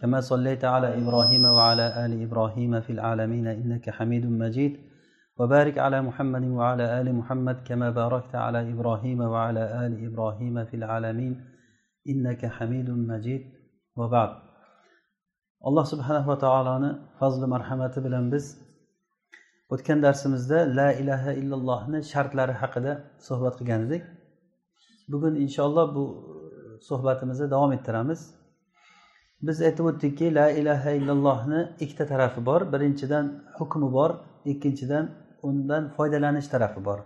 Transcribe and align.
كما 0.00 0.20
صليت 0.20 0.64
على 0.64 0.88
إبراهيم 1.00 1.44
وعلى 1.44 1.86
آل 2.04 2.12
إبراهيم 2.26 2.80
في 2.80 2.92
العالمين 2.92 3.46
إنك 3.46 3.90
حميد 3.90 4.26
مجيد 4.26 4.72
وبارك 5.38 5.78
على 5.78 6.02
محمد 6.02 6.44
وعلى 6.44 7.00
آل 7.00 7.14
محمد 7.14 7.56
كما 7.68 7.90
باركت 7.90 8.34
على 8.34 8.72
إبراهيم 8.72 9.20
وعلى 9.20 9.86
آل 9.86 9.92
إبراهيم 10.06 10.64
في 10.64 10.76
العالمين 10.76 11.32
إنك 12.08 12.46
حميد 12.46 12.90
مجيد 12.90 13.42
وبعد 13.96 14.30
alloh 15.68 15.84
subhanahu 15.92 16.28
va 16.28 16.36
taoloni 16.44 16.90
fazli 17.18 17.46
marhamati 17.54 17.98
bilan 18.06 18.24
biz 18.32 18.44
o'tgan 19.74 19.98
darsimizda 20.06 20.58
la 20.78 20.88
ilaha 21.02 21.30
illallohni 21.40 21.98
shartlari 22.12 22.54
haqida 22.62 22.92
suhbat 23.28 23.54
qilgan 23.58 23.80
edik 23.86 24.02
bugun 25.12 25.34
inshaalloh 25.44 25.86
bu 25.96 26.04
suhbatimizni 26.88 27.46
davom 27.54 27.72
ettiramiz 27.76 28.20
Biz 29.47 29.61
aytib 29.61 29.85
o'tdikki 29.91 30.35
la 30.35 30.47
ilaha 30.59 30.91
illallohni 30.99 31.61
ikkita 31.83 32.05
tarafi 32.11 32.45
bor. 32.45 32.61
Birinchidan 32.73 33.25
hukmi 33.57 33.87
bor 33.97 34.11
ikkinchidan 34.51 35.05
undan 35.47 35.83
foydalanish 35.95 36.47
tarafi 36.53 36.85
bor. 36.85 36.99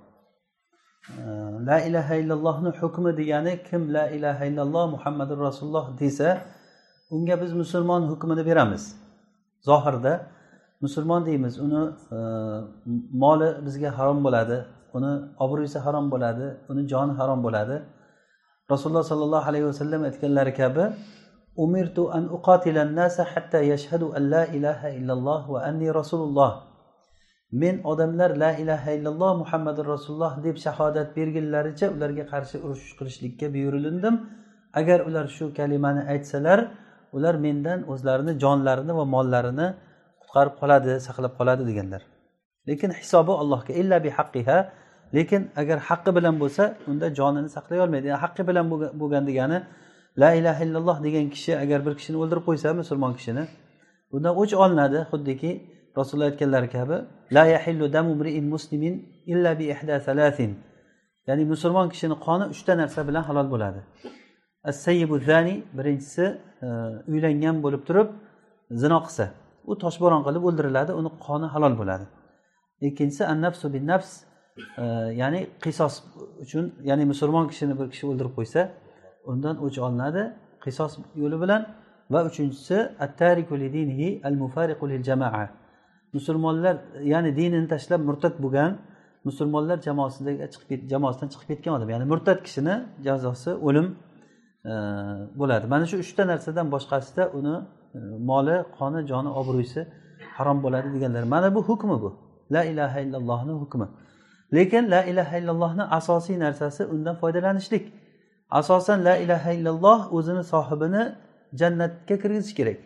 La 1.70 1.78
ilaha 1.90 2.16
illallohni 2.16 2.72
hukmi 2.80 3.18
degani 3.18 3.54
kim 3.70 3.94
la 3.94 4.06
ilaha 4.10 4.46
illalloh 4.46 4.86
muhammadu 4.96 5.34
rasululloh 5.48 6.00
desa 6.00 6.30
unga 7.12 7.42
biz 7.42 7.54
musulmon 7.54 8.02
hukmini 8.12 8.46
beramiz. 8.46 8.84
Zohirda 9.62 10.14
musulmon 10.82 11.26
deymiz 11.26 11.60
uni 11.60 11.82
e, 12.12 12.18
moli 13.24 13.50
bizga 13.66 13.90
harom 13.98 14.24
bo'ladi 14.26 14.58
uni 14.98 15.12
obro'si 15.44 15.80
harom 15.86 16.06
bo'ladi 16.14 16.48
uni 16.70 16.82
joni 16.92 17.14
harom 17.20 17.44
bo'ladi. 17.44 17.76
Rasululloh 18.72 19.04
sollallohu 19.12 19.50
alayhi 19.50 19.66
vasallam 19.72 20.02
aytganlari 20.10 20.54
kabi 20.62 20.84
umirtu 21.58 22.10
an 22.12 22.30
الناس 22.68 23.22
حتى 23.22 23.58
hatta 23.58 23.62
yashhadu 23.62 24.16
an 24.16 24.30
la 24.30 24.46
ilaha 24.46 24.88
الله 24.90 25.50
وأني 25.50 25.92
anni 25.92 26.14
الله. 26.14 26.62
Men 27.52 27.82
odamlar 27.84 28.36
la 28.36 28.52
ilaha 28.58 28.92
illalloh 28.92 29.38
muhammadu 29.38 29.86
rasululloh 29.86 30.44
deb 30.44 30.56
shahodat 30.58 31.16
bergunlaricha 31.16 31.90
ularga 31.96 32.26
qarshi 32.32 32.58
urush 32.58 32.98
qilishlikka 32.98 33.54
buyurilindim. 33.54 34.16
Agar 34.74 35.00
ular 35.08 35.28
shu 35.28 35.54
kalimani 35.54 36.02
aytsalar 36.14 36.60
ular 37.14 37.36
mendan 37.36 37.80
o'zlarini 37.92 38.34
jonlarini 38.44 38.94
va 39.00 39.06
mollarini 39.16 39.68
qutqarib 40.22 40.54
qoladi 40.62 40.92
saqlab 41.08 41.34
qoladi 41.40 41.64
deganlar. 41.70 42.02
Lekin 42.70 42.92
hisobi 43.00 43.34
allohga 43.42 43.74
illa 43.82 43.98
bi 44.06 44.10
haqqiha. 44.18 44.58
Lekin 45.18 45.42
agar 45.62 45.78
haqqi 45.90 46.12
bilan 46.18 46.36
bo'lsa 46.44 46.64
unda 46.90 47.08
jonini 47.20 47.50
saqlay 47.56 47.80
olmaydi. 47.86 48.06
Yani 48.12 48.22
haqqi 48.26 48.44
bilan 48.50 48.66
bo'lgan 49.02 49.24
degani 49.30 49.60
la 50.18 50.30
ilaha 50.40 50.64
illalloh 50.66 50.98
degan 51.04 51.30
kishi 51.36 51.52
agar 51.64 51.80
bir 51.86 51.94
kishini 52.00 52.18
o'ldirib 52.22 52.44
qo'ysa 52.50 52.68
musulmon 52.82 53.14
kishini 53.18 53.44
undan 54.16 54.34
o'ch 54.42 54.54
olinadi. 54.64 55.00
Xuddiki 55.12 55.52
rasululloh 55.98 56.30
aytganlari 56.32 56.70
kabi 56.76 56.98
la 57.36 57.44
yahillu 57.56 57.94
damu 57.94 58.14
muslimin 58.56 58.96
illa 59.34 59.60
bi 59.60 59.66
ihda 59.74 59.96
salasin 60.08 60.52
ya'ni 61.28 61.44
musulmon 61.54 61.88
kishini 61.94 62.16
qoni 62.26 62.46
uchta 62.54 62.74
narsa 62.82 63.08
bilan 63.08 63.24
halol 63.30 63.48
bo'ladi. 63.54 63.80
As 64.70 64.76
zani 65.30 65.56
birinchisi 65.78 66.26
e, 66.66 66.68
uylangan 67.12 67.56
bo'lib 67.66 67.82
turib 67.88 68.08
zino 68.82 69.00
qilsa. 69.06 69.26
U 69.70 69.74
toshbo'ron 69.84 70.22
qilib 70.28 70.44
o'ldiriladi 70.50 70.92
uni 71.00 71.12
qoni 71.26 71.48
halol 71.54 71.74
bo'ladi. 71.82 72.06
Ikkinchisi 72.88 73.24
annafsu 73.34 73.66
bin 73.76 73.84
nafs 73.92 74.12
e, 74.84 74.86
ya'ni 75.22 75.42
qisos 75.64 75.94
uchun 76.44 76.66
ya'ni 76.90 77.04
musulmon 77.12 77.46
kishini 77.52 77.74
bir 77.80 77.88
kishi 77.94 78.06
o'ldirib 78.12 78.34
qo'ysa 78.38 78.62
undan 79.32 79.56
o'ch 79.66 79.78
olinadi. 79.86 80.24
Qisos 80.64 80.92
yo'li 81.22 81.38
bilan. 81.44 81.62
Va 82.14 82.20
uchinchisi 82.30 82.78
al 84.28 84.36
musulmonlar 86.14 86.78
ya'ni 87.04 87.36
dinini 87.36 87.68
tashlab 87.68 88.02
murtad 88.10 88.36
bo'lgan 88.44 88.72
musulmonlar 89.28 89.78
jamoasidaga 89.88 90.46
chiqib 90.54 90.82
jamoasidan 90.94 91.28
chiqib 91.34 91.48
ketgan 91.52 91.74
odam. 91.78 91.90
Ya'ni 91.94 92.06
murtad 92.14 92.40
kishini 92.46 92.76
jazosi 93.08 93.52
o'lim 93.68 93.88
e, 94.72 94.74
bo'ladi. 95.40 95.66
Mana 95.74 95.86
shu 95.90 95.96
uchta 96.06 96.24
narsadan 96.32 96.68
boshqasida 96.76 97.24
uni 97.38 97.56
e, 97.98 98.00
moli 98.30 98.58
qoni 98.78 99.00
joni 99.12 99.30
obro'si 99.40 99.82
harom 100.38 100.58
bo'ladi 100.66 100.88
deganlar. 100.96 101.24
Mana 101.34 101.48
bu 101.56 101.62
hukmi 101.70 101.96
bu. 102.04 102.10
La 102.56 102.62
ilaha 102.72 103.00
illallohni 103.06 103.54
hukmi. 103.62 103.88
Lekin 104.58 104.84
la 104.94 105.02
ilaha 105.12 105.36
illallohni 105.42 105.84
asosiy 106.00 106.38
narsasi 106.46 106.82
undan 106.94 107.16
foydalanishlik. 107.22 107.84
Asosan 108.60 109.00
la 109.08 109.16
ilaha 109.24 109.50
illalloh 109.58 110.00
o'zini 110.18 110.44
sohibini 110.54 111.04
jannatga 111.60 112.16
kirgizish 112.22 112.56
kerak 112.60 112.80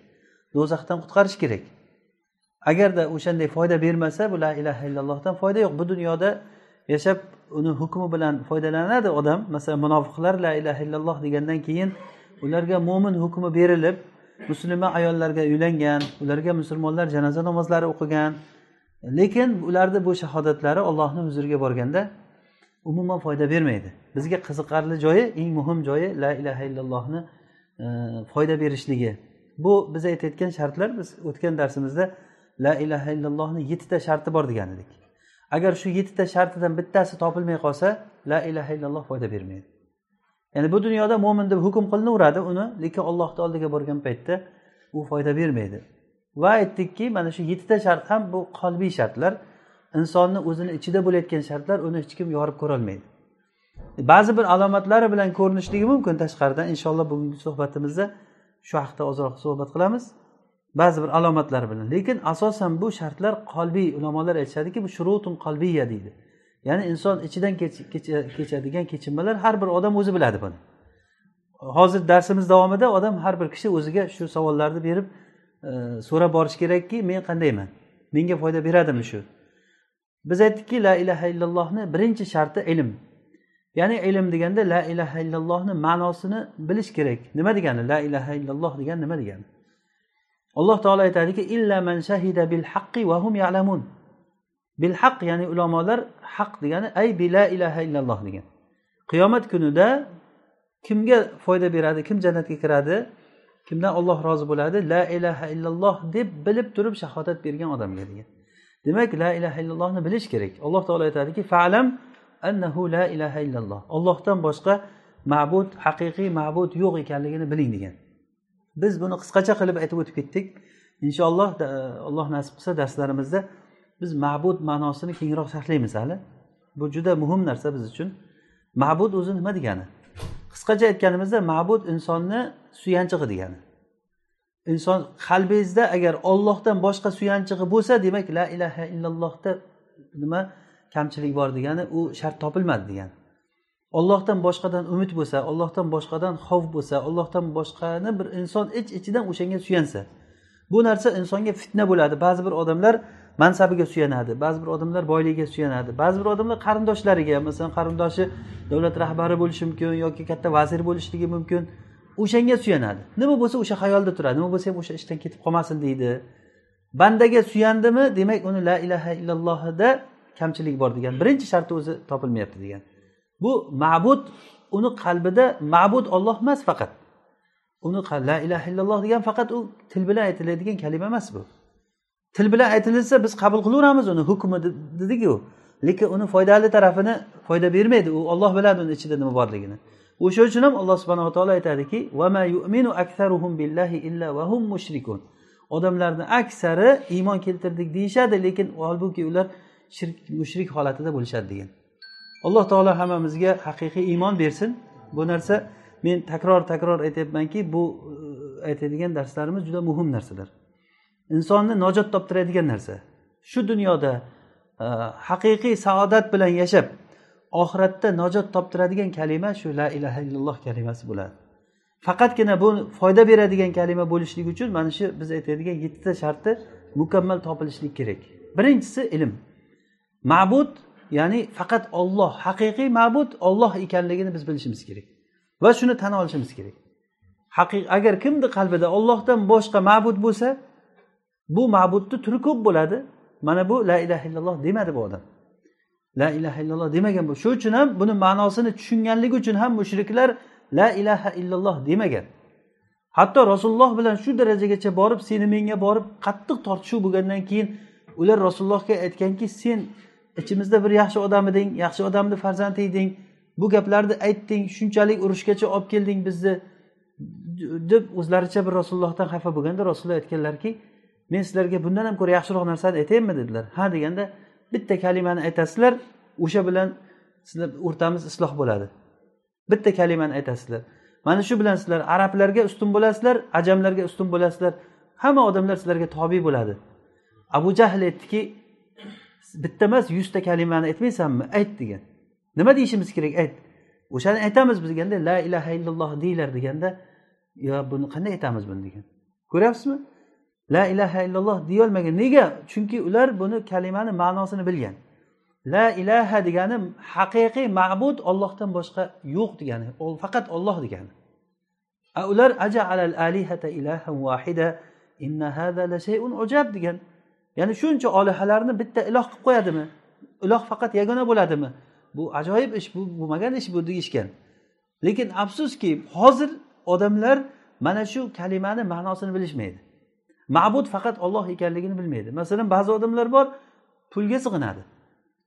do'zaxdan 0.56 0.98
qutqarish 1.04 1.38
kerak. 1.42 1.64
Agarda 2.72 3.04
o'shanday 3.16 3.48
foyda 3.56 3.76
bermasa 3.86 4.24
bu 4.32 4.36
la 4.44 4.52
ilaha 4.62 4.84
illallohdan 4.90 5.34
foyda 5.42 5.60
yo'q. 5.66 5.74
Bu 5.80 5.84
dunyoda 5.92 6.30
yashab 6.94 7.18
uni 7.60 7.72
hukmi 7.82 8.08
bilan 8.14 8.36
foydalanadi 8.50 9.10
odam. 9.20 9.40
Masalan 9.56 9.80
munofiqlar 9.86 10.36
la 10.46 10.52
ilaha 10.60 10.82
illalloh 10.86 11.18
degandan 11.26 11.60
keyin 11.68 11.90
ularga 12.46 12.78
mo'min 12.90 13.14
hukmi 13.24 13.50
berilib 13.58 13.96
musulmon 14.50 14.92
ayollarga 15.00 15.44
uylangan 15.52 16.02
ularga 16.24 16.52
musulmonlar 16.62 17.08
janoza 17.16 17.42
namozlari 17.50 17.86
o'qigan. 17.94 18.32
Lekin 19.18 19.50
ularni 19.68 20.00
bu 20.06 20.12
shahodatlari 20.22 20.82
ollohni 20.90 21.22
huzuriga 21.28 21.58
borganda 21.64 22.02
umuman 22.90 23.20
foyda 23.26 23.50
bermaydi. 23.50 23.90
Bizga 24.16 24.38
qiziqarli 24.48 24.96
joyi 25.06 25.24
eng 25.42 25.50
muhim 25.60 25.80
joyi 25.90 26.08
la 26.22 26.32
ilaha 26.42 26.64
illallohni 26.70 27.20
e, 27.84 27.86
foyda 28.34 28.56
berishligi. 28.62 29.12
Bu 29.58 29.74
biz 29.94 30.06
aytayotgan 30.12 30.52
shartlar 30.58 30.90
biz 31.00 31.10
o'tgan 31.30 31.58
darsimizda 31.58 32.06
la 32.66 32.74
ilaha 32.76 33.12
illallohni 33.12 33.62
yettita 33.72 34.00
sharti 34.08 34.34
bor 34.34 34.46
degan 34.52 34.70
edik. 34.76 34.90
Agar 35.52 35.74
shu 35.82 35.90
yettita 35.90 36.26
shartidan 36.36 36.78
bittasi 36.78 37.18
topilmay 37.24 37.58
qolsa 37.66 37.88
la 38.32 38.40
ilaha 38.50 38.74
illalloh 38.74 39.04
foyda 39.10 39.32
bermaydi. 39.32 39.68
Ya'ni 40.56 40.72
bu 40.72 40.84
dunyoda 40.84 41.18
mo'min 41.26 41.50
deb 41.52 41.60
hukm 41.66 41.86
qilinaveradi 41.92 42.40
uni 42.52 42.66
lekin 42.84 43.02
ollohni 43.10 43.42
oldiga 43.46 43.72
borgan 43.72 44.00
paytda 44.06 44.36
u 44.94 45.04
foyda 45.10 45.36
bermaydi. 45.40 45.80
Va 46.42 46.50
aytdikki 46.60 47.10
mana 47.10 47.32
shu 47.32 47.44
yettita 47.52 47.80
shart 47.86 48.06
ham 48.12 48.22
bu 48.34 48.40
qalbiy 48.62 48.92
shartlar. 49.00 49.34
Insonni 50.00 50.40
o'zini 50.50 50.72
ichida 50.78 51.00
bo'layotgan 51.06 51.42
shartlar 51.50 51.80
uni 51.88 51.98
hech 52.02 52.14
kim 52.20 52.28
yorib 52.38 52.58
ko'rolmaydi. 52.62 53.06
Ba'zi 54.12 54.38
bir 54.38 54.46
alomatlari 54.54 55.12
bilan 55.14 55.34
ko'rinishligi 55.40 55.86
mumkin 55.94 56.16
tashqaridan 56.24 56.68
inshaalloh 56.74 57.10
bugungi 57.12 57.38
suhbatimizda 57.46 58.06
shu 58.68 58.78
haqida 58.78 59.04
ozroq 59.12 59.36
suhbat 59.44 59.70
qilamiz. 59.76 60.04
Ba'zi 60.76 61.04
bir 61.04 61.10
alomatlari 61.18 61.70
bilan. 61.72 61.92
Lekin 61.92 62.18
asosan 62.24 62.82
bu 62.82 62.92
shartlar 62.92 63.34
qalbiy 63.54 63.96
ulamolar 63.98 64.36
aytishadiki 64.36 64.84
bu 64.84 64.90
shurutun 64.90 65.36
qalbiya 65.46 65.90
deydi. 65.90 66.14
Ya'ni 66.68 66.86
inson 66.92 67.20
ichidan 67.28 67.54
kechadigan 68.38 68.86
kechinmalar 68.86 69.36
har 69.36 69.62
bir 69.62 69.68
odam 69.68 69.96
o'zi 69.96 70.14
biladi 70.16 70.42
buni. 70.42 70.58
Hozir 71.78 72.08
darsimiz 72.08 72.50
davomida 72.50 72.92
odam 72.98 73.16
har 73.18 73.40
bir 73.40 73.50
kishi 73.50 73.70
o'ziga 73.70 74.08
shu 74.16 74.28
savollarni 74.28 74.84
berib 74.84 75.06
e, 75.70 76.02
so'rab 76.10 76.34
borish 76.34 76.58
kerakki 76.62 77.04
men 77.04 77.22
qandayman? 77.30 77.68
Menga 78.12 78.36
foyda 78.38 78.66
beradimi 78.66 79.04
shu? 79.04 79.20
Biz 80.30 80.40
aytdikki 80.46 80.78
la 80.88 80.94
ilaha 81.04 81.26
illallohni 81.28 81.94
birinchi 81.94 82.26
sharti 82.34 82.60
ilm. 82.74 82.90
Ya'ni 83.80 83.98
ilm 84.10 84.32
deganda 84.32 84.62
la 84.74 84.82
ilaha 84.92 85.18
illallohni 85.24 85.74
ma'nosini 85.86 86.40
bilish 86.68 86.90
kerak. 86.98 87.20
Nima 87.38 87.52
degani? 87.58 87.82
La 87.92 88.00
ilaha 88.08 88.32
illalloh 88.40 88.74
degani 88.80 89.02
nima 89.02 89.16
degani? 89.22 89.46
Alloh 90.60 90.78
taolo 90.86 91.02
aytadiki 91.08 91.42
illa 91.56 91.78
man 91.88 91.98
shahida 92.10 92.44
bil 92.52 92.66
haqqi 92.74 93.02
va 93.10 93.18
hum 93.24 93.34
ya'lamun. 93.44 93.82
Bil 94.82 94.96
haq 95.02 95.18
ya'ni 95.30 95.46
ulamolar 95.54 96.00
haq 96.22 96.54
degani 96.64 96.88
ay 97.02 97.20
bi 97.20 97.26
la 97.36 97.44
ilaha 97.56 97.80
illalloh 97.88 98.20
degan 98.28 98.46
qiyomat 99.12 99.44
kunida 99.52 99.88
kimga 100.88 101.20
foyda 101.46 101.68
beradi 101.76 102.02
kim 102.08 102.18
jannatga 102.26 102.56
kiradi 102.64 102.96
kimdan 103.68 103.92
olloh 104.00 104.18
rozi 104.28 104.46
bo'ladi? 104.52 104.78
La 104.94 105.02
ilaha 105.18 105.46
illalloh 105.54 105.96
deb 106.16 106.28
bilib 106.46 106.68
turib 106.76 106.96
shahodat 107.02 107.38
bergan 107.46 107.70
odamga 107.76 108.04
degan 108.10 108.28
demak 108.88 109.12
la 109.24 109.30
ilaha 109.40 109.62
illallohni 109.64 110.02
bilish 110.06 110.28
kerak. 110.34 110.54
Alloh 110.66 110.84
taolo 110.88 111.04
aytadiki 111.10 111.44
falam 111.54 111.86
annahu 112.50 112.82
la 112.96 113.04
ilaha 113.16 113.40
illalloh. 113.46 113.82
Ollohdan 113.96 114.38
boshqa 114.48 114.74
ma'bud 115.34 115.70
haqiqiy 115.86 116.30
ma'bud 116.40 116.72
yo'q 116.84 116.94
ekanligini 117.04 117.46
biling 117.52 117.70
degan. 117.76 117.94
Biz 118.82 118.94
buni 119.02 119.16
qisqacha 119.22 119.54
qilib 119.60 119.78
aytib 119.84 119.98
o'tib 120.02 120.16
ketdik. 120.20 120.46
Inshaalloh 121.08 121.50
alloh 122.10 122.28
nasib 122.36 122.54
qilsa 122.58 122.72
darslarimizda 122.82 123.40
biz 124.02 124.12
ma'bud 124.26 124.58
ma'nosini 124.70 125.14
kengroq 125.20 125.48
sharhlaymiz 125.54 125.94
hali. 126.00 126.16
Bu 126.80 126.86
juda 126.96 127.12
muhim 127.24 127.42
narsa 127.50 127.68
biz 127.76 127.84
uchun. 127.92 128.10
Ma'bud 128.84 129.12
o'zi 129.20 129.32
nima 129.40 129.52
degani? 129.58 129.86
Qisqacha 130.54 130.86
aytganimizda 130.92 131.40
ma'bud 131.52 131.82
insonni 131.94 132.40
suyanchig'i 132.82 133.28
degani. 133.34 133.58
Inson 134.72 135.00
qalbingizda 135.28 135.84
agar 135.96 136.14
ollohdan 136.32 136.78
boshqa 136.86 137.10
suyanchig'i 137.20 137.66
bo'lsa 137.74 137.94
demak 138.06 138.28
la 138.38 138.46
ilaha 138.56 138.84
illallohda 138.94 139.52
nima 140.22 140.42
kamchilik 140.94 141.34
bor 141.40 141.50
degani 141.58 141.84
u 141.98 142.00
shart 142.20 142.38
topilmadi 142.44 142.84
degani. 142.92 143.14
Ollohdan 144.00 144.40
boshqadan 144.48 144.86
umid 144.94 145.12
bo'lsa 145.20 145.38
ollohdan 145.50 145.88
boshqadan 145.96 146.34
xavf 146.48 146.66
bo'lsa 146.76 146.96
ollohdan 147.08 147.46
boshqani 147.58 148.10
bir 148.20 148.28
inson 148.40 148.66
ich 148.80 148.90
ichidan 149.00 149.24
o'shanga 149.32 149.60
suyansa 149.68 150.02
bu 150.72 150.80
narsa 150.88 151.10
insonga 151.20 151.54
fitna 151.62 151.84
bo'ladi. 151.92 152.16
Ba'zi 152.26 152.42
bir 152.48 152.54
odamlar 152.62 152.96
mansabiga 153.42 153.86
suyanadi 153.94 154.32
ba'zi 154.44 154.58
bir 154.62 154.68
odamlar 154.76 155.04
boyligiga 155.08 155.48
suyanadi 155.56 155.98
ba'zi 155.98 156.18
bir 156.22 156.28
odamlar 156.34 156.58
qarindoshlariga 156.68 157.40
masalan 157.48 157.72
qarindoshi 157.78 158.24
davlat 158.72 158.96
rahbari 159.04 159.36
bo'lishi 159.42 159.64
mumkin 159.70 159.94
yoki 160.06 160.24
katta 160.30 160.48
vazir 160.58 160.82
bo'lishligi 160.90 161.28
mumkin. 161.36 161.64
O'shanga 162.24 162.58
suyanadi. 162.64 163.02
Nima 163.22 163.36
bo'lsa 163.42 163.56
o'sha 163.64 163.76
xayolda 163.84 164.12
turadi. 164.18 164.36
Nima 164.40 164.50
bo'lsa 164.54 164.66
ham 164.70 164.78
o'sha 164.82 164.94
ishdan 165.00 165.18
ketib 165.24 165.40
qolmasin 165.46 165.78
deydi. 165.86 166.10
Bandaga 167.00 167.42
suyandimi? 167.52 168.04
Demak 168.20 168.40
uni 168.50 168.60
la 168.70 168.76
ilaha 168.86 169.12
illallohida 169.20 169.90
kamchilik 170.40 170.76
bor 170.82 170.92
degan. 170.98 171.14
Birinchi 171.22 171.46
sharti 171.54 171.72
o'zi 171.80 171.94
topilmayapti 172.10 172.58
degan. 172.66 172.82
Bu 173.44 173.52
ma'bud 173.84 174.22
uni 174.78 174.90
qalbida 175.04 175.46
ma'bud 175.74 176.06
olloh 176.16 176.38
emas 176.44 176.60
faqat. 176.70 176.92
Uni 177.88 178.00
la 178.30 178.38
ilaha 178.46 178.66
illalloh 178.72 179.00
degan 179.06 179.22
faqat 179.30 179.48
u 179.56 179.58
til 179.92 180.04
bilan 180.10 180.24
aytiladigan 180.30 180.78
kalima 180.84 181.06
emas 181.12 181.28
bu. 181.36 181.42
Til 182.36 182.48
bilan 182.54 182.70
aytilsa 182.76 183.16
biz 183.26 183.34
qabul 183.44 183.62
qilaveramiz 183.66 184.08
uni 184.14 184.24
hukmi 184.30 184.58
dediku 185.02 185.34
lekin 185.88 186.08
uni 186.16 186.26
foydali 186.34 186.68
tarafini 186.76 187.14
foyda 187.48 187.74
bermaydi. 187.74 188.10
U 188.12 188.20
olloh 188.32 188.52
biladi 188.58 188.80
uni 188.82 188.92
ichida 188.98 189.16
nima 189.22 189.34
borligini. 189.40 189.78
O'sha 190.26 190.42
uchun 190.50 190.64
ham 190.68 190.76
alloh 190.82 190.98
subhanava 191.02 191.32
taolo 191.38 191.52
aytadiki 191.58 192.00
odamlarni 195.70 196.24
aksari 196.24 196.90
iymon 197.10 197.40
keltirdik 197.40 197.94
deyishadi 197.94 198.44
lekin 198.44 198.68
holbuki 198.78 199.26
ular 199.26 199.48
shirk 199.90 200.30
mushrik 200.30 200.70
holatida 200.76 201.14
bo'lishadi 201.14 201.50
degan. 201.50 201.70
Alloh 202.44 202.64
taolo 202.72 202.92
hammamizga 203.00 203.52
haqiqiy 203.66 204.06
iymon 204.14 204.40
bersin. 204.40 204.78
Bu 205.16 205.28
narsa 205.28 205.56
men 206.04 206.22
takror 206.22 206.62
takror 206.68 207.00
aytyapmanki 207.00 207.74
bu 207.74 207.84
e, 208.64 208.68
aytadigan 208.70 209.16
darslarimiz 209.16 209.64
juda 209.68 209.82
muhim 209.82 210.12
narsalar. 210.12 210.48
Insonni 211.30 211.80
najot 211.80 212.12
toptiradigan 212.12 212.68
narsa. 212.68 212.96
Shu 213.42 213.68
dunyoda 213.68 214.12
e, 214.80 214.86
haqiqiy 215.30 215.76
saodat 215.76 216.34
bilan 216.34 216.52
yashab 216.62 216.86
oxiratda 217.52 218.18
najot 218.22 218.48
toptiradigan 218.56 219.12
kalima 219.12 219.54
shu 219.54 219.78
la 219.78 219.88
ilaha 219.90 220.22
illalloh 220.22 220.58
kalimasi 220.64 221.08
bo'ladi. 221.10 221.34
Faqatgina 222.06 222.62
bu 222.62 222.90
foyda 223.00 223.28
beradigan 223.28 223.72
kalima 223.74 224.10
bo'lishligi 224.10 224.50
uchun 224.50 224.70
mana 224.72 224.92
shu 224.92 225.06
biz 225.20 225.30
aytadigan 225.32 225.78
yettita 225.84 226.14
sharti 226.22 226.52
mukammal 226.96 227.40
topilishlik 227.48 227.96
kerak. 228.00 228.22
Birinchisi 228.58 229.02
ilm. 229.16 229.32
Ma'bud 230.24 230.72
ya'ni 231.12 231.40
faqat 231.58 231.84
olloh 231.92 232.32
haqiqiy 232.46 232.90
ma'bud 233.00 233.30
olloh 233.40 233.76
ekanligini 233.86 234.34
biz 234.34 234.48
bilishimiz 234.48 234.86
kerak 234.86 235.06
va 235.62 235.74
shuni 235.74 235.98
tan 235.98 236.14
olishimiz 236.14 236.56
kerak. 236.58 236.76
Haqiq 237.58 237.86
agar 237.98 238.20
kimni 238.24 238.48
qalbida 238.58 238.88
ollohdan 238.98 239.40
boshqa 239.52 239.80
ma'bud 239.90 240.18
bo'lsa 240.26 240.48
bu 241.56 241.64
ma'budni 241.76 242.18
turi 242.26 242.40
ko'p 242.48 242.60
bo'ladi. 242.68 242.98
Mana 243.42 243.70
bu 243.70 243.88
la 243.88 243.98
ilaha 244.06 244.28
illalloh 244.28 244.64
demadi 244.64 244.96
bu 244.96 245.02
odam. 245.08 245.22
La 246.20 246.30
ilaha 246.38 246.62
illalloh 246.62 246.94
demagan 246.94 247.28
bu. 247.28 247.36
Shu 247.36 247.50
uchun 247.50 247.74
ham 247.74 248.00
buni 248.00 248.14
ma'nosini 248.26 248.72
tushunganligi 248.80 249.36
uchun 249.42 249.56
ham 249.62 249.72
mushriklar 249.80 250.30
la 250.74 250.88
ilaha 250.92 251.30
illalloh 251.42 251.86
demagan. 251.86 252.26
Hatto 253.18 253.48
rasululloh 253.48 253.98
bilan 253.98 254.16
shu 254.16 254.38
darajagacha 254.40 254.96
borib 254.96 255.20
seni 255.30 255.46
menga 255.46 255.82
borib 255.86 256.06
qattiq 256.26 256.58
tortishuv 256.68 257.00
bo'lgandan 257.06 257.42
keyin 257.50 257.68
ular 258.22 258.38
rasulullohga 258.48 258.94
aytganki 259.06 259.48
sen 259.48 259.80
ichimizda 260.42 260.84
bir 260.84 260.92
yaxshi 261.02 261.20
odam 261.20 261.48
eding 261.52 261.70
yaxshi 261.84 262.04
odamni 262.10 262.36
farzandi 262.36 262.82
eding 262.90 263.10
bu 263.58 263.70
gaplarni 263.70 264.16
aytding 264.28 264.64
shunchalik 264.78 265.24
urushgacha 265.26 265.68
olib 265.76 265.88
kelding 265.94 266.20
bizni 266.28 266.54
deb 267.92 268.04
o'zlaricha 268.20 268.66
bir 268.68 268.74
rasulullohdan 268.80 269.28
xafa 269.34 269.50
bo'lganda 269.56 269.86
rasululloh 269.92 270.18
aytganlarki 270.22 270.70
men 271.32 271.42
sizlarga 271.48 271.84
bundan 271.86 272.06
ham 272.10 272.16
ko'ra 272.22 272.32
yaxshiroq 272.38 272.66
narsani 272.72 272.98
aytayinmi? 273.02 273.34
dedilar. 273.40 273.66
Ha 273.78 273.86
deganda 273.96 274.24
bitta 274.74 275.00
kalimani 275.00 275.42
aytasizlar 275.48 275.94
o'sha 276.46 276.62
bilan 276.68 276.90
sizlar 277.50 277.70
o'rtamiz 277.88 278.26
isloh 278.26 278.52
bo'ladi. 278.60 278.88
Bitta 279.72 279.90
kalimani 280.00 280.34
aytasizlar. 280.40 280.82
Mana 281.26 281.42
shu 281.48 281.60
bilan 281.60 281.76
sizlar 281.76 282.02
arablarga 282.16 282.64
ustun 282.70 282.94
bo'lasizlar 282.96 283.36
ajamlarga 283.60 284.04
ustun 284.10 284.28
bo'lasizlar. 284.34 284.74
Hamma 285.24 285.42
odamlar 285.50 285.76
sizlarga 285.82 286.08
tobe 286.18 286.40
bo'ladi. 286.48 286.74
Abu 287.58 287.70
jahl 287.80 288.02
aytdiki 288.10 288.42
bitta 289.64 289.86
emas 289.86 290.06
yuzta 290.18 290.40
kalimani 290.48 290.86
aytmaysanmi? 290.92 291.44
Ayt 291.58 291.80
degan. 291.80 292.02
Nima 292.58 292.76
deyishimiz 292.78 293.14
kerak? 293.14 293.34
Ayt. 293.44 293.54
O'shani 294.10 294.40
aytamiz 294.48 294.78
biz 294.84 294.90
deganda 294.90 295.16
la 295.30 295.40
ilaha 295.48 295.72
illalloh 295.78 296.12
deylar 296.22 296.50
deganda 296.58 296.90
yo 297.56 297.76
buni 297.92 298.06
qanday 298.14 298.32
aytamiz 298.38 298.64
buni? 298.70 298.82
degan. 298.88 299.04
Ko'ryapsizmi? 299.52 299.98
La 300.72 300.88
ilaha 300.88 301.24
illalloh 301.24 301.70
deyolmagan. 301.70 302.18
Nega? 302.18 302.46
Chunki 302.68 303.02
ular 303.02 303.40
buni 303.40 303.66
kalimani 303.66 304.12
ma'nosini 304.12 304.66
bilgan. 304.68 304.96
La 305.66 305.92
ilaha 305.92 306.46
degani 306.46 306.78
haqiqiy 307.16 307.68
ma'bud 307.80 308.18
ollohdan 308.30 308.70
boshqa 308.78 309.04
yo'q 309.24 309.52
degani 309.60 309.88
faqat 310.24 310.46
olloh 310.56 310.78
degani. 310.86 311.12
A 312.16 312.22
ular 312.32 312.52
alal 312.60 313.14
alihata 313.28 313.70
ilahan 313.70 314.16
vahida 314.26 314.68
inna 315.20 315.48
hada 315.58 315.84
la 315.92 316.00
shay'un 316.08 316.32
ujab 316.44 316.68
degan. 316.76 316.98
Ya'ni 317.60 317.74
shuncha 317.82 318.08
olihalarni 318.20 318.74
bitta 318.80 319.02
iloh 319.10 319.26
qilib 319.32 319.44
qo'yadimi? 319.48 319.86
Iloh 320.46 320.62
faqat 320.70 320.92
yagona 321.00 321.24
bo'ladimi? 321.30 321.70
Bu 322.16 322.24
ajoyib 322.40 322.72
ish 322.80 322.88
bu 322.96 323.02
bo'lmagan 323.20 323.54
ish 323.60 323.68
bu 323.74 323.80
deyishgan. 323.90 324.28
Lekin 325.06 325.30
afsuski 325.44 325.92
hozir 326.14 326.52
odamlar 326.86 327.38
mana 327.86 328.04
shu 328.06 328.22
kalimani 328.38 328.84
ma'nosini 328.94 329.32
bilishmaydi. 329.36 329.87
Ma'bud 330.56 330.86
faqat 330.94 331.20
olloh 331.26 331.46
ekanligini 331.50 331.98
bilmaydi. 332.00 332.32
Masalan 332.32 332.70
ba'zi 332.70 332.92
odamlar 332.92 333.28
bor 333.32 333.48
pulga 334.14 334.40
sig'inadi. 334.46 334.82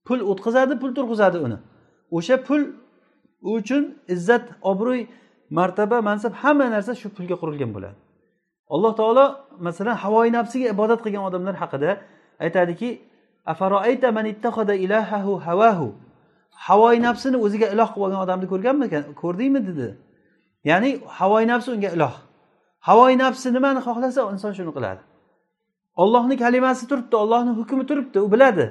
Pul 0.06 0.20
o'tkazadi 0.30 0.75
pul 0.82 0.90
turg'izadi 0.98 1.38
uni. 1.46 1.58
O'sha 2.16 2.36
pul 2.46 2.62
uchun 3.42 3.82
izzat 4.14 4.44
obro'y 4.70 5.00
martaba 5.58 5.98
mansab 6.08 6.32
hamma 6.42 6.66
narsa 6.75 6.92
shu 7.00 7.08
pulga 7.16 7.36
qurilgan 7.42 7.70
bo'ladi. 7.76 7.98
Alloh 8.75 8.92
taolo 9.00 9.25
masalan 9.66 9.96
havoyi 10.04 10.30
nafsiga 10.38 10.66
ibodat 10.75 11.00
qilgan 11.04 11.25
odamlar 11.28 11.54
haqida 11.62 11.90
aytadiki 12.44 12.90
havoyi 16.66 17.02
nafsini 17.02 17.36
o'ziga 17.46 17.66
iloh 17.75 17.88
qilib 17.94 18.04
olgan 18.06 18.20
odamni 18.26 18.46
ko'rganmikan? 18.52 19.02
Ko'rdingmi? 19.22 19.60
dedi. 19.68 19.88
Ya'ni 20.70 20.90
havoyi 21.18 21.46
nafsi 21.52 21.68
unga 21.76 21.90
iloh. 21.96 22.14
Havoyi 22.88 23.16
nafsi 23.18 23.49
nimani 23.56 23.80
xohlasa 23.87 24.20
inson 24.34 24.52
shuni 24.58 24.72
qiladi. 24.76 25.02
Ollohni 26.02 26.37
kalimasi 26.42 26.84
turibdi 26.90 27.16
ollohni 27.22 27.52
hukmi 27.58 27.84
turibdi 27.90 28.18
u 28.26 28.32
biladi. 28.32 28.66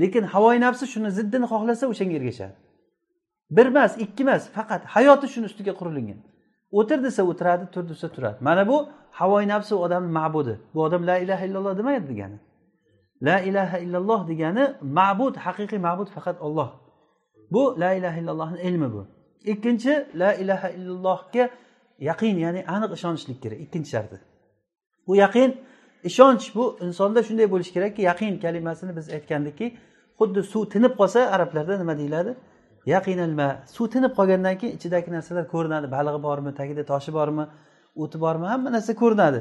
Lekin 0.00 0.24
havoyi 0.32 0.60
nafsi 0.66 0.84
shuni 0.92 1.10
ziddini 1.18 1.46
xohlasa 1.52 1.84
o'shanga 1.92 2.16
ergashadi. 2.20 2.54
Bir 3.56 3.66
emas 3.72 3.92
ikki 4.04 4.22
emas 4.26 4.42
faqat 4.56 4.82
hayoti 4.94 5.26
shuni 5.32 5.46
ustiga 5.50 5.72
qurilingan 5.80 6.20
o'tir 6.78 6.98
desa 7.06 7.22
o'tiradi 7.30 7.64
tur 7.74 7.84
desa 7.90 8.08
turadi. 8.14 8.38
Mana 8.40 8.62
bu 8.70 8.76
havoyi 9.18 9.46
nafsi 9.48 9.74
odamni 9.74 10.12
ma'budi. 10.18 10.54
Bu 10.74 10.78
odam 10.86 11.02
la 11.10 11.16
ilaha 11.24 11.44
illalloh 11.48 11.78
demaydi 11.78 12.06
degani. 12.12 12.38
La 13.22 13.36
ilaha 13.48 13.78
illalloh 13.84 14.20
degani 14.30 14.64
ma'bud 14.98 15.34
haqiqiy 15.44 15.80
ma'bud 15.86 16.08
faqat 16.16 16.36
olloh 16.46 16.68
bu 17.50 17.62
la 17.80 17.90
ilaha 17.98 18.16
illallohni 18.20 18.60
ilmi 18.68 18.92
bu. 18.92 19.02
Ikkinchi 19.52 20.06
la 20.14 20.30
ilaha 20.34 20.68
illallohga 20.70 21.44
yaqin 21.98 22.36
ya'ni 22.38 22.64
aniq 22.74 22.92
ishonishlik 22.92 23.42
kerak 23.42 23.60
ikkinchi 23.60 23.90
sharti. 23.90 24.16
Bu 25.06 25.16
yaqin 25.16 25.56
ishonch 26.04 26.54
bu 26.54 26.78
insonda 26.80 27.22
shunday 27.22 27.50
bo'lishi 27.50 27.72
kerakki 27.72 28.02
yaqin 28.02 28.40
kalimasini 28.40 28.96
biz 28.96 29.06
aytgandikki 29.16 29.66
xuddi 30.18 30.42
suv 30.42 30.62
tinib 30.74 30.92
qolsa 31.00 31.20
arablarda 31.34 31.78
nima 31.78 31.98
deyiladi? 31.98 32.36
Yaqinalma 32.86 33.48
suv 33.66 33.86
tinib 33.94 34.12
qolgandan 34.18 34.58
keyin 34.58 34.76
ichidagi 34.78 35.10
narsalar 35.16 35.44
ko'rinadi. 35.54 35.86
Balig'i 35.96 36.22
bormi 36.22 36.54
tagida 36.54 36.82
toshi 36.92 37.12
bormi 37.18 37.44
o'ti 38.02 38.20
bormi 38.20 38.46
hamma 38.52 38.72
narsa 38.76 38.92
ko'rinadi. 39.02 39.40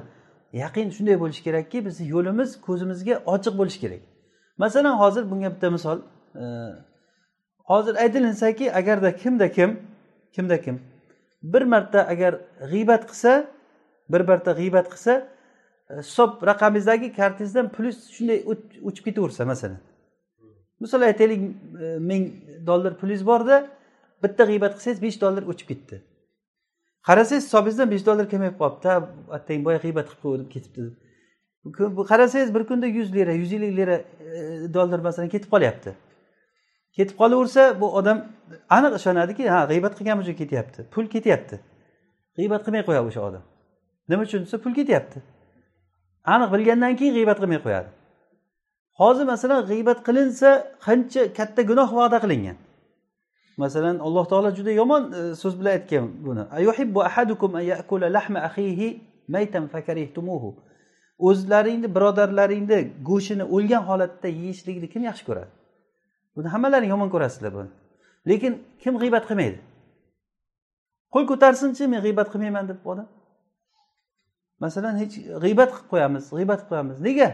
Yaqin 0.64 0.90
shunday 0.98 1.20
bo'lishi 1.24 1.44
kerakki 1.48 1.86
bizni 1.86 2.06
yo'limiz 2.16 2.50
ko'zimizga 2.68 3.16
ochiq 3.34 3.54
bo'lishi 3.60 3.80
kerak. 3.84 4.02
Masalan 4.58 4.96
hozir 5.02 5.24
bunga 5.32 5.50
bitta 5.56 5.70
misol 5.78 5.98
e, 6.42 6.44
hozir 7.72 7.96
aytilinsaki 8.04 8.74
agarda 8.80 9.16
kimda 9.16 9.52
kim 9.52 9.80
kimda 10.36 10.62
kim? 10.62 10.95
Bir 11.54 11.62
marta 11.74 12.08
agar 12.14 12.34
g'iybat 12.72 13.04
qilsa 13.10 13.32
bir 14.14 14.22
marta 14.30 14.52
g'iybat 14.60 14.88
qilsa 14.94 15.14
e, 15.90 15.94
hisob 15.98 16.32
raqamingizdagi 16.50 17.08
kartangizdan 17.20 17.68
plyus 17.76 17.98
shunday 18.16 18.40
o'chib 18.88 19.04
ketaversa 19.08 19.46
masalan. 19.52 19.80
Misol 20.80 21.02
aytaylik 21.10 21.42
e, 21.86 21.98
ming 22.10 22.24
dollar 22.70 22.94
pulingiz 23.00 23.24
borda 23.32 23.58
bitta 24.24 24.44
g'iybat 24.50 24.74
qilsangiz 24.78 25.02
besh 25.06 25.22
dollar 25.22 25.44
o'chib 25.52 25.68
ketdi. 25.72 25.96
Qarasangiz 27.08 27.46
hisobingizdan 27.48 27.92
besh 27.94 28.06
dollar 28.06 28.26
kamayib 28.34 28.58
qolibdi 28.62 28.90
attang 29.38 29.66
boya 29.68 29.80
g'iybat 29.86 30.06
qilib 30.10 30.24
qo'ydim 30.26 30.50
ketibdi. 30.56 30.82
Qarasangiz 32.12 32.50
bir 32.56 32.64
kunda 32.70 32.88
yuz 32.98 33.10
lira 33.16 33.34
yuz 33.42 33.54
ellik 33.58 33.74
lira 33.80 33.96
e, 34.38 34.40
dollar 34.74 35.00
masalan 35.08 35.30
ketib 35.36 35.50
qolyapti. 35.56 35.92
Ketib 36.98 37.16
qolaversa 37.22 37.64
bu 37.82 37.88
odam 38.00 38.18
aniq 38.78 38.94
ishonadiki 39.00 39.44
ha 39.54 39.60
g'iybat 39.72 39.94
qilganim 39.98 40.20
uchun 40.24 40.36
ketyapti 40.42 40.80
pul 40.94 41.06
ketyapti. 41.14 41.56
G'iybat 42.38 42.62
qilmay 42.66 42.84
qo'yadi 42.88 43.08
o'sha 43.12 43.22
odam. 43.30 43.44
Nima 44.10 44.24
uchun 44.28 44.42
desa 44.46 44.58
pul 44.64 44.74
ketyapti. 44.80 45.18
Aniq 46.34 46.50
bilgandan 46.56 46.94
keyin 47.00 47.14
g'iybat 47.18 47.38
qilmay 47.42 47.60
qo'yadi. 47.66 47.90
Hozir 49.02 49.26
masalan 49.34 49.60
g'iybat 49.72 50.00
qilinsa 50.08 50.50
qancha 50.86 51.22
katta 51.38 51.62
gunoh 51.70 51.90
va'da 52.00 52.18
qilingan? 52.24 52.58
Masalan 53.64 54.00
alloh 54.06 54.26
taolo 54.32 54.50
juda 54.58 54.72
yomon 54.82 55.04
e, 55.20 55.22
so'z 55.42 55.54
bilan 55.60 55.74
aytgan 55.78 56.06
buni. 56.26 56.44
O'zlaringni 61.28 61.90
birodarlaringni 61.96 62.80
go'shtini 63.10 63.46
o'lgan 63.56 63.84
holatda 63.90 64.28
yeyishlikni 64.42 64.88
kim 64.94 65.04
yaxshi 65.10 65.24
ko'radi? 65.30 65.52
Buni 66.36 66.48
hammalaring 66.54 66.90
yomon 66.94 67.10
ko'rasizlar 67.14 67.54
buni. 67.58 67.70
Lekin 68.30 68.54
kim 68.84 68.94
g'iybat 69.02 69.24
qilmaydi? 69.30 69.60
Qo'l 71.14 71.26
ko'tarsinchi 71.32 71.84
men 71.94 72.00
g'iybat 72.06 72.28
qilmayman 72.34 72.66
deb 72.72 72.80
odam. 72.92 73.08
Masalan 74.64 74.96
hech 75.02 75.16
g'iybat 75.44 75.70
qilib 75.74 75.88
qo'yamiz 75.92 76.24
g'iybat 76.38 76.60
qilib 76.60 76.72
qo'yamiz. 76.72 76.98
Nega? 77.08 77.30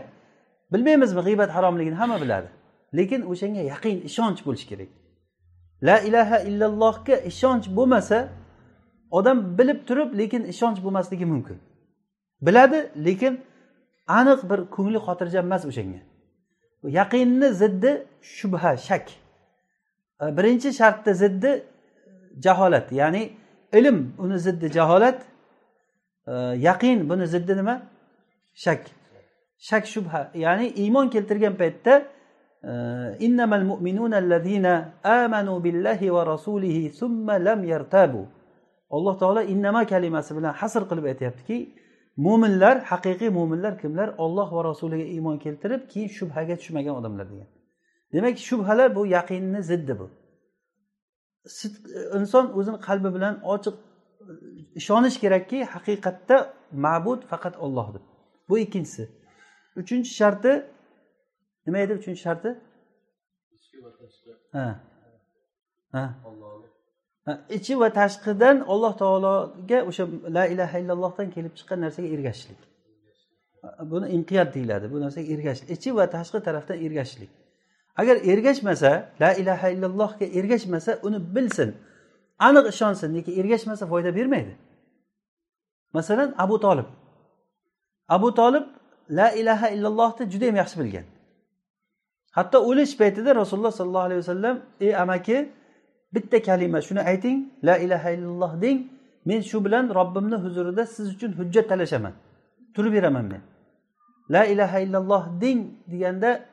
Bilmaymizmi 0.73 1.21
g'iybat 1.27 1.49
haromligini 1.55 1.97
hamma 2.01 2.17
biladi. 2.23 2.49
Lekin 2.97 3.21
o'shanga 3.31 3.61
yaqin 3.71 3.97
ishonch 4.09 4.39
bo'lishi 4.45 4.67
kerak. 4.71 4.89
La 5.87 5.97
ilaha 6.09 6.37
illallohga 6.49 7.15
ishonch 7.31 7.65
bo'lmasa 7.77 8.17
odam 9.17 9.37
bilib 9.57 9.79
turib 9.87 10.09
lekin 10.19 10.43
ishonch 10.53 10.79
bo'lmasligi 10.85 11.25
mumkin. 11.33 11.57
Biladi 12.47 12.79
lekin 13.07 13.33
aniq 14.19 14.39
bir 14.49 14.59
ko'ngli 14.75 14.99
xotirjam 15.07 15.45
emas 15.49 15.63
o'shanga. 15.69 15.99
Yaqinni 16.83 17.49
ziddi 17.53 18.03
shubha 18.21 18.77
shak. 18.77 19.05
E, 20.21 20.37
birinchi 20.37 20.73
shartda 20.73 21.13
ziddi 21.13 21.63
jaholat 22.39 22.91
ya'ni 22.91 23.33
ilm 23.73 24.13
uni 24.19 24.39
ziddi 24.39 24.71
jaholat. 24.71 25.21
E, 26.27 26.31
yaqin 26.67 27.09
buni 27.09 27.27
ziddi 27.27 27.57
nima? 27.57 27.81
Shak. 28.53 28.81
Shak 29.57 29.85
shubha 29.85 30.31
ya'ni 30.35 30.67
iymon 30.67 31.09
keltirgan 31.09 31.55
paytda 31.55 32.03
e, 32.63 32.71
innamal 33.19 33.63
mu'minuna 33.71 34.17
allazina 34.17 34.93
amanu 35.03 35.63
billahi 35.63 36.13
va 36.13 36.25
rasulihi 36.25 36.89
summa 36.89 37.33
lam 37.33 37.63
yartabu. 37.63 38.25
Alloh 38.91 39.17
taolo 39.19 39.41
innama 39.41 39.85
kalimasi 39.85 40.35
bilan 40.37 40.53
hasr 40.53 40.81
qilib 40.89 41.05
aytyaptiki 41.11 41.57
mo'minlar 42.25 42.75
haqiqiy 42.91 43.29
mo'minlar 43.37 43.73
kimlar? 43.81 44.07
Olloh 44.23 44.47
va 44.55 44.61
rasuliga 44.69 45.05
iymon 45.15 45.37
keltirib 45.45 45.81
keyin 45.91 46.09
shubhaga 46.17 46.55
tushmagan 46.61 46.95
odamlar 46.99 47.25
degan. 47.31 47.49
Demak 48.13 48.35
shubhalar 48.49 48.89
bu 48.97 49.01
yaqinni 49.17 49.61
ziddi 49.71 49.93
bu. 49.99 50.07
Inson 52.17 52.45
o'zini 52.59 52.79
qalbi 52.87 53.09
bilan 53.15 53.35
ochiq 53.53 53.75
ishonish 54.79 55.17
kerakki 55.23 55.59
haqiqatda 55.73 56.37
ma'bud 56.85 57.21
faqat 57.31 57.55
olloh 57.65 57.87
deb 57.95 58.03
bu 58.49 58.55
ikkinchisi. 58.65 59.03
Uchinchi 59.81 60.11
sharti 60.19 60.51
nima 61.65 61.77
edi 61.85 61.93
uchinchi 61.99 62.21
sharti? 62.27 62.49
Ha. 64.55 64.67
Ha 65.95 66.03
ichi 67.49 67.79
va 67.79 67.89
tashqidan 67.99 68.57
alloh 68.73 68.93
taologa 69.01 69.79
o'sha 69.89 70.03
la 70.37 70.45
ilaha 70.53 70.79
illallohdan 70.81 71.27
kelib 71.35 71.53
chiqqan 71.57 71.79
narsaga 71.85 72.07
ergashishlik. 72.15 72.61
Buni 73.91 74.07
inqiyat 74.17 74.49
deyiladi 74.55 74.85
bu 74.93 74.97
narsaga 75.03 75.27
ergashish 75.35 75.69
ichi 75.75 75.89
va 75.97 76.05
tashqi 76.15 76.39
tarafdan 76.47 76.77
ergashishlik. 76.85 77.29
Agar 78.01 78.15
ergashmasa 78.31 78.91
la 79.21 79.31
ilaha 79.41 79.67
illallohga 79.75 80.25
ergashmasa 80.39 80.91
uni 81.07 81.19
bilsin 81.35 81.69
aniq 82.47 82.65
ishonsin 82.73 83.09
lekin 83.15 83.33
ergashmasa 83.41 83.83
foyda 83.91 84.15
bermaydi. 84.15 84.53
Masalan 85.93 86.29
abu 86.43 86.55
tolib 86.65 86.87
abu 88.15 88.29
tolib 88.39 88.65
la 89.09 89.27
ilaha 89.41 89.67
illallohni 89.75 90.23
juda 90.31 90.45
yam 90.49 90.55
yaxshi 90.61 90.77
bilgan. 90.81 91.05
Hatto 92.37 92.57
o'lish 92.69 92.93
paytida 93.01 93.31
rasululloh 93.41 93.73
sollallohu 93.79 94.07
alayhi 94.07 94.21
vasallam 94.23 94.55
ey 94.85 94.91
amaki 95.03 95.37
bitta 96.13 96.41
kalima 96.41 96.81
shuni 96.81 97.01
ayting 97.11 97.37
la 97.63 97.75
ilaha 97.77 98.09
illalloh 98.15 98.61
deng 98.61 98.79
men 99.25 99.41
shu 99.41 99.65
bilan 99.65 99.85
robbimni 99.99 100.35
huzurida 100.43 100.85
siz 100.85 101.07
uchun 101.15 101.31
hujjat 101.39 101.69
talashaman 101.69 102.13
turib 102.75 102.93
beraman 102.93 103.25
men. 103.31 103.41
La 104.29 104.45
ilaha 104.45 104.79
illalloh 104.79 105.23
deng 105.41 105.59
deganda 105.91 106.45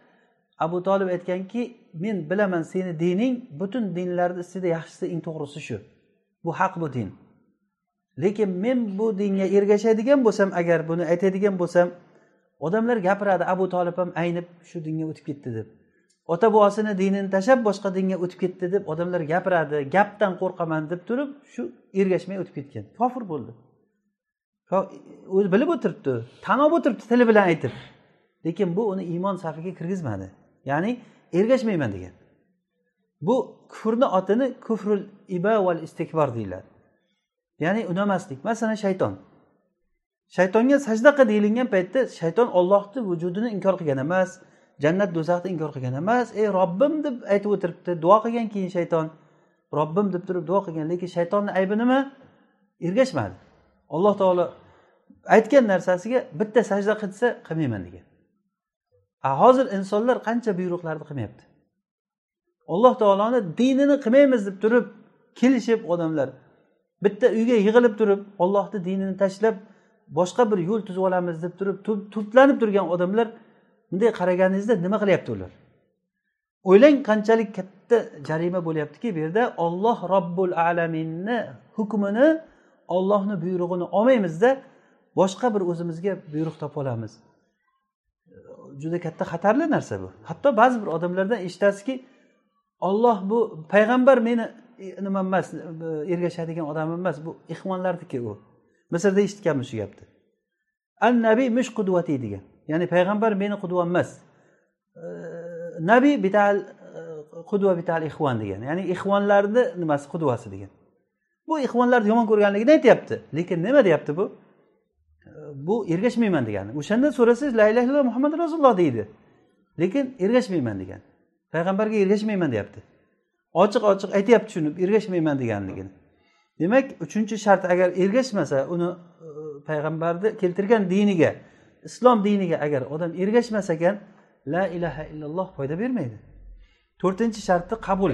abu 0.58 0.82
tolib 0.82 1.08
aytganki 1.08 1.76
men 1.94 2.30
bilaman 2.30 2.62
seni 2.62 3.00
dining 3.00 3.34
butun 3.60 3.84
dinlarni 3.96 4.40
ichida 4.46 4.66
yaxshisi 4.76 5.06
eng 5.12 5.20
to'g'risi 5.26 5.60
shu 5.68 5.78
bu 6.44 6.50
haq 6.60 6.74
bu 6.80 6.92
din. 6.92 7.10
Lekin 8.22 8.50
men 8.64 8.98
bu 8.98 9.06
dinga 9.18 9.46
ergashadigan 9.56 10.20
bo'lsam 10.26 10.48
agar 10.60 10.88
buni 10.88 11.04
aytadigan 11.12 11.54
bo'lsam 11.62 11.88
odamlar 12.66 12.96
gapiradi 13.08 13.44
abu 13.54 13.64
tolib 13.74 13.96
ham 14.00 14.10
aynib 14.22 14.46
shu 14.68 14.78
dinga 14.86 15.04
o'tib 15.10 15.24
ketdi 15.28 15.50
deb. 15.58 15.68
Ota 16.32 16.47
bobosini 16.54 16.92
dinini 16.99 17.30
tashlab 17.35 17.61
boshqa 17.68 17.88
dinga 17.97 18.16
o'tib 18.25 18.38
ketdi 18.42 18.66
deb 18.75 18.82
odamlar 18.92 19.23
gapiradi 19.32 19.78
gapdan 19.97 20.32
qo'rqaman 20.40 20.82
deb 20.92 21.00
turib 21.08 21.30
shu 21.52 21.62
ergashmay 22.00 22.38
o'tib 22.42 22.54
ketgan. 22.58 22.85
Kofir 22.99 23.23
bo'ldi. 23.32 23.52
O'zi 25.37 25.49
bilib 25.54 25.70
o'tiribdi 25.75 26.14
tan 26.44 26.58
olib 26.64 26.75
o'tiribdi 26.78 27.04
tili 27.11 27.25
bilan 27.30 27.44
aytib. 27.52 27.75
Lekin 28.47 28.76
bu 28.76 28.82
uni 28.92 29.04
iymon 29.14 29.37
safiga 29.44 29.73
kirgizmadi. 29.78 30.26
Ya'ni 30.70 30.90
ergashmayman 31.38 31.90
degan. 31.97 32.14
Bu 33.20 33.37
kufrni 33.68 34.06
otini 34.18 34.47
kufrul 34.66 35.02
iba 35.28 35.64
val 35.66 35.82
istikbor 35.87 36.35
deyiladi. 36.35 36.68
Ya'ni 37.64 37.87
unamaslik. 37.92 38.44
Masalan 38.44 38.75
shayton. 38.85 39.14
Shaytonga 40.37 40.78
sajda 40.87 41.11
qil 41.18 41.28
deyilgan 41.32 41.68
paytda 41.75 42.00
shayton 42.20 42.49
ollohni 42.58 43.00
vujudini 43.08 43.49
inkor 43.56 43.75
qilgan 43.80 43.99
emas. 44.06 44.30
Jannat 44.82 45.11
do'zaxni 45.16 45.49
inkor 45.54 45.70
qilgan 45.75 45.94
emas. 46.02 46.28
Ey 46.40 46.47
robbim 46.58 46.94
deb 47.06 47.16
aytib 47.32 47.50
o'tiribdi. 47.56 47.90
Duo 48.04 48.16
qilgan 48.25 48.49
keyin 48.54 48.70
shayton. 48.76 49.06
Robbim 49.78 50.06
deb 50.14 50.23
turib 50.28 50.44
duo 50.50 50.61
qilgan 50.66 50.87
lekin 50.92 51.11
shaytonni 51.16 51.50
aybi 51.58 51.75
nima? 51.82 51.99
Ergashmadi. 52.88 53.35
Alloh 53.94 54.14
taolo 54.20 54.44
aytgan 55.37 55.64
narsasiga 55.73 56.20
bitta 56.40 56.61
sajda 56.70 56.94
qilsa 57.02 57.26
qilmayman 57.49 57.82
degan. 57.87 58.04
A 59.28 59.30
hozir 59.42 59.66
insonlar 59.78 60.16
qancha 60.28 60.50
buyruqlarni 60.61 61.04
qilmayapti? 61.08 61.44
Alloh 62.75 62.94
taoloni 63.02 63.40
dinini 63.61 63.97
qilmaymiz 64.04 64.42
deb 64.49 64.56
turib 64.62 64.87
kelishib 65.40 65.80
odamlar 65.92 66.28
bitta 67.04 67.26
uyga 67.38 67.56
yig'ilib 67.61 67.94
turib 68.00 68.20
ollohni 68.44 68.78
dinini 68.88 69.16
tashlab 69.23 69.56
boshqa 70.18 70.42
bir 70.50 70.58
yo'l 70.68 70.80
tuzib 70.88 71.02
olamiz 71.08 71.37
deb 71.44 71.54
turib 71.58 71.76
to'planib 72.14 72.56
turgan 72.62 72.87
odamlar 72.94 73.26
bunday 73.90 74.11
qaraganingizda 74.21 74.75
nima 74.85 74.99
qilyapti 75.02 75.30
ular? 75.37 75.50
O'ylang 76.71 76.97
qanchalik 77.09 77.50
katta 77.59 77.97
jarima 78.28 78.61
bo'lyaptiki 78.68 79.09
bu 79.14 79.18
yerda 79.25 79.42
olloh 79.64 79.99
robbul 80.14 80.52
alaminni 80.68 81.38
hukmini 81.76 82.28
ollohni 82.97 83.35
buyrug'ini 83.45 83.87
olmaymizda 83.99 84.50
boshqa 85.18 85.47
bir 85.54 85.62
o'zimizga 85.71 86.12
buyruq 86.33 86.57
topib 86.62 86.76
olamiz. 86.83 87.12
Juda 88.83 88.99
katta 89.07 89.25
xatarli 89.33 89.66
narsa 89.75 89.95
bu. 90.02 90.09
Hatto 90.28 90.49
ba'zi 90.61 90.76
bir 90.83 90.88
odamlardan 90.97 91.40
eshitasizki 91.47 91.95
olloh 92.88 93.18
bu 93.30 93.38
payg'ambar 93.73 94.18
meni 94.28 94.45
nimam 95.07 95.26
emas 95.26 95.47
ergashadigan 96.14 96.66
odamim 96.73 96.99
emas 97.02 97.16
bu 97.26 97.30
ixvonlarniki 97.54 98.18
u. 98.21 98.33
Misrda 98.92 99.21
eshitganmiz 99.26 99.66
shu 99.71 99.76
gapni. 99.83 100.04
An 101.07 101.14
nabiy 101.26 101.49
mush 101.57 101.71
qudvati 101.78 102.14
degan. 102.25 102.45
Ya'ni 102.68 102.87
payg'ambar 102.87 103.32
meni 103.42 103.56
qudvam 103.62 103.88
emas. 103.88 104.10
Nabiy 105.80 106.22
bital 106.22 106.56
e, 106.58 107.00
qudva 107.50 107.76
bital 107.78 108.02
ixvon 108.10 108.40
degan. 108.40 108.62
Ya'ni 108.68 108.82
ixvonlarni 108.94 109.62
nimasi 109.80 110.08
qudvasi 110.12 110.50
degan. 110.54 110.70
Bu 111.48 111.60
ixvonlarni 111.66 112.08
yomon 112.08 112.26
ko'rganligini 112.30 112.70
aytyapti. 112.76 113.22
Lekin 113.37 113.62
nima 113.62 113.84
deyapti 113.84 114.16
bu? 114.16 114.25
Bu 115.54 115.87
ergashmayman 115.94 116.46
degani 116.46 116.70
o'shanda 116.78 117.12
so'rasangiz 117.12 117.56
la 117.56 117.68
illaha 117.70 117.84
illalloh 117.87 118.04
muhammad 118.10 118.32
rasululloh 118.38 118.76
deydi. 118.78 119.08
Lekin 119.80 120.16
ergashmayman 120.25 120.80
degan. 120.80 121.00
Payg'ambarga 121.52 121.96
ergashmayman 122.04 122.52
deyapti. 122.52 122.80
Ochiq 123.62 123.82
ochiq 123.92 124.10
aytyapti 124.18 124.50
shuni 124.52 124.68
ergashmayman 124.84 125.38
deganligini. 125.42 125.90
Demak 126.60 126.87
uchinchi 127.04 127.38
shart 127.38 127.64
agar 127.64 127.88
ergashmasa 128.02 128.66
uni 128.75 128.88
e, 128.90 129.28
payg'ambarni 129.68 130.37
keltirgan 130.37 130.90
diniga 130.90 131.34
islom 131.88 132.25
diniga 132.25 132.56
agar 132.66 132.82
odam 132.94 133.11
ergashmas 133.23 133.70
ekan 133.70 133.94
la 134.47 134.66
ilaha 134.76 135.02
illalloh 135.12 135.47
foyda 135.56 135.78
bermaydi. 135.78 136.16
To'rtinchi 137.00 137.40
sharti 137.49 137.75
qabul. 137.88 138.12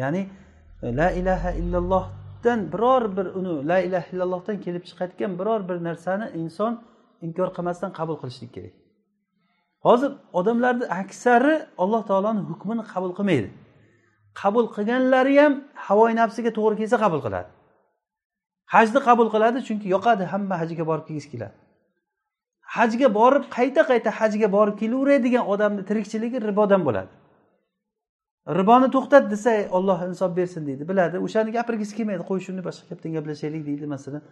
Ya'ni 0.00 0.22
la 0.82 1.08
ilaha 1.20 1.50
illallohdan 1.60 2.60
biror 2.72 3.16
bir 3.16 3.26
uni 3.38 3.68
la 3.70 3.78
ilaha 3.86 4.06
illallohdan 4.12 4.56
kelib 4.64 4.82
chiqayotgan 4.88 5.32
biror 5.40 5.60
bir 5.68 5.76
narsani 5.88 6.26
inson 6.40 6.72
inkor 7.26 7.48
qilmasdan 7.56 7.90
qabul 7.98 8.16
qilishlik 8.22 8.50
kerak. 8.56 8.74
Hozir 9.86 10.10
odamlarni 10.32 10.86
aksari 11.02 11.54
alloh 11.82 12.02
taoloni 12.10 12.42
hukmini 12.50 12.84
qabul 12.92 13.12
qilmaydi. 13.18 13.48
Qabul 14.40 14.66
qilganlari 14.74 15.34
ham 15.42 15.52
havoyi 15.86 16.14
nafsiga 16.22 16.50
to'g'ri 16.58 16.76
kelsa 16.80 16.96
qabul 17.04 17.20
qiladi. 17.26 17.50
Hajni 18.74 19.00
qabul 19.08 19.28
qiladi 19.34 19.58
chunki 19.68 19.86
yoqadi 19.94 20.24
hamma 20.32 20.54
hajga 20.62 20.84
borib 20.90 21.04
kelgisi 21.08 21.28
keladi. 21.34 21.56
Hajga 22.76 23.08
borib 23.18 23.44
qayta 23.56 23.82
qayta 23.90 24.10
hajga 24.20 24.48
borib 24.56 24.76
kelaveradigan 24.82 25.44
odamni 25.52 25.82
tirikchiligi 25.88 26.38
ribodan 26.48 26.82
bo'ladi. 26.88 27.12
Riboni 28.58 28.88
to'xtat 28.94 29.30
desa 29.30 29.52
olloh 29.76 29.98
insof 30.08 30.30
bersin 30.36 30.66
deydi. 30.68 30.82
Biladi 30.90 31.16
o'shani 31.26 31.50
gapirgisi 31.58 31.92
kelmaydi. 31.98 32.22
Qo'y 32.30 32.40
shuni 32.46 32.62
boshqa 32.68 32.84
gapdan 32.90 33.12
gaplashaylik 33.16 33.62
deydi 33.68 33.86
masalan 33.94 34.22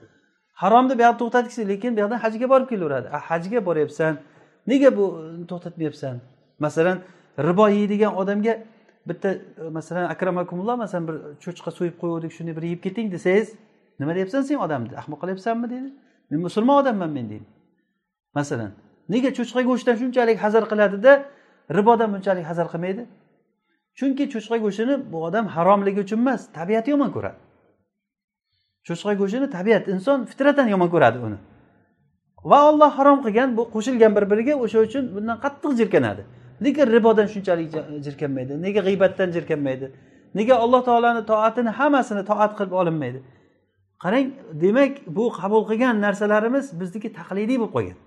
haromni 0.62 0.94
buyoqda 0.98 1.18
to'xtatgisi 1.22 1.68
lekin 1.72 1.90
bu 1.96 2.00
yoqdan 2.02 2.18
hajga 2.24 2.46
borib 2.52 2.68
kelaveradi. 2.72 3.08
Ah, 3.16 3.22
hajga 3.30 3.60
boryapsan. 3.68 4.12
Nega 4.70 4.90
bu 4.98 5.04
to'xtatmayapsan 5.50 6.14
masalan 6.66 6.98
ribo 7.48 7.66
yeydigan 7.76 8.12
odamga 8.22 8.54
bitta 9.08 9.28
masalan 9.78 10.04
akramakumulloh 10.14 10.76
masalan 10.84 11.04
bir 11.08 11.16
cho'chqa 11.44 11.70
so'yib 11.78 11.96
qo'ygandik 12.02 12.32
shuni 12.38 12.52
bir 12.56 12.64
yeb 12.72 12.80
keting 12.86 13.06
desangiz 13.14 13.48
nima 14.00 14.12
deyapsan 14.16 14.42
sen 14.48 14.58
odamni? 14.66 14.92
Ahmoq 15.02 15.18
qilyapsanmi? 15.22 15.66
deydi. 15.72 15.88
Men 16.30 16.40
musulmon 16.46 16.76
odamman 16.82 17.10
men 17.16 17.26
deydi. 17.30 17.46
Masalan 18.38 18.72
nega 19.12 19.30
cho'chqa 19.38 19.60
go'shtdan 19.68 19.96
shunchalik 20.00 20.38
hazar 20.44 20.64
qiladida 20.70 21.12
ribodan 21.78 22.08
bunchalik 22.14 22.44
hazar 22.50 22.66
qilmaydi? 22.72 23.02
Chunki 23.98 24.24
cho'chqa 24.32 24.56
go'shtini 24.64 24.94
bu 25.12 25.18
odam 25.28 25.46
haromligi 25.54 26.00
uchun 26.06 26.18
emas 26.24 26.40
tabiati 26.58 26.88
yomon 26.94 27.10
ko'radi. 27.16 27.38
Cho'chqa 28.86 29.12
go'shtini 29.20 29.48
tabiat 29.56 29.84
inson 29.94 30.18
fitratan 30.30 30.66
yomon 30.74 30.88
ko'radi 30.94 31.18
uni. 31.26 31.38
Va 32.50 32.58
olloh 32.70 32.90
harom 32.98 33.18
qilgan 33.24 33.48
bu 33.56 33.62
qo'shilgan 33.74 34.12
bir 34.16 34.24
biriga 34.30 34.54
o'sha 34.64 34.78
uchun 34.86 35.04
bundan 35.14 35.36
qattiq 35.44 35.72
jirkanadi. 35.80 36.22
Nega 36.64 36.82
ribodan 36.96 37.26
shunchalik 37.32 37.68
jirkanmaydi? 38.06 38.52
Nega 38.64 38.80
g'iybatdan 38.86 39.28
jirkanmaydi? 39.36 39.86
Nega 40.38 40.54
alloh 40.64 40.80
taoloni 40.88 41.22
toatini 41.30 41.70
hammasini 41.78 42.22
toat 42.30 42.52
qilib 42.58 42.72
olinmaydi? 42.80 43.20
Qarang 44.04 44.26
demak 44.62 44.92
bu 45.16 45.24
qabul 45.40 45.62
qilgan 45.70 45.94
narsalarimiz 46.04 46.66
bizniki 46.80 47.08
taqlidiy 47.18 47.58
bo'lib 47.62 47.72
qolgan. 47.76 47.98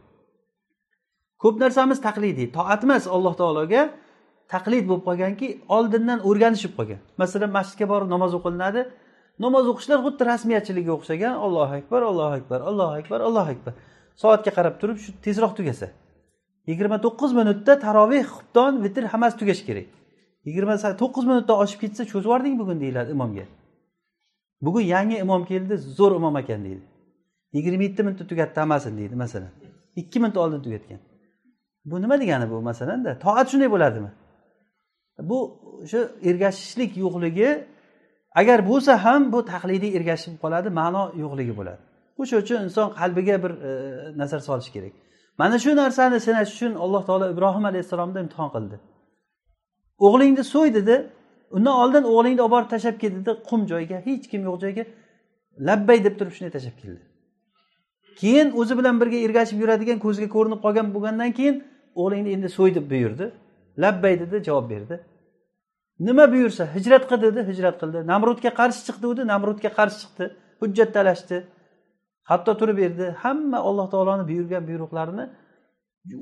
Ko'p 1.44 1.56
narsamiz 1.64 2.00
taqlidiy 2.08 2.48
toat 2.58 2.82
emas 2.88 3.04
alloh 3.16 3.34
taologa 3.42 3.82
taqlid 4.54 4.86
bo'lib 4.90 5.04
qolganki 5.10 5.48
oldindan 5.78 6.20
o'rganishib 6.30 6.74
qolgan. 6.78 7.00
Masalan 7.22 7.52
masjidga 7.58 7.86
borib 7.94 8.10
namoz 8.16 8.32
o'qilinadi. 8.40 8.82
Namoz 9.46 9.66
o'qishlar 9.72 10.00
xuddi 10.06 10.24
rasmiyatchilikka 10.32 10.92
o'xshagan 10.98 11.36
ollohu 11.46 11.74
akbar 11.82 12.02
allohu 12.12 12.34
akbar 12.40 12.60
allohu 12.70 12.94
akbar 13.02 13.20
allohu 13.28 13.50
akbar. 13.56 13.74
Soatga 14.22 14.52
qarab 14.58 14.76
turib 14.82 14.98
shu 15.04 15.10
tezroq 15.26 15.54
tugasa 15.60 15.88
yigirma 16.70 16.98
to'qqiz 17.06 17.32
minutda 17.40 17.74
taroveh 17.86 18.26
xubton 18.36 18.74
vitr 18.84 19.04
hammasi 19.14 19.36
tugashi 19.42 19.64
kerak. 19.70 19.88
Yigirma 20.48 20.76
to'qqiz 21.02 21.26
minutdan 21.32 21.56
oshib 21.64 21.80
ketsa 21.84 22.04
cho'zib 22.12 22.28
yubording 22.28 22.56
bugun 22.62 22.78
deyiladi 22.84 23.12
imomga. 23.18 23.46
Bugun 24.66 24.86
yangi 24.96 25.18
imom 25.26 25.44
keldi 25.52 25.76
zo'r 25.98 26.14
imom 26.20 26.36
ekan 26.42 26.62
deydi. 26.68 26.84
Yigirma 27.56 27.84
yetti 27.88 28.02
minutda 28.06 28.26
tugatdi 28.32 28.58
hammasini 28.64 28.96
deydi 29.02 29.16
masalan. 29.24 29.52
Ikki 30.02 30.18
minut 30.24 30.38
oldin 30.44 30.62
tugatgan. 30.66 31.00
Bu 31.86 32.02
nima 32.02 32.22
degani 32.22 32.50
bu 32.52 32.62
masalanda 32.62 33.20
toat 33.20 33.48
shunday 33.52 33.72
bo'ladimi? 33.72 34.12
Bu 35.20 35.38
o'sha 35.84 36.00
ergashishlik 36.30 36.92
yo'qligi 37.04 37.50
agar 38.36 38.60
bo'lsa 38.70 38.94
ham 39.06 39.32
bu 39.34 39.40
taqlidiy 39.46 39.92
ergashib 39.98 40.34
qoladi 40.44 40.70
ma'no 40.80 41.04
yo'qligi 41.24 41.54
bo'ladi. 41.60 41.82
O'sha 42.22 42.36
uchun 42.44 42.60
inson 42.68 42.88
qalbiga 43.00 43.36
bir 43.44 43.52
e, 43.70 43.72
nazar 44.22 44.40
solish 44.40 44.70
kerak. 44.76 44.94
Mana 45.38 45.60
shu 45.64 45.72
narsani 45.76 46.20
sinash 46.28 46.52
uchun 46.56 46.74
alloh 46.84 47.02
taolo 47.08 47.26
ibrohim 47.34 47.66
alayhissalomni 47.72 48.20
imtihon 48.26 48.50
qildi. 48.56 48.76
O'g'lingni 50.06 50.44
so'y 50.54 50.70
dedi 50.78 50.96
undan 51.56 51.76
oldin 51.84 52.04
o'g'lingni 52.14 52.42
olib 52.46 52.54
borib 52.56 52.70
tashlab 52.74 52.98
kel 53.02 53.12
dedi 53.20 53.32
qum 53.50 53.62
joyga 53.72 53.98
hech 54.08 54.26
kim 54.32 54.42
yo'q 54.48 54.58
joyga 54.64 54.84
labbay 55.68 55.98
deb 56.06 56.14
turib 56.20 56.34
shunday 56.36 56.52
tashlab 56.58 56.76
keldi. 56.82 57.02
Keyin 58.22 58.48
o'zi 58.60 58.74
bilan 58.80 58.96
birga 59.02 59.18
ergashib 59.28 59.58
yuradigan 59.64 59.98
ko'zga 60.06 60.28
ko'rinib 60.36 60.60
qolgan 60.66 60.88
bo'lgandan 60.96 61.32
keyin 61.38 61.56
o'g'lingni 62.02 62.30
endi 62.36 62.50
so'y 62.58 62.72
deb 62.78 62.86
buyurdi. 62.94 63.26
Labbay 63.84 64.14
dedi 64.24 64.44
javob 64.48 64.70
berdi. 64.74 64.96
Nima 66.08 66.26
buyursa 66.34 66.64
hijrat 66.76 67.04
qil 67.10 67.20
dedi 67.28 67.40
hijrat 67.50 67.76
qildi. 67.82 68.00
Namrudga 68.12 68.52
qarshi 68.60 68.82
chiq 68.88 68.98
degdi 69.04 69.22
namrudga 69.34 69.70
qarshi 69.80 69.98
chiqdi. 70.04 70.26
Hujjat 70.62 70.90
talashdi. 70.98 71.38
Hatto 72.30 72.52
turib 72.60 72.78
berdi 72.84 73.06
hamma 73.24 73.60
alloh 73.70 73.88
taoloni 73.94 74.24
buyurgan 74.32 74.64
buyruqlarini 74.70 75.26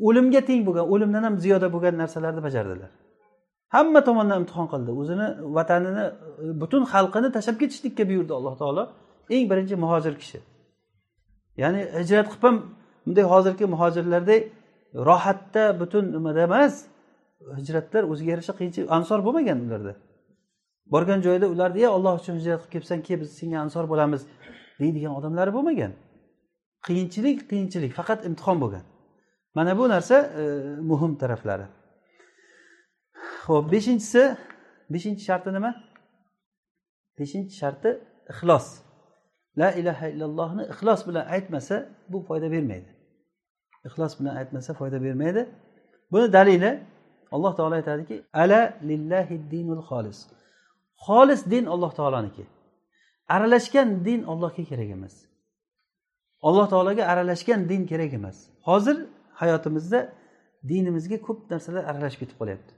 o'limga 0.07 0.41
teng 0.49 0.61
bo'lgan 0.67 0.85
o'limdan 0.93 1.23
ham 1.27 1.35
ziyoda 1.43 1.67
bo'lgan 1.75 1.95
narsalarni 2.01 2.41
bajardilar. 2.47 2.91
Hamma 3.75 3.99
tomondan 4.07 4.37
imtihon 4.41 4.67
qildi. 4.73 4.91
O'zini 5.01 5.27
vatanini 5.57 6.05
butun 6.61 6.83
xalqini 6.93 7.29
tashlab 7.35 7.57
ketishlikka 7.61 8.03
buyurdi 8.09 8.33
alloh 8.39 8.55
taolo. 8.61 8.83
Eng 9.35 9.45
birinchi 9.51 9.75
muhojir 9.83 10.13
kishi. 10.21 10.39
Ya'ni 11.61 11.81
hijrat 11.99 12.27
qilib 12.31 12.43
ham 12.47 12.55
bunday 13.05 13.25
hozirgi 13.33 13.65
muhojirlardek 13.73 14.41
rohatda 14.95 15.79
butun 15.79 16.11
nimada 16.15 16.41
emas 16.49 16.85
hijratlar 17.57 18.03
o'ziga 18.11 18.31
yarasha 18.33 18.53
qiyinchilik 18.59 18.91
ansor 18.97 19.19
bo'lmagan 19.25 19.59
ularda. 19.65 19.93
Borgan 20.93 21.19
joyda 21.27 21.47
ularni 21.53 21.79
ey 21.79 21.87
olloh 21.87 22.13
uchun 22.21 22.35
hijrat 22.39 22.59
qilib 22.59 22.71
kelibsan 22.73 22.99
kel 23.07 23.19
biz 23.21 23.29
senga 23.39 23.59
ansor 23.65 23.85
bo'lamiz 23.91 24.21
deydigan 24.79 25.13
odamlari 25.19 25.51
bo'lmagan. 25.57 25.91
Qiyinchilik 26.87 27.39
qiyinchilik 27.49 27.91
faqat 27.99 28.19
imtihon 28.29 28.57
bo'lgan. 28.63 28.85
Mana 29.57 29.77
bu 29.79 29.89
narsa 29.89 30.17
e, 30.41 30.43
muhim 30.89 31.13
taraflari. 31.21 31.67
Ho'p 33.47 33.65
beshinchisi 33.73 34.23
beshinchi 34.93 35.23
sharti 35.29 35.49
nima? 35.57 35.71
Beshinchi 37.19 37.55
sharti 37.61 37.89
ixlos. 38.33 38.67
La 39.59 39.69
ilaha 39.79 40.05
illallohni 40.13 40.63
ixlos 40.73 41.01
bilan 41.07 41.25
aytmasa 41.35 41.75
bu 42.11 42.17
foyda 42.27 42.51
bermaydi. 42.51 43.00
Ixlos 43.87 44.13
bilan 44.19 44.35
aytmasa 44.41 44.71
foyda 44.79 44.97
bermaydi. 45.05 45.41
Buni 46.11 46.33
dalili 46.33 46.71
alloh 47.35 47.53
taolo 47.57 47.75
aytadiki 47.79 48.15
ala 48.33 48.61
lillahi 48.89 49.35
dinul 49.51 49.83
xolis. 49.89 50.19
Xolis 51.05 51.41
din 51.53 51.65
alloh 51.73 51.91
taoloniki. 51.99 52.45
Aralashgan 53.35 53.89
din 54.05 54.23
ollohga 54.31 54.63
kerak 54.69 54.89
emas. 54.97 55.15
Alloh 56.47 56.67
taologa 56.73 57.03
aralashgan 57.11 57.69
din 57.69 57.81
kerak 57.91 58.13
emas. 58.19 58.37
Hozir 58.67 58.97
hayotimizda 59.41 59.99
dinimizga 60.69 61.17
ko'p 61.27 61.39
narsalar 61.51 61.83
aralashib 61.89 62.19
ketib 62.21 62.37
qolyapti. 62.41 62.73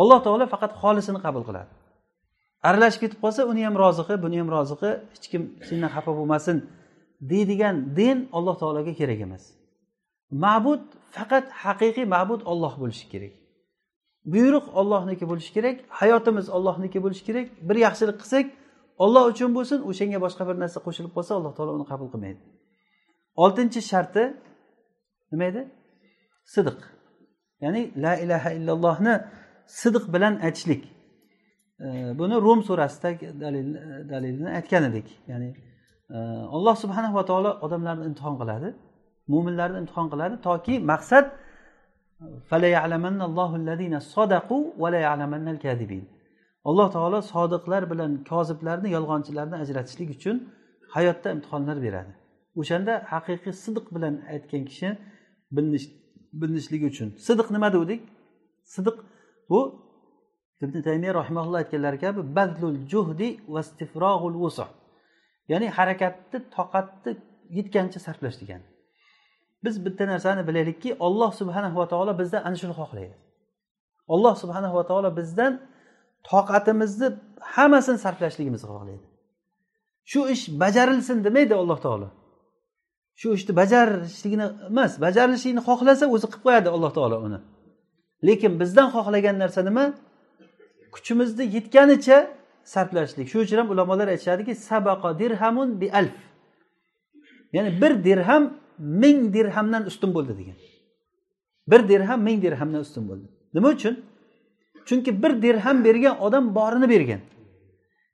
Alloh 0.00 0.18
taolo 0.26 0.44
faqat 0.54 0.72
xolisini 0.82 1.20
qabul 1.26 1.44
qiladi. 1.48 1.70
Aralashib 2.68 3.00
ketib 3.04 3.18
qolsa 3.24 3.42
uni 3.50 3.62
ham 3.66 3.74
rozig'i 3.84 4.14
buni 4.24 4.36
ham 4.42 4.48
rozig'i 4.56 4.90
hech 5.12 5.26
kim 5.32 5.42
sendan 5.68 5.90
xafa 5.96 6.10
bo'lmasin 6.18 6.56
deydigan 7.32 7.76
din 7.98 8.16
alloh 8.36 8.54
taologa 8.62 8.92
kerak 9.00 9.20
emas. 9.26 9.44
Ma'bud 10.44 10.82
faqat 11.16 11.46
haqiqiy 11.64 12.06
ma'bud 12.14 12.40
olloh 12.52 12.74
bo'lishi 12.82 13.06
kerak. 13.12 13.32
Buyruq 14.32 14.66
ollohniki 14.80 15.24
bo'lishi 15.30 15.52
kerak 15.56 15.76
hayotimiz 16.00 16.46
ollohniki 16.56 16.98
bo'lishi 17.04 17.24
kerak. 17.28 17.46
Bir 17.68 17.76
yaxshilik 17.86 18.16
qilsak 18.22 18.46
olloh 19.04 19.24
uchun 19.32 19.50
bo'lsin 19.56 19.78
o'shanga 19.90 20.18
boshqa 20.24 20.42
bir 20.48 20.56
narsa 20.62 20.78
qo'shilib 20.86 21.12
qolsa 21.16 21.32
alloh 21.38 21.52
taolo 21.56 21.72
uni 21.78 21.86
qabul 21.92 22.08
qilmaydi. 22.12 22.40
Oltinchi 23.44 23.80
sharti 23.90 24.22
nima 25.32 25.44
edi? 25.50 25.62
Sidiq. 26.54 26.78
Ya'ni 27.64 27.82
la 28.04 28.12
ilaha 28.24 28.50
illallohni 28.58 29.14
sidiq 29.80 30.04
bilan 30.14 30.34
aytishlik. 30.46 30.82
Buni 32.20 32.36
rum 32.46 32.60
surasida 32.68 33.10
dalilini 34.12 34.50
aytgan 34.58 34.82
edik. 34.90 35.08
Ya'ni 35.30 35.48
e, 36.16 36.18
alloh 36.56 36.76
subhanahu 36.82 37.14
va 37.18 37.24
taolo 37.30 37.50
odamlarni 37.66 38.04
imtihon 38.10 38.34
qiladi. 38.40 38.68
Mo'minlarni 39.32 39.78
imtihon 39.82 40.06
qiladi 40.12 40.36
toki 40.48 40.74
maqsad 40.92 41.26
alloh 46.68 46.88
taolo 46.96 47.18
sodiqlar 47.34 47.82
bilan 47.92 48.12
koziblarni 48.30 48.88
yolg'onchilarni 48.96 49.56
ajratishlik 49.62 50.08
uchun 50.16 50.36
hayotda 50.94 51.28
imtihonlar 51.36 51.76
beradi. 51.86 52.12
O'shanda 52.60 52.94
haqiqiy 53.12 53.52
sidiq 53.64 53.86
bilan 53.94 54.14
aytgan 54.34 54.62
kishi 54.70 54.88
bilinishligi 56.40 56.86
uchun. 56.92 57.08
Sidiq 57.26 57.48
nima 57.54 57.68
degandik 57.74 58.02
sidiq 58.74 58.96
bu 59.50 59.60
ibn 60.64 60.76
taymiya 60.86 61.12
rahimaulloh 61.20 61.58
aytganlari 61.62 61.98
kabi 62.04 62.20
badlul 62.36 62.78
juhdi 62.92 63.28
vastifrog'ul 63.54 64.36
ya'ni 65.52 65.68
harakatni 65.78 66.38
toqatni 66.56 67.10
yetgancha 67.58 67.98
sarflash 68.06 68.38
degani. 68.42 68.66
Biz 69.64 69.84
bitta 69.84 70.06
narsani 70.06 70.48
bilaylikki 70.48 70.96
olloh 71.06 71.32
subhanahu 71.32 71.76
va 71.80 71.88
taolo 71.88 72.18
bizdan 72.18 72.42
ana 72.44 72.56
shuni 72.56 72.74
xohlaydi. 72.80 73.14
Alloh 74.08 74.34
subhanahu 74.42 74.74
va 74.78 74.86
taolo 74.86 75.16
bizdan 75.16 75.52
toqatimizni 76.30 77.08
hammasini 77.54 77.98
sarflashligimizni 78.04 78.68
xohlaydi. 78.72 79.06
Shu 80.10 80.20
ish 80.34 80.44
bajarilsin 80.62 81.24
demaydi 81.24 81.54
alloh 81.54 81.78
taolo. 81.86 82.08
Shu 83.20 83.28
ishni 83.38 83.52
bajarishligini 83.60 84.46
emas 84.70 84.92
bajarilishligini 85.04 85.62
xohlasa 85.68 86.04
o'zi 86.14 86.26
qilib 86.32 86.42
qo'yadi 86.46 86.68
alloh 86.76 86.92
taolo 86.98 87.16
uni. 87.26 87.38
Lekin 88.28 88.52
bizdan 88.60 88.88
xohlagan 88.94 89.36
narsa 89.42 89.60
nima? 89.68 89.84
Kuchimizni 90.94 91.44
yetganicha 91.56 92.18
sarflashlik. 92.74 93.26
Shuning 93.30 93.46
uchun 93.46 93.58
ham 93.60 93.68
ulamolar 93.74 94.08
aytishadiki 94.14 94.52
sabaqa 94.68 95.08
dirhamun 95.20 95.68
bi 95.80 95.86
alf. 96.00 96.18
Ya'ni 97.56 97.70
bir 97.82 97.92
dirham 98.06 98.44
ming 98.80 99.34
dirhamdan 99.34 99.86
ustun 99.86 100.14
bo'ldi 100.14 100.38
degan. 100.38 100.54
Bir 101.68 101.88
dirham 101.88 102.20
ming 102.22 102.42
dirhamdan 102.42 102.80
ustun 102.80 103.08
bo'ldi. 103.08 103.26
Nima 103.54 103.68
uchun? 103.68 104.04
Chunki 104.86 105.22
bir 105.22 105.42
dirham 105.42 105.84
bergan 105.84 106.20
odam 106.20 106.54
borini 106.54 106.88
bergan. 106.88 107.20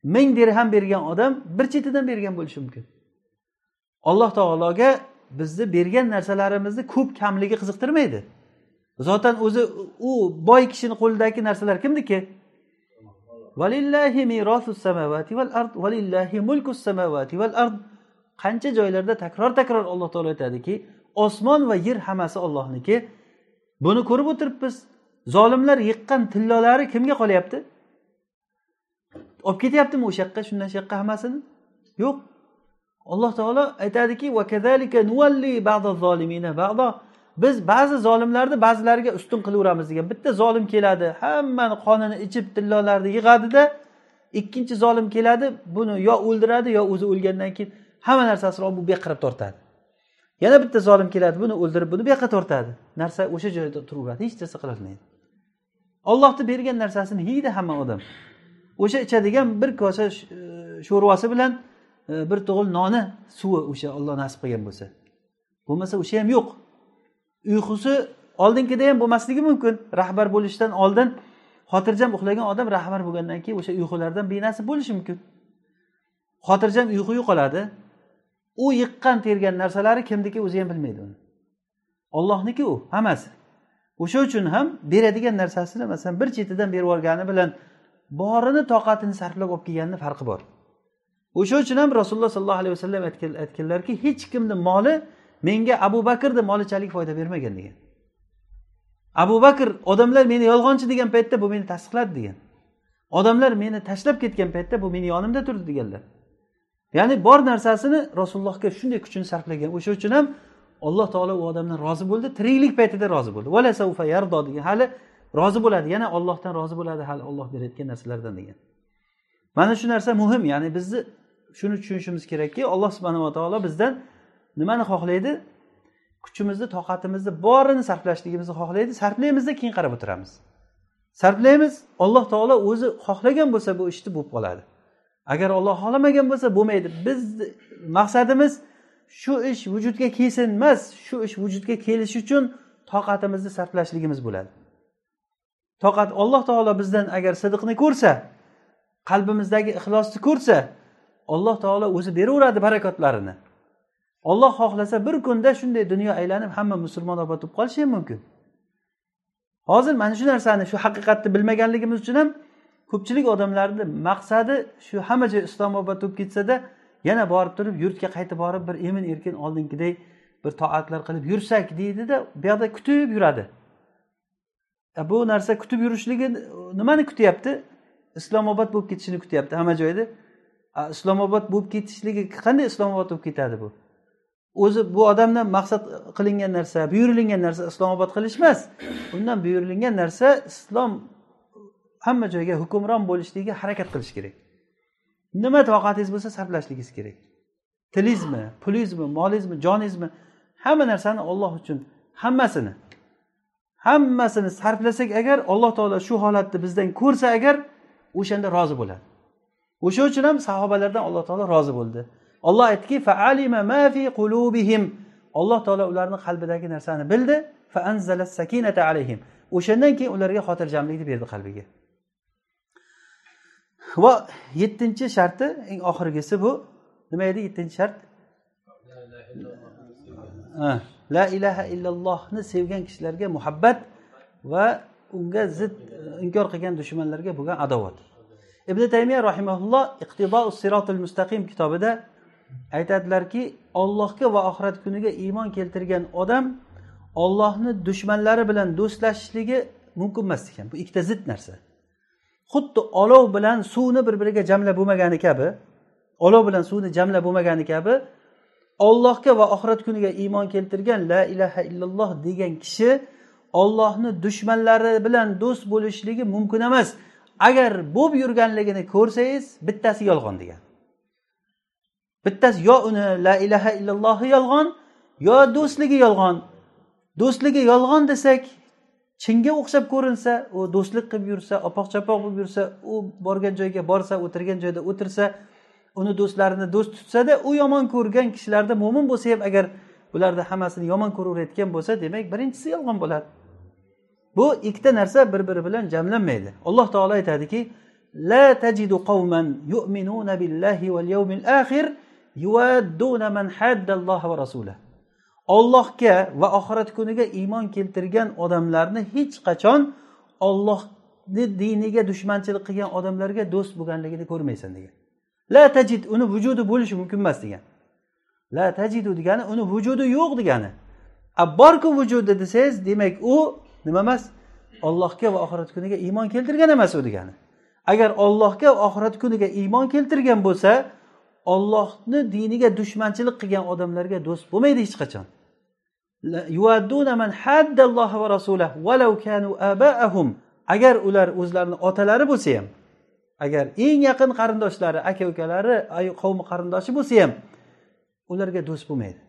Ming 0.03 0.37
dirham 0.37 0.73
bergan 0.73 1.03
odam 1.07 1.45
bir 1.59 1.71
chetidan 1.71 2.09
bergan 2.09 2.37
bo'lishi 2.37 2.61
mumkin. 2.61 2.85
Alloh 4.03 4.31
taologa 4.31 5.01
bizni 5.31 5.73
bergan 5.73 6.11
narsalarimizni 6.11 6.87
ko'p 6.87 7.19
kamligi 7.21 7.55
qiziqtirmaydi. 7.55 8.23
Zotan 8.99 9.41
o'zi 9.41 9.63
u 9.99 10.13
boy 10.47 10.69
kishini 10.69 10.95
qo'lidagi 11.03 11.45
narsalar 11.45 11.83
kimniki? 11.83 12.19
Qancha 18.43 18.71
joylarda 18.79 19.15
takror 19.25 19.51
takror 19.61 19.85
alloh 19.93 20.09
taolo 20.15 20.29
aytadiki 20.35 20.75
osmon 21.25 21.61
va 21.69 21.77
yer 21.87 21.99
hammasi 22.07 22.39
ollohniki 22.47 22.97
buni 23.85 24.03
ko'rib 24.11 24.27
o'tiribmiz. 24.33 24.75
Zolimlar 25.37 25.79
yiqqan 25.91 26.21
tillolari 26.33 26.85
kimga 26.93 27.15
qolyapti? 27.23 27.59
Olib 29.49 29.59
ketyaptimi 29.63 30.05
o'sha 30.11 30.21
yoqqa 30.25 30.43
shundan 30.49 30.69
shu 30.71 30.77
yoqqa 30.81 30.97
hammasini? 31.01 31.39
Yo'q. 32.05 32.17
Alloh 33.13 33.33
taolo 33.39 33.65
aytadiki 33.85 34.27
biz 37.37 37.69
ba'zi 37.69 37.99
zolimlarni 37.99 38.61
ba'zilariga 38.61 39.13
ustun 39.19 39.41
qilaveramiz 39.47 39.91
degan. 39.91 40.11
Bitta 40.11 40.33
zolim 40.33 40.67
keladi 40.67 41.07
hammani 41.21 41.77
qonini 41.87 42.17
ichib 42.27 42.47
tillolarni 42.57 43.11
yig'adida 43.17 43.63
ikkinchi 44.41 44.75
zolim 44.85 45.11
keladi 45.11 45.47
buni 45.77 45.95
yo 46.09 46.15
o'ldiradi 46.29 46.71
yo 46.79 46.83
o'zi 46.93 47.07
o'lgandan 47.13 47.51
keyin 47.57 47.71
hamma 48.07 48.25
narsasini 48.31 48.65
olib 48.69 48.79
bu 48.79 48.93
yoqqa 48.93 49.05
qarab 49.07 49.21
tortadi. 49.25 49.57
Yana 50.45 50.57
bitta 50.63 50.79
zolim 50.89 51.09
keladi 51.15 51.37
buni 51.45 51.55
o'ldirib 51.63 51.89
buni 51.93 52.03
bu 52.07 52.11
yoqqa 52.15 52.29
tortadi. 52.35 52.71
Narsa 53.03 53.23
o'sha 53.35 53.51
joyda 53.57 53.81
turaveradi 53.89 54.23
hech 54.27 54.37
narsa 54.43 54.59
qilolmaydi 54.63 55.03
ollohni 56.07 56.49
bergan 56.49 56.79
narsasini 56.79 57.23
yeydi 57.31 57.49
hamma 57.49 57.75
odam. 57.83 58.01
O'sha 58.79 58.99
ichadigan 59.07 59.63
bir 59.63 59.77
kosa 59.77 60.05
e, 60.07 60.13
sho'rvasi 60.89 61.31
bilan 61.31 61.53
e, 62.09 62.31
bir 62.31 62.39
tug'il 62.49 62.69
noni 62.79 63.03
suvi 63.41 63.61
o'sha 63.73 63.89
olloh 63.99 64.15
nasib 64.23 64.39
qilgan 64.43 64.63
bo'lsa. 64.69 64.87
Bo'lmasa 65.69 65.95
o'sha 66.03 66.17
ham 66.21 66.29
yo'q. 66.37 66.47
Uyqusi 67.53 67.95
oldingida 68.45 68.85
ham 68.91 68.97
bo'lmasligi 69.03 69.43
mumkin. 69.49 69.75
Rahbar 70.01 70.27
bo'lishdan 70.35 70.71
oldin 70.83 71.09
xotirjam 71.73 72.11
uxlagan 72.17 72.47
odam 72.53 72.67
rahbar 72.77 73.01
bo'lgandan 73.07 73.39
keyin 73.45 73.57
o'sha 73.61 73.73
uyqulardan 73.81 74.27
benasib 74.33 74.65
bo'lishi 74.71 74.93
mumkin. 74.99 75.17
Xotirjam 76.49 76.87
uyqu 76.95 77.13
yo'qoladi. 77.21 77.61
U 78.57 78.73
yiqqan 78.73 79.23
tergan 79.23 79.59
narsalari 79.59 80.05
kimniki 80.05 80.41
o'zi 80.41 80.61
ham 80.61 80.69
bilmaydi 80.71 81.01
uni. 81.01 81.15
Ollohniki 82.11 82.65
u 82.65 82.89
hammasi. 82.91 83.31
O'sha 83.99 84.21
uchun 84.21 84.47
ham 84.47 84.79
beradigan 84.83 85.37
narsasini 85.37 85.85
masalan 85.87 86.21
bir 86.21 86.33
chetidan 86.33 86.73
berib 86.73 86.85
yuborgani 86.85 87.29
bilan 87.29 87.55
borini 88.11 88.67
toqatini 88.73 89.15
sarflab 89.15 89.51
olib 89.51 89.65
kelganini 89.67 89.97
farqi 89.97 90.27
bor. 90.27 90.41
O'sha 91.35 91.57
uchun 91.57 91.77
ham 91.77 91.95
rasululloh 91.95 92.31
sollallohu 92.37 92.61
alayhi 92.63 92.75
vasallam 92.77 93.03
aytganlarki 93.43 94.03
hech 94.05 94.31
kimni 94.33 94.55
moli 94.55 94.95
menga 95.43 95.75
abu 95.81 96.05
bakrni 96.05 96.43
molichalik 96.51 96.91
foyda 96.97 97.17
bermagan 97.17 97.57
degan. 97.59 97.75
Abu 99.15 99.43
bakr 99.43 99.69
odamlar 99.85 100.27
meni 100.27 100.45
yolg'onchi 100.45 100.89
degan 100.89 101.11
paytda 101.11 101.41
bu 101.41 101.49
meni 101.49 101.67
tasdiqladi 101.67 102.15
degan. 102.15 102.37
Odamlar 103.11 103.53
meni 103.53 103.81
tashlab 103.85 104.21
ketgan 104.21 104.51
paytda 104.53 104.83
bu 104.83 104.91
meni 104.91 105.07
yonimda 105.07 105.45
turdi 105.45 105.67
deganlar. 105.67 106.03
Ya'ni 106.99 107.15
bor 107.27 107.41
narsasini 107.51 107.99
rasulullohga 108.21 108.69
shunday 108.79 109.01
kuchini 109.05 109.27
sarflagan 109.33 109.71
o'sha 109.77 109.91
uchun 109.99 110.13
ham 110.17 110.27
alloh 110.89 111.07
taolo 111.15 111.35
u 111.41 111.43
odamdan 111.51 111.79
rozi 111.87 112.05
bo'ldi 112.11 112.29
tiriklik 112.39 112.73
paytida 112.81 113.07
rozi 113.15 113.31
bo'ldi. 113.37 113.49
Degan 114.49 114.65
hali 114.69 114.87
rozi 115.41 115.59
bo'ladi 115.65 115.89
yana 115.95 116.07
ollohdan 116.17 116.53
rozi 116.61 116.75
bo'ladi 116.81 117.03
hali 117.11 117.23
olloh 117.31 117.47
berayotgan 117.55 117.87
narsalardan 117.93 118.35
degan. 118.41 118.57
Mana 119.59 119.75
shu 119.81 119.87
narsa 119.95 120.11
muhim 120.23 120.43
ya'ni 120.53 120.69
bizni 120.77 120.99
shuni 121.59 121.77
tushunishimiz 121.81 122.25
kerakki 122.31 122.63
alloh 122.75 122.91
subhanava 122.97 123.31
taolo 123.37 123.59
bizdan 123.67 123.93
nimani 124.61 124.85
xohlaydi? 124.93 125.33
Kuchimizni 126.25 126.67
toqatimizni 126.77 127.33
borini 127.47 127.83
sarflashligimizni 127.91 128.55
xohlaydi. 128.61 128.93
Sarflaymizda 129.03 129.53
keyin 129.61 129.75
qarab 129.79 129.93
o'tiramiz. 129.97 130.31
Sarflaymiz 131.23 131.75
alloh 132.05 132.25
taolo 132.33 132.55
o'zi 132.71 132.87
xohlagan 133.07 133.49
bo'lsa 133.55 133.71
bu 133.79 133.85
ishni 133.93 134.11
bo'lib 134.17 134.31
qoladi. 134.37 134.63
Agar 135.33 135.51
olloh 135.59 135.77
xohlamagan 135.83 136.27
bo'lsa 136.31 136.49
bo'lmaydi. 136.57 136.89
Biz 137.07 137.21
maqsadimiz 137.99 138.53
shu 139.21 139.35
ish 139.53 139.63
vujudga 139.73 140.09
kelsin 140.19 140.49
emas 140.59 140.81
shu 141.07 141.17
ish 141.27 141.35
vujudga 141.43 141.75
kelishi 141.87 142.19
uchun 142.25 142.45
toqatimizni 142.93 143.51
sarflashligimiz 143.59 144.21
bo'ladi. 144.27 144.51
Toqat 145.85 146.11
alloh 146.23 146.43
taolo 146.49 146.73
bizdan 146.81 147.07
agar 147.17 147.35
sidiqni 147.43 147.75
ko'rsa 147.83 148.11
qalbimizdagi 149.11 149.71
ixlosni 149.79 150.19
ko'rsa 150.27 150.57
alloh 151.35 151.57
taolo 151.65 151.87
o'zi 151.97 152.11
beraveradi 152.19 152.59
barakotlarini. 152.67 153.35
Olloh 154.31 154.53
xohlasa 154.61 154.97
bir 155.07 155.17
kunda 155.27 155.51
shunday 155.61 155.85
dunyo 155.93 156.13
aylanib 156.21 156.51
hamma 156.57 156.77
musulmon 156.85 157.19
obod 157.25 157.41
bo'lib 157.43 157.55
qolishi 157.59 157.81
ham 157.83 157.91
mumkin. 157.97 158.19
Hozir 159.71 159.95
mana 160.03 160.15
shu 160.19 160.27
narsani 160.33 160.65
shu 160.71 160.77
haqiqatni 160.85 161.29
bilmaganligimiz 161.35 161.99
uchun 162.03 162.17
ham 162.21 162.29
ko'pchilik 162.91 163.27
odamlarni 163.35 163.85
maqsadi 164.09 164.55
shu 164.87 164.97
hamma 165.09 165.27
joy 165.33 165.43
islomobod 165.49 166.03
bo'lib 166.03 166.17
ketsada 166.21 166.55
yana 167.09 167.25
borib 167.31 167.55
turib 167.59 167.77
yurtga 167.85 168.09
qaytib 168.17 168.39
borib 168.45 168.69
bir 168.69 168.77
emin 168.89 169.05
erkin 169.13 169.35
oldingiday 169.45 169.97
bir 170.45 170.51
toatlar 170.51 171.01
qilib 171.07 171.25
yursak 171.33 171.79
deydida 171.79 172.27
bu 172.35 172.47
yoqda 172.47 172.73
kutib 172.73 173.11
yuradi. 173.17 173.49
E, 174.99 175.11
bu 175.11 175.27
narsa 175.29 175.59
kutib 175.59 175.81
yurishligi 175.81 176.25
e, 176.25 176.33
nimani 176.79 177.07
kutyapti? 177.07 177.63
Islomobod 178.17 178.73
bo'lib 178.75 178.89
ketishini 178.89 179.19
kutyapti 179.19 179.57
hamma 179.57 179.75
joyda. 179.83 180.07
E, 180.77 180.81
islomobod 180.91 181.51
bo'lib 181.53 181.69
ketishligi 181.75 182.29
qanday 182.45 182.67
islomobod 182.73 183.11
bo'lib 183.11 183.25
ketadi 183.25 183.61
bu? 183.61 183.73
O'zi 184.55 184.95
bu 184.95 185.07
odamdan 185.07 185.51
maqsad 185.57 185.83
qilingan 186.19 186.53
narsa 186.59 186.91
buyurilgan 186.93 187.43
narsa 187.47 187.67
islomobod 187.73 188.11
qilish 188.17 188.37
emas. 188.41 188.69
Undan 189.17 189.45
buyurilgan 189.45 189.97
narsa 189.97 190.29
islom 190.51 190.93
hamma 192.07 192.27
joyga 192.35 192.55
hukmron 192.63 193.03
bo'lishligiga 193.11 193.55
harakat 193.63 193.89
qilish 193.95 194.13
kerak. 194.17 194.35
Nima 195.45 195.61
toqatingiz 195.71 196.11
bo'lsa 196.15 196.29
sarflashligingiz 196.37 196.91
kerak. 196.97 197.17
Tilingizmi 197.95 198.43
pulingizmi 198.63 199.07
molingizmi 199.19 199.57
joningizmi 199.67 200.09
hamma 200.65 200.85
narsani 200.93 201.21
olloh 201.31 201.53
uchun 201.61 201.79
hammasini 202.23 202.73
hammasini 203.87 204.51
sarflasak 204.51 205.11
agar 205.21 205.39
alloh 205.53 205.73
taolo 205.79 205.99
shu 206.09 206.15
holatni 206.25 206.59
bizdan 206.65 206.89
ko'rsa 207.01 207.27
agar 207.37 207.57
o'shanda 208.21 208.49
rozi 208.57 208.75
bo'ladi. 208.81 209.03
O'sha 209.87 210.03
uchun 210.11 210.25
ham 210.29 210.39
sahobalardan 210.49 211.03
alloh 211.09 211.23
taolo 211.29 211.45
rozi 211.55 211.73
bo'ldi. 211.79 212.01
Olloh 212.49 212.67
aytdiki 212.73 212.99
alloh 215.41 215.61
taolo 215.67 215.85
ularni 215.93 216.19
qalbidagi 216.27 216.69
narsani 216.75 217.05
bildi. 217.13 217.37
O'shandan 219.57 219.93
keyin 219.99 220.13
ularga 220.17 220.41
xotirjamlikni 220.49 221.07
berdi 221.11 221.27
qalbiga. 221.33 221.63
Va 224.05 224.13
yettinchi 224.63 225.07
sharti 225.17 225.47
eng 225.73 225.81
oxirgisi 225.91 226.35
bu. 226.45 226.53
Nima 227.13 227.25
edi 227.31 227.41
yettinchi 227.47 227.75
shart? 227.79 227.95
La 231.17 231.25
ilaha 231.37 231.65
illallohni 231.75 232.41
sevgan 232.53 232.83
kishilarga 232.89 233.27
muhabbat 233.37 233.79
va 234.53 234.67
unga 235.19 235.43
zid 235.59 235.75
inkor 236.25 236.47
qilgan 236.53 236.75
dushmanlarga 236.81 237.33
bo'lgan 237.39 237.57
adovat. 237.67 237.97
Ibn 238.73 238.83
taymiya 238.95 239.21
rahimaulloh 239.31 239.85
iqtido 240.05 240.41
sirotil 240.61 241.01
mustaqim 241.05 241.43
kitobida 241.51 241.91
aytadilarki 242.79 243.43
ollohga 243.83 244.27
va 244.35 244.41
oxirat 244.51 244.77
kuniga 244.85 245.11
iymon 245.25 245.49
keltirgan 245.57 246.05
odam 246.23 246.45
ollohni 247.25 247.71
dushmanlari 247.89 248.45
bilan 248.51 248.69
do'stlashishligi 248.81 249.59
mumkin 250.01 250.23
emas 250.29 250.43
ekan. 250.51 250.67
Bu 250.73 250.77
ikkita 250.83 251.03
zid 251.11 251.23
narsa. 251.31 251.53
Xuddi 252.53 252.81
olov 253.03 253.25
bilan 253.37 253.59
suvni 253.75 254.01
bir 254.07 254.15
biriga 254.21 254.43
jamlab 254.51 254.77
bo'lmagani 254.81 255.19
kabi 255.27 255.49
olov 256.27 256.43
bilan 256.49 256.63
suvni 256.71 256.89
jamlab 256.99 257.23
bo'lmagani 257.27 257.65
kabi 257.73 257.95
ollohga 258.89 259.33
va 259.39 259.47
oxirat 259.55 259.81
kuniga 259.87 260.11
iymon 260.23 260.47
keltirgan 260.55 261.01
la 261.13 261.21
ilaha 261.25 261.61
illalloh 261.71 262.11
degan 262.27 262.53
kishi 262.65 262.91
ollohni 263.63 264.11
dushmanlari 264.23 265.05
bilan 265.05 265.41
do'st 265.41 265.65
bo'lishligi 265.73 266.25
mumkin 266.35 266.61
emas. 266.61 266.89
Agar 267.49 267.73
bo'lib 267.97 268.15
yurganligini 268.23 268.83
ko'rsangiz 268.95 269.45
bittasi 269.67 270.03
yolg'on 270.11 270.37
degan. 270.43 270.61
Bittasi 272.25 272.59
yo 272.69 272.77
uni 272.89 273.07
la 273.27 273.35
ilaha 273.47 273.71
illallohi 273.79 274.27
yolg'on 274.37 274.67
yo 275.29 275.39
do'stligi 275.57 275.99
yolg'on. 276.05 276.37
Do'stligi 277.21 277.63
yolg'on 277.73 278.09
desak 278.09 278.43
chinga 279.25 279.53
o'xshab 279.61 279.85
ko'rinsa 279.93 280.33
u 280.53 280.67
do'stlik 280.75 281.07
qilib 281.11 281.29
yursa 281.33 281.61
opoq 281.69 281.87
chapoq 281.93 282.19
bo'lib 282.23 282.39
yursa 282.45 282.63
u 282.93 282.95
borgan 283.27 283.55
joyga 283.61 283.83
borsa 283.91 284.15
o'tirgan 284.25 284.59
joyda 284.65 284.81
o'tirsa 284.91 285.25
uni 286.01 286.13
do'stlarini 286.21 286.67
do'st 286.75 286.93
tutsada 286.97 287.41
u 287.49 287.55
yomon 287.55 287.89
ko'rgan 287.95 288.29
kishilarda 288.37 288.75
mo'min 288.83 289.09
bo'lsa 289.11 289.27
ham 289.33 289.43
agar 289.49 289.65
bularni 290.13 290.43
hammasini 290.51 290.87
yomon 290.93 291.11
ko'raverayotgan 291.17 291.69
bo'lsa 291.77 292.01
demak 292.01 292.25
birinchisi 292.33 292.69
yolg'on 292.75 293.01
bo'ladi. 293.03 293.27
Bu 294.37 294.47
ikkita 294.69 294.95
narsa 294.95 295.33
bir 295.33 295.49
biri 295.49 295.65
bilan 295.65 295.89
jamlanmaydi. 295.95 296.51
Alloh 296.69 296.87
taolo 296.95 297.13
aytadiki 297.21 297.61
la 298.31 298.55
tajidu 298.65 299.05
qawman 299.11 299.47
yu'minuna 299.75 300.41
billahi 300.41 300.95
val 300.95 301.09
yawmil 301.15 301.45
akhir 301.61 301.85
yuvadduna 302.45 303.31
man 303.31 303.47
haddalloha 303.59 304.27
va 304.31 304.37
ollohga 305.47 306.31
va 306.35 306.49
oxirat 306.59 306.95
kuniga 306.95 307.25
iymon 307.25 307.69
keltirgan 307.69 308.29
odamlarni 308.37 309.07
hech 309.15 309.37
qachon 309.47 309.95
ollohni 310.41 311.45
diniga 311.59 312.03
dushmanchilik 312.11 312.67
qilgan 312.69 312.91
odamlarga 312.99 313.53
do'st 313.55 313.73
bo'lganligini 313.79 314.27
ko'rmaysan 314.33 314.71
degan. 314.77 314.93
La 315.55 315.73
tajid 315.73 316.03
uni 316.15 316.25
vujudi 316.35 316.63
bo'lishi 316.69 316.95
mumkin 317.01 317.19
emas 317.19 317.43
degan. 317.43 317.61
La 318.53 318.75
tajidu 318.75 319.17
degani 319.17 319.45
uni 319.53 319.63
vujudi 319.73 320.05
yo'q 320.19 320.39
degani. 320.39 320.71
A 321.37 321.59
borku 321.59 321.97
vujudi 321.97 322.39
desangiz 322.39 322.87
demak 322.87 323.15
u 323.23 323.59
nima 323.85 324.01
emas? 324.01 324.23
Ollohga 324.83 325.33
va 325.35 325.39
oxirat 325.47 325.71
kuniga 325.75 325.97
iymon 325.97 326.29
keltirgan 326.29 326.71
emas 326.71 326.95
u 326.95 327.05
degani. 327.05 327.33
Agar 327.87 328.11
ollohga 328.17 328.77
va 328.77 328.81
oxirat 328.89 329.19
kuniga 329.19 329.47
iymon 329.47 329.89
keltirgan 329.89 330.45
bo'lsa 330.45 330.85
ollohni 331.45 332.33
diniga 332.33 332.77
dushmanchilik 332.77 333.37
qilgan 333.41 333.65
odamlarga 333.73 334.19
do'st 334.29 334.45
bo'lmaydi 334.53 334.81
hech 334.87 334.97
qachon. 335.03 335.25
Agar 340.67 340.97
ular 341.09 341.29
o'zlarini 341.41 341.77
otalari 341.89 342.25
bo'lsa 342.31 342.51
ham 342.59 342.67
agar 343.45 343.65
eng 343.87 344.01
yaqin 344.09 344.31
qarindoshlari 344.39 345.01
aka 345.11 345.25
ukalari 345.33 345.77
qavmi 346.23 346.43
qarindoshi 346.51 346.91
bo'lsa 346.99 347.15
ham 347.23 347.33
ularga 348.33 348.61
do'st 348.69 348.85
bo'lmaydi. 348.91 349.21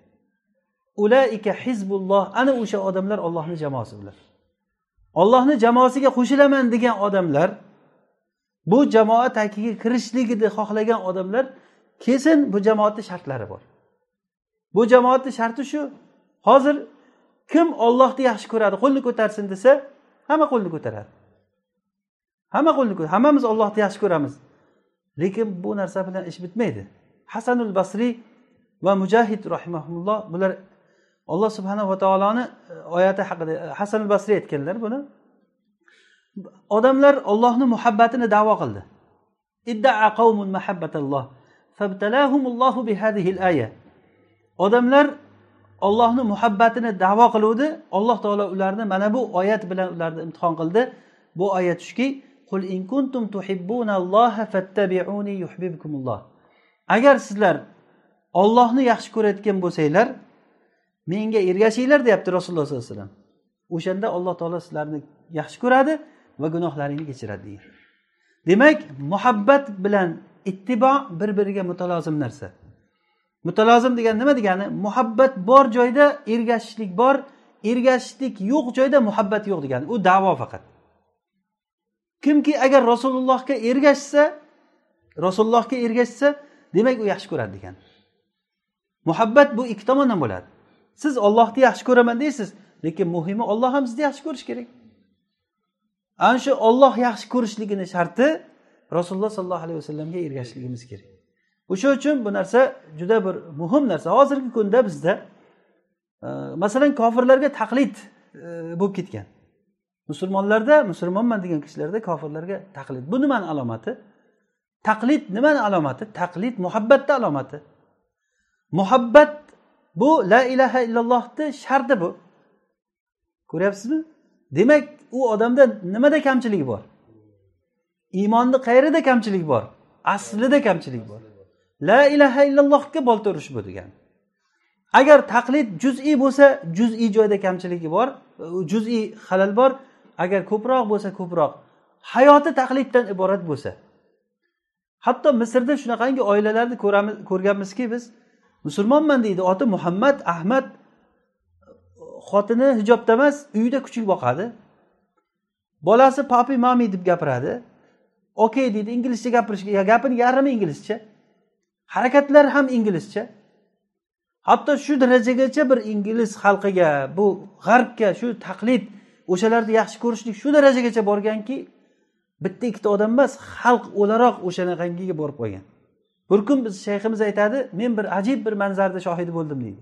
Ulaika 1.04 1.52
hizbulloh 1.64 2.24
ana 2.42 2.54
o'sha 2.62 2.80
odamlar 2.90 3.20
ollohni 3.28 3.56
jamoasi 3.64 3.94
ular 4.02 4.18
ollohni 5.22 5.56
jamoasiga 5.66 6.10
qo'shilaman 6.18 6.66
degan 6.74 6.96
odamlar 7.08 7.50
bu 8.72 8.80
jamoa 8.96 9.28
tagiga 9.40 9.74
kirishligini 9.84 10.48
xohlagan 10.58 11.00
odamlar 11.10 11.46
kesin 12.06 12.38
bu 12.54 12.58
jamoatni 12.68 13.04
shartlari 13.10 13.46
bor. 13.52 13.62
Bu 14.76 14.82
jamoatni 14.94 15.32
sharti 15.40 15.64
shu 15.72 15.82
hozir 16.48 16.76
kim 17.52 17.68
ollohni 17.88 18.24
yaxshi 18.30 18.48
ko'radi 18.54 18.76
qo'lni 18.84 19.02
ko'tarsin 19.08 19.46
desa 19.54 19.72
hamma 20.30 20.46
qo'lni 20.52 20.70
ko'taradi. 20.76 21.10
Hamma 22.56 22.72
qo'lni 22.78 22.94
hammamiz 23.14 23.44
ollohni 23.52 23.80
yaxshi 23.86 24.00
ko'ramiz. 24.04 24.34
Lekin 25.22 25.48
bu 25.64 25.72
narsa 25.80 26.00
bilan 26.08 26.24
ish 26.32 26.40
bitmaydi. 26.44 26.82
Hasanul 27.34 27.74
basriy 27.80 28.12
va 28.86 28.92
mujahid 29.02 29.42
rahimaulloh 29.56 30.20
bular 30.34 30.52
alloh 31.34 31.50
subhanava 31.58 31.96
taoloni 32.04 32.44
e, 32.72 32.74
oyati 32.98 33.22
haqida 33.30 33.52
e, 33.54 33.68
hasanul 33.80 34.10
basriy 34.14 34.36
aytganlar 34.40 34.76
buni. 34.86 35.00
Odamlar 36.78 37.16
ollohni 37.32 37.66
muhabbatini 37.76 38.28
davo 38.36 38.54
qildi. 38.62 38.82
Iddaa 39.72 40.08
qavmun 40.20 40.50
mahabbatalloh 40.58 41.26
odamlar 44.58 45.06
ollohni 45.82 46.24
muhabbatini 46.24 47.00
davo 47.00 47.32
qiluvdi. 47.36 47.82
Alloh 47.92 48.22
taolo 48.22 48.46
ularni 48.54 48.86
mana 48.86 49.14
bu 49.14 49.36
oyat 49.40 49.70
bilan 49.70 49.96
ularni 49.96 50.22
imtihon 50.22 50.56
qildi. 50.60 50.82
Bu 51.36 51.46
oyat 51.52 51.82
shuki 51.82 52.24
qul 52.50 52.64
in 52.64 52.88
kuntum 52.88 53.24
tuhibbunalloha 53.36 54.46
fattabi'uni 54.46 55.34
yuhibbukumulloh. 55.44 56.20
Agar 56.88 57.16
sizlar 57.28 57.56
ollohni 58.34 58.84
yaxshi 58.92 59.10
ko'rayotgan 59.16 59.58
bo'lsanglar 59.64 60.08
menga 61.12 61.40
ergashinglar 61.52 62.00
deyapti 62.06 62.30
rasululloh 62.38 62.66
sollallohu 62.66 62.86
alayhi 62.86 62.94
vasallam. 62.94 63.12
O'shanda 63.76 64.08
alloh 64.16 64.34
taolo 64.40 64.60
sizlarni 64.66 65.00
yaxshi 65.40 65.58
ko'radi 65.64 65.94
va 66.42 66.48
gunohlaringni 66.56 67.06
kechiradi 67.10 67.44
deydi. 67.50 67.68
Demak 68.48 68.80
muhabbat 69.12 69.66
bilan 69.86 70.10
ittibo 70.52 70.92
bir 71.20 71.30
biriga 71.38 71.64
mutalozim 71.64 72.20
narsa. 72.20 72.48
Mutalozim 73.44 73.98
degani 73.98 74.20
nima 74.20 74.34
degani? 74.40 74.66
Muhabbat 74.86 75.34
bor 75.50 75.66
joyda 75.78 76.06
ergashishlik 76.28 76.98
bor 76.98 77.16
ergashishlik 77.64 78.42
yo'q 78.42 78.66
joyda 78.78 79.02
muhabbat 79.02 79.48
yo'q 79.48 79.62
degani. 79.66 79.86
U 79.94 80.04
davo 80.04 80.36
faqat. 80.42 80.62
Kimki 82.24 82.54
agar 82.66 82.82
rasulullohga 82.94 83.56
ergashsa 83.70 84.24
rasulullohga 85.26 85.76
ergashsa 85.86 86.28
demak 86.76 87.00
u 87.04 87.06
yaxshi 87.14 87.28
ko'radi 87.32 87.54
degan 87.58 87.76
muhabbat 89.10 89.50
bu 89.58 89.64
ikki 89.74 89.86
tomondan 89.90 90.20
bo'ladi. 90.24 90.48
Siz 91.04 91.14
ollohni 91.28 91.60
yaxshi 91.68 91.84
ko'raman 91.90 92.18
deysiz 92.24 92.50
lekin 92.86 93.08
muhimi 93.16 93.44
olloh 93.52 93.72
ham 93.76 93.84
sizni 93.90 94.02
yaxshi 94.08 94.22
ko'rishi 94.28 94.46
kerak. 94.50 94.68
Ana 96.28 96.40
shu 96.46 96.52
olloh 96.70 96.94
yaxshi 97.08 97.28
ko'rishligini 97.34 97.86
sharti 97.94 98.28
rasululloh 98.98 99.32
sollallohu 99.38 99.64
alayhi 99.66 99.80
vasallamga 99.82 100.20
ergashishligimiz 100.28 100.84
kerak. 100.92 101.17
O'sha 101.70 101.90
uchun 101.98 102.26
bu 102.26 102.34
narsa 102.34 102.76
juda 103.00 103.26
bir 103.26 103.36
muhim 103.62 103.88
narsa. 103.88 104.12
Hozirgi 104.12 104.52
kunda 104.52 104.86
bizda 104.86 105.14
e, 106.24 106.28
masalan 106.64 106.96
kofirlarga 106.96 107.50
taqlid 107.52 107.96
e, 108.36 108.80
bo'lib 108.80 108.96
ketgan. 108.96 109.26
Musulmonlarda 110.08 110.84
musulmonman 110.84 111.44
degan 111.44 111.62
kishilarda 111.62 112.02
kofirlarga 112.02 112.58
taqlid. 112.74 113.04
Bu 113.12 113.22
nimani 113.22 113.46
alomati? 113.46 113.92
Taqlid 114.84 115.24
nimani 115.30 115.60
alomati? 115.60 116.04
Taqlid 116.14 116.56
muhabbatni 116.66 117.14
alomati. 117.16 117.58
Muhabbat 118.72 119.34
bu 119.96 120.30
la 120.30 120.44
ilaha 120.44 120.80
illallohni 120.82 121.54
sharti 121.54 122.02
bu. 122.02 122.18
Ko'ryapsizmi? 123.48 124.04
Demak 124.52 124.84
u 125.12 125.30
odamda 125.30 125.64
nimada 125.84 126.22
kamchilik 126.22 126.68
bor? 126.68 126.80
Iymonni 128.12 128.58
qayerida 128.58 129.04
kamchilik 129.04 129.48
bor? 129.48 129.64
Aslida 130.04 130.62
kamchilik 130.62 131.10
bor. 131.10 131.22
La 131.82 132.08
ilaha 132.08 132.46
illallohga 132.46 133.06
bolta 133.06 133.30
urish 133.30 133.50
bu 133.56 133.66
degani 133.66 133.94
agar 134.94 135.28
taqlid 135.28 135.68
juz'iy 135.84 136.16
bo'lsa 136.24 136.46
juz'iy 136.78 137.10
joyda 137.18 137.38
kamchiligi 137.46 137.92
bor 137.92 138.08
juz'iy 138.40 139.16
halal 139.28 139.56
bor. 139.56 139.72
Agar 140.18 140.46
ko'proq 140.46 140.90
bo'lsa 140.90 141.10
ko'proq. 141.20 141.52
Hayoti 142.14 142.52
taqliddan 142.56 143.06
iborat 143.14 143.42
bo'lsa. 143.50 143.76
Hatto 145.06 145.34
misrda 145.34 145.74
shunaqangi 145.84 146.22
oilalarni 146.32 146.78
ko'ramiz 146.84 147.16
ko'rganmizki 147.30 147.92
biz 147.92 148.04
musulmonman 148.64 149.24
deydi. 149.24 149.42
Oti 149.42 149.66
muhammad 149.66 150.18
ahmad 150.26 150.66
xotini 152.30 152.68
hijobda 152.80 153.14
emas 153.18 153.36
uyida 153.58 153.80
kuchuk 153.86 154.06
boqadi. 154.14 154.46
Bolasi 155.88 156.22
papi 156.34 156.58
mami 156.58 156.92
deb 156.94 157.04
gapiradi. 157.10 157.62
Okey 158.36 158.74
deydi 158.74 158.90
inglizcha 158.98 159.30
gapirishga 159.30 159.84
gapini 159.92 160.16
yarmi 160.24 160.50
inglizcha. 160.56 160.96
Harakatlar 161.96 162.46
ham 162.56 162.66
inglizcha. 162.78 163.24
Hatto 164.50 164.78
shu 164.86 164.94
darajagacha 165.02 165.64
bir 165.70 165.80
ingliz 165.92 166.32
xalqiga 166.44 166.90
bu 167.18 167.26
g'arbga 167.66 168.10
shu 168.20 168.28
taqlid 168.48 168.84
o'shalarni 169.34 169.74
yaxshi 169.80 169.98
ko'rishlik 170.04 170.36
shu 170.42 170.50
darajagacha 170.58 171.02
borganki 171.10 171.58
bitta 172.44 172.64
ikkita 172.72 172.90
odam 172.96 173.12
emas 173.16 173.34
xalq 173.62 173.86
o'laroq 174.02 174.36
o'shanaqangiga 174.48 175.16
borib 175.22 175.38
qolgan. 175.42 175.64
Bir 176.30 176.40
kun 176.48 176.66
biz 176.66 176.76
shayximiz 176.88 177.22
aytadi 177.28 177.58
men 177.80 177.92
bir 177.98 178.06
ajib 178.18 178.40
bir 178.46 178.54
manzarni 178.64 179.02
shohidi 179.08 179.32
bo'ldim 179.38 179.60
deydi. 179.66 179.82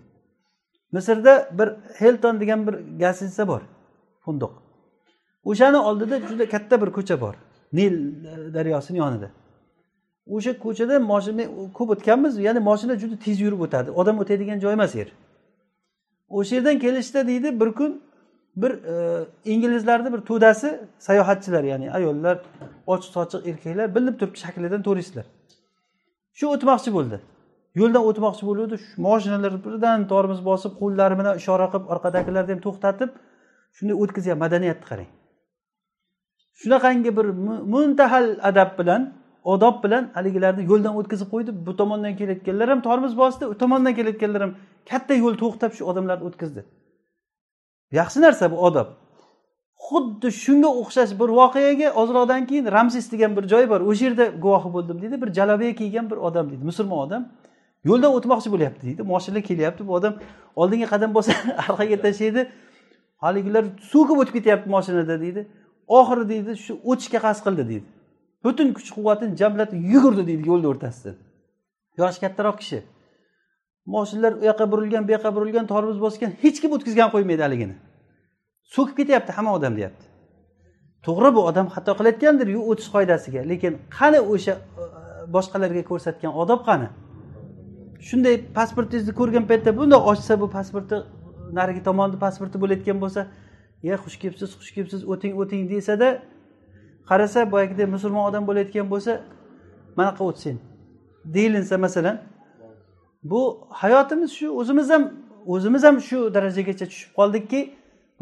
Misrda 0.95 1.33
bir 1.59 1.69
helton 1.99 2.35
degan 2.41 2.59
bir 2.67 2.75
gостиница 3.01 3.43
bor 3.51 3.61
funduq 4.25 4.53
o'shani 5.49 5.79
oldida 5.89 6.15
juda 6.29 6.45
katta 6.53 6.75
bir 6.81 6.89
ko'cha 6.97 7.15
bor 7.23 7.35
nil 7.73 7.95
daryosini 8.55 8.97
yonida. 9.03 9.29
O'sha 10.27 10.59
ko'chada 10.59 10.99
moshina 10.99 11.43
ko'p 11.77 11.89
o'tganmiz 11.95 12.33
ya'ni 12.47 12.59
moshina 12.69 12.95
juda 13.01 13.15
tez 13.25 13.37
yurib 13.45 13.61
o'tadi. 13.65 13.89
Odam 13.91 14.19
o'tadigan 14.23 14.59
joy 14.63 14.73
emas 14.73 14.95
yer. 14.95 15.09
O'sha 16.29 16.55
yerdan 16.55 16.79
kelishda 16.79 17.27
deydi 17.27 17.59
bir 17.59 17.69
kun 17.79 18.01
bir 18.55 18.71
e, 18.71 19.25
inglizlarni 19.45 20.13
bir 20.13 20.21
to'dasi 20.29 20.79
sayohatchilar 20.99 21.63
ya'ni 21.63 21.91
ayollar 21.91 22.37
ochiq 22.87 23.11
sochiq 23.17 23.41
erkaklar 23.49 23.95
bilinib 23.95 24.15
turibdi 24.19 24.39
shaklidan 24.45 24.81
turistlar 24.87 25.25
shu 26.37 26.45
o'tmoqchi 26.55 26.91
bo'ldi. 26.97 27.17
Yo'ldan 27.79 28.03
o'tmoqchi 28.09 28.43
bo'luvdi 28.49 28.75
shu 28.83 29.01
moshinalar 29.07 29.53
birdan 29.65 30.07
tormoz 30.11 30.39
bosib 30.49 30.73
qo'llari 30.81 31.15
bilan 31.19 31.33
ishora 31.41 31.67
qilib 31.73 31.85
orqadagilarni 31.93 32.51
ham 32.53 32.61
to'xtatib 32.67 33.09
shunday 33.77 33.95
o'tkazyapti 34.03 34.41
madaniyatni 34.43 34.85
qarang. 34.91 35.09
Shunaqangi 36.61 37.11
bir 37.17 37.27
muntahal 37.73 38.27
adab 38.49 38.71
bilan 38.79 39.01
odob 39.53 39.83
bilan 39.83 40.09
haligilarni 40.17 40.63
yo'ldan 40.71 40.93
o'tkazib 40.99 41.29
qo'ydi. 41.33 41.51
Bu 41.67 41.77
tomondan 41.79 42.13
kelayotganlar 42.19 42.69
ham 42.73 42.81
tormoz 42.87 43.13
bosdi 43.17 43.45
u 43.53 43.57
tomondan 43.57 43.93
kelayotganlar 43.99 44.41
ham 44.45 44.53
katta 44.89 45.13
yo'l 45.23 45.35
to'xtab 45.41 45.71
shu 45.77 45.83
odamlarni 45.91 46.25
o'tkazdi. 46.29 46.61
Yaxshi 47.99 48.21
narsa 48.25 48.51
bu 48.51 48.57
odob. 48.67 48.87
Xuddi 49.87 50.29
shunga 50.43 50.69
o'xshash 50.81 51.13
bir 51.19 51.29
voqeaga 51.39 51.87
ozroqdan 52.01 52.47
keyin 52.49 52.65
ramsis 52.75 53.11
degan 53.11 53.31
bir 53.37 53.47
joy 53.53 53.69
bor. 53.71 53.81
O'sha 53.89 54.05
yerda 54.05 54.25
guvohi 54.43 54.69
bo'ldim 54.75 55.01
deydi 55.01 55.21
bir 55.21 55.29
jalabiya 55.37 55.73
kiygan 55.81 56.05
bir 56.11 56.17
odam 56.27 56.45
deydi 56.51 56.63
musulmon 56.71 56.99
odam. 57.07 57.23
Yo'ldan 57.89 58.11
o'tmoqchi 58.17 58.49
bo'lyapti 58.53 58.81
deydi 58.87 59.01
moshina 59.11 59.41
kelyapti. 59.49 59.87
Bu 59.87 59.93
odam 59.99 60.13
oldinga 60.61 60.87
qadam 60.93 61.13
bossa 61.17 61.33
orqaga 61.69 61.97
tashlaydi 62.05 62.41
haligilar 63.23 63.63
so'kib 63.91 64.17
o'tib 64.21 64.33
ketyapti 64.37 64.67
moshinada 64.75 65.15
deydi. 65.25 65.41
Oxiri 65.97 66.23
deydi 66.33 66.51
shu 66.65 66.73
o'tishga 66.91 67.19
qasd 67.25 67.41
qildi 67.47 67.63
deydi. 67.71 67.87
Butun 68.45 68.73
kuch 68.77 68.89
quvvatini 68.95 69.37
jamlatib 69.41 69.79
yugurdi 69.93 70.23
deydi 70.29 70.43
yo'lni 70.51 70.67
o'rtasida. 70.71 71.11
Yoshi 72.01 72.19
kattaroq 72.23 72.57
kishi. 72.61 72.79
Moshinalar 73.93 74.33
u 74.41 74.43
yoqqa 74.49 74.65
burilgan 74.71 75.07
bu 75.07 75.11
yoqqa 75.15 75.31
burilgan 75.35 75.65
tormoz 75.73 75.97
bosgan 76.05 76.31
hech 76.43 76.57
kim 76.61 76.71
o'tkazgan 76.77 77.09
qo'ymaydi 77.15 77.41
haligini. 77.47 77.75
So'kib 78.75 78.95
ketyapti 78.99 79.31
hamma 79.37 79.51
odam 79.57 79.73
deyapti. 79.79 80.05
To'g'ri 81.05 81.29
bu 81.37 81.41
odam 81.49 81.67
xato 81.75 81.91
qilayotgandir 81.99 82.47
yu 82.55 82.61
o'tish 82.71 82.89
qoidasiga. 82.95 83.41
Lekin 83.51 83.73
qani 83.97 84.19
o'sha 84.33 84.53
e, 84.57 84.85
boshqalarga 85.35 85.83
ko'rsatgan 85.91 86.31
odob 86.43 86.61
qani? 86.69 86.87
Shunday 88.07 88.35
pasportingizni 88.57 89.13
ko'rgan 89.19 89.45
paytda 89.51 89.71
bundoq 89.79 90.01
ochsa 90.11 90.33
bu 90.41 90.47
pasporti 90.57 90.95
narigi 91.57 91.81
tomonni 91.87 92.17
pasporti 92.25 92.57
bo'layotgan 92.63 92.97
bo'lsa 93.03 93.21
ye 93.87 93.95
xush 94.03 94.17
kelibsiz 94.21 94.49
xush 94.59 94.71
kelibsiz 94.75 95.01
o'ting 95.13 95.33
o'ting 95.41 95.61
desada 95.73 96.09
qarasa 97.09 97.39
boyagidek 97.53 97.87
musulmon 97.95 98.23
odam 98.29 98.43
bo'layotgan 98.49 98.87
bo'lsa 98.93 99.11
mana 99.97 100.09
o't 100.11 100.21
o'tsin. 100.27 100.55
Deyilinsa 101.35 101.77
masalan 101.85 102.17
bu 103.31 103.41
hayotimiz 103.69 104.31
shu 104.39 104.47
o'zimiz 104.59 104.89
ham 104.93 105.03
o'zimiz 105.53 105.83
ham 105.87 105.95
shu 106.07 106.17
darajagacha 106.35 106.85
tushib 106.91 107.11
qoldikki 107.19 107.59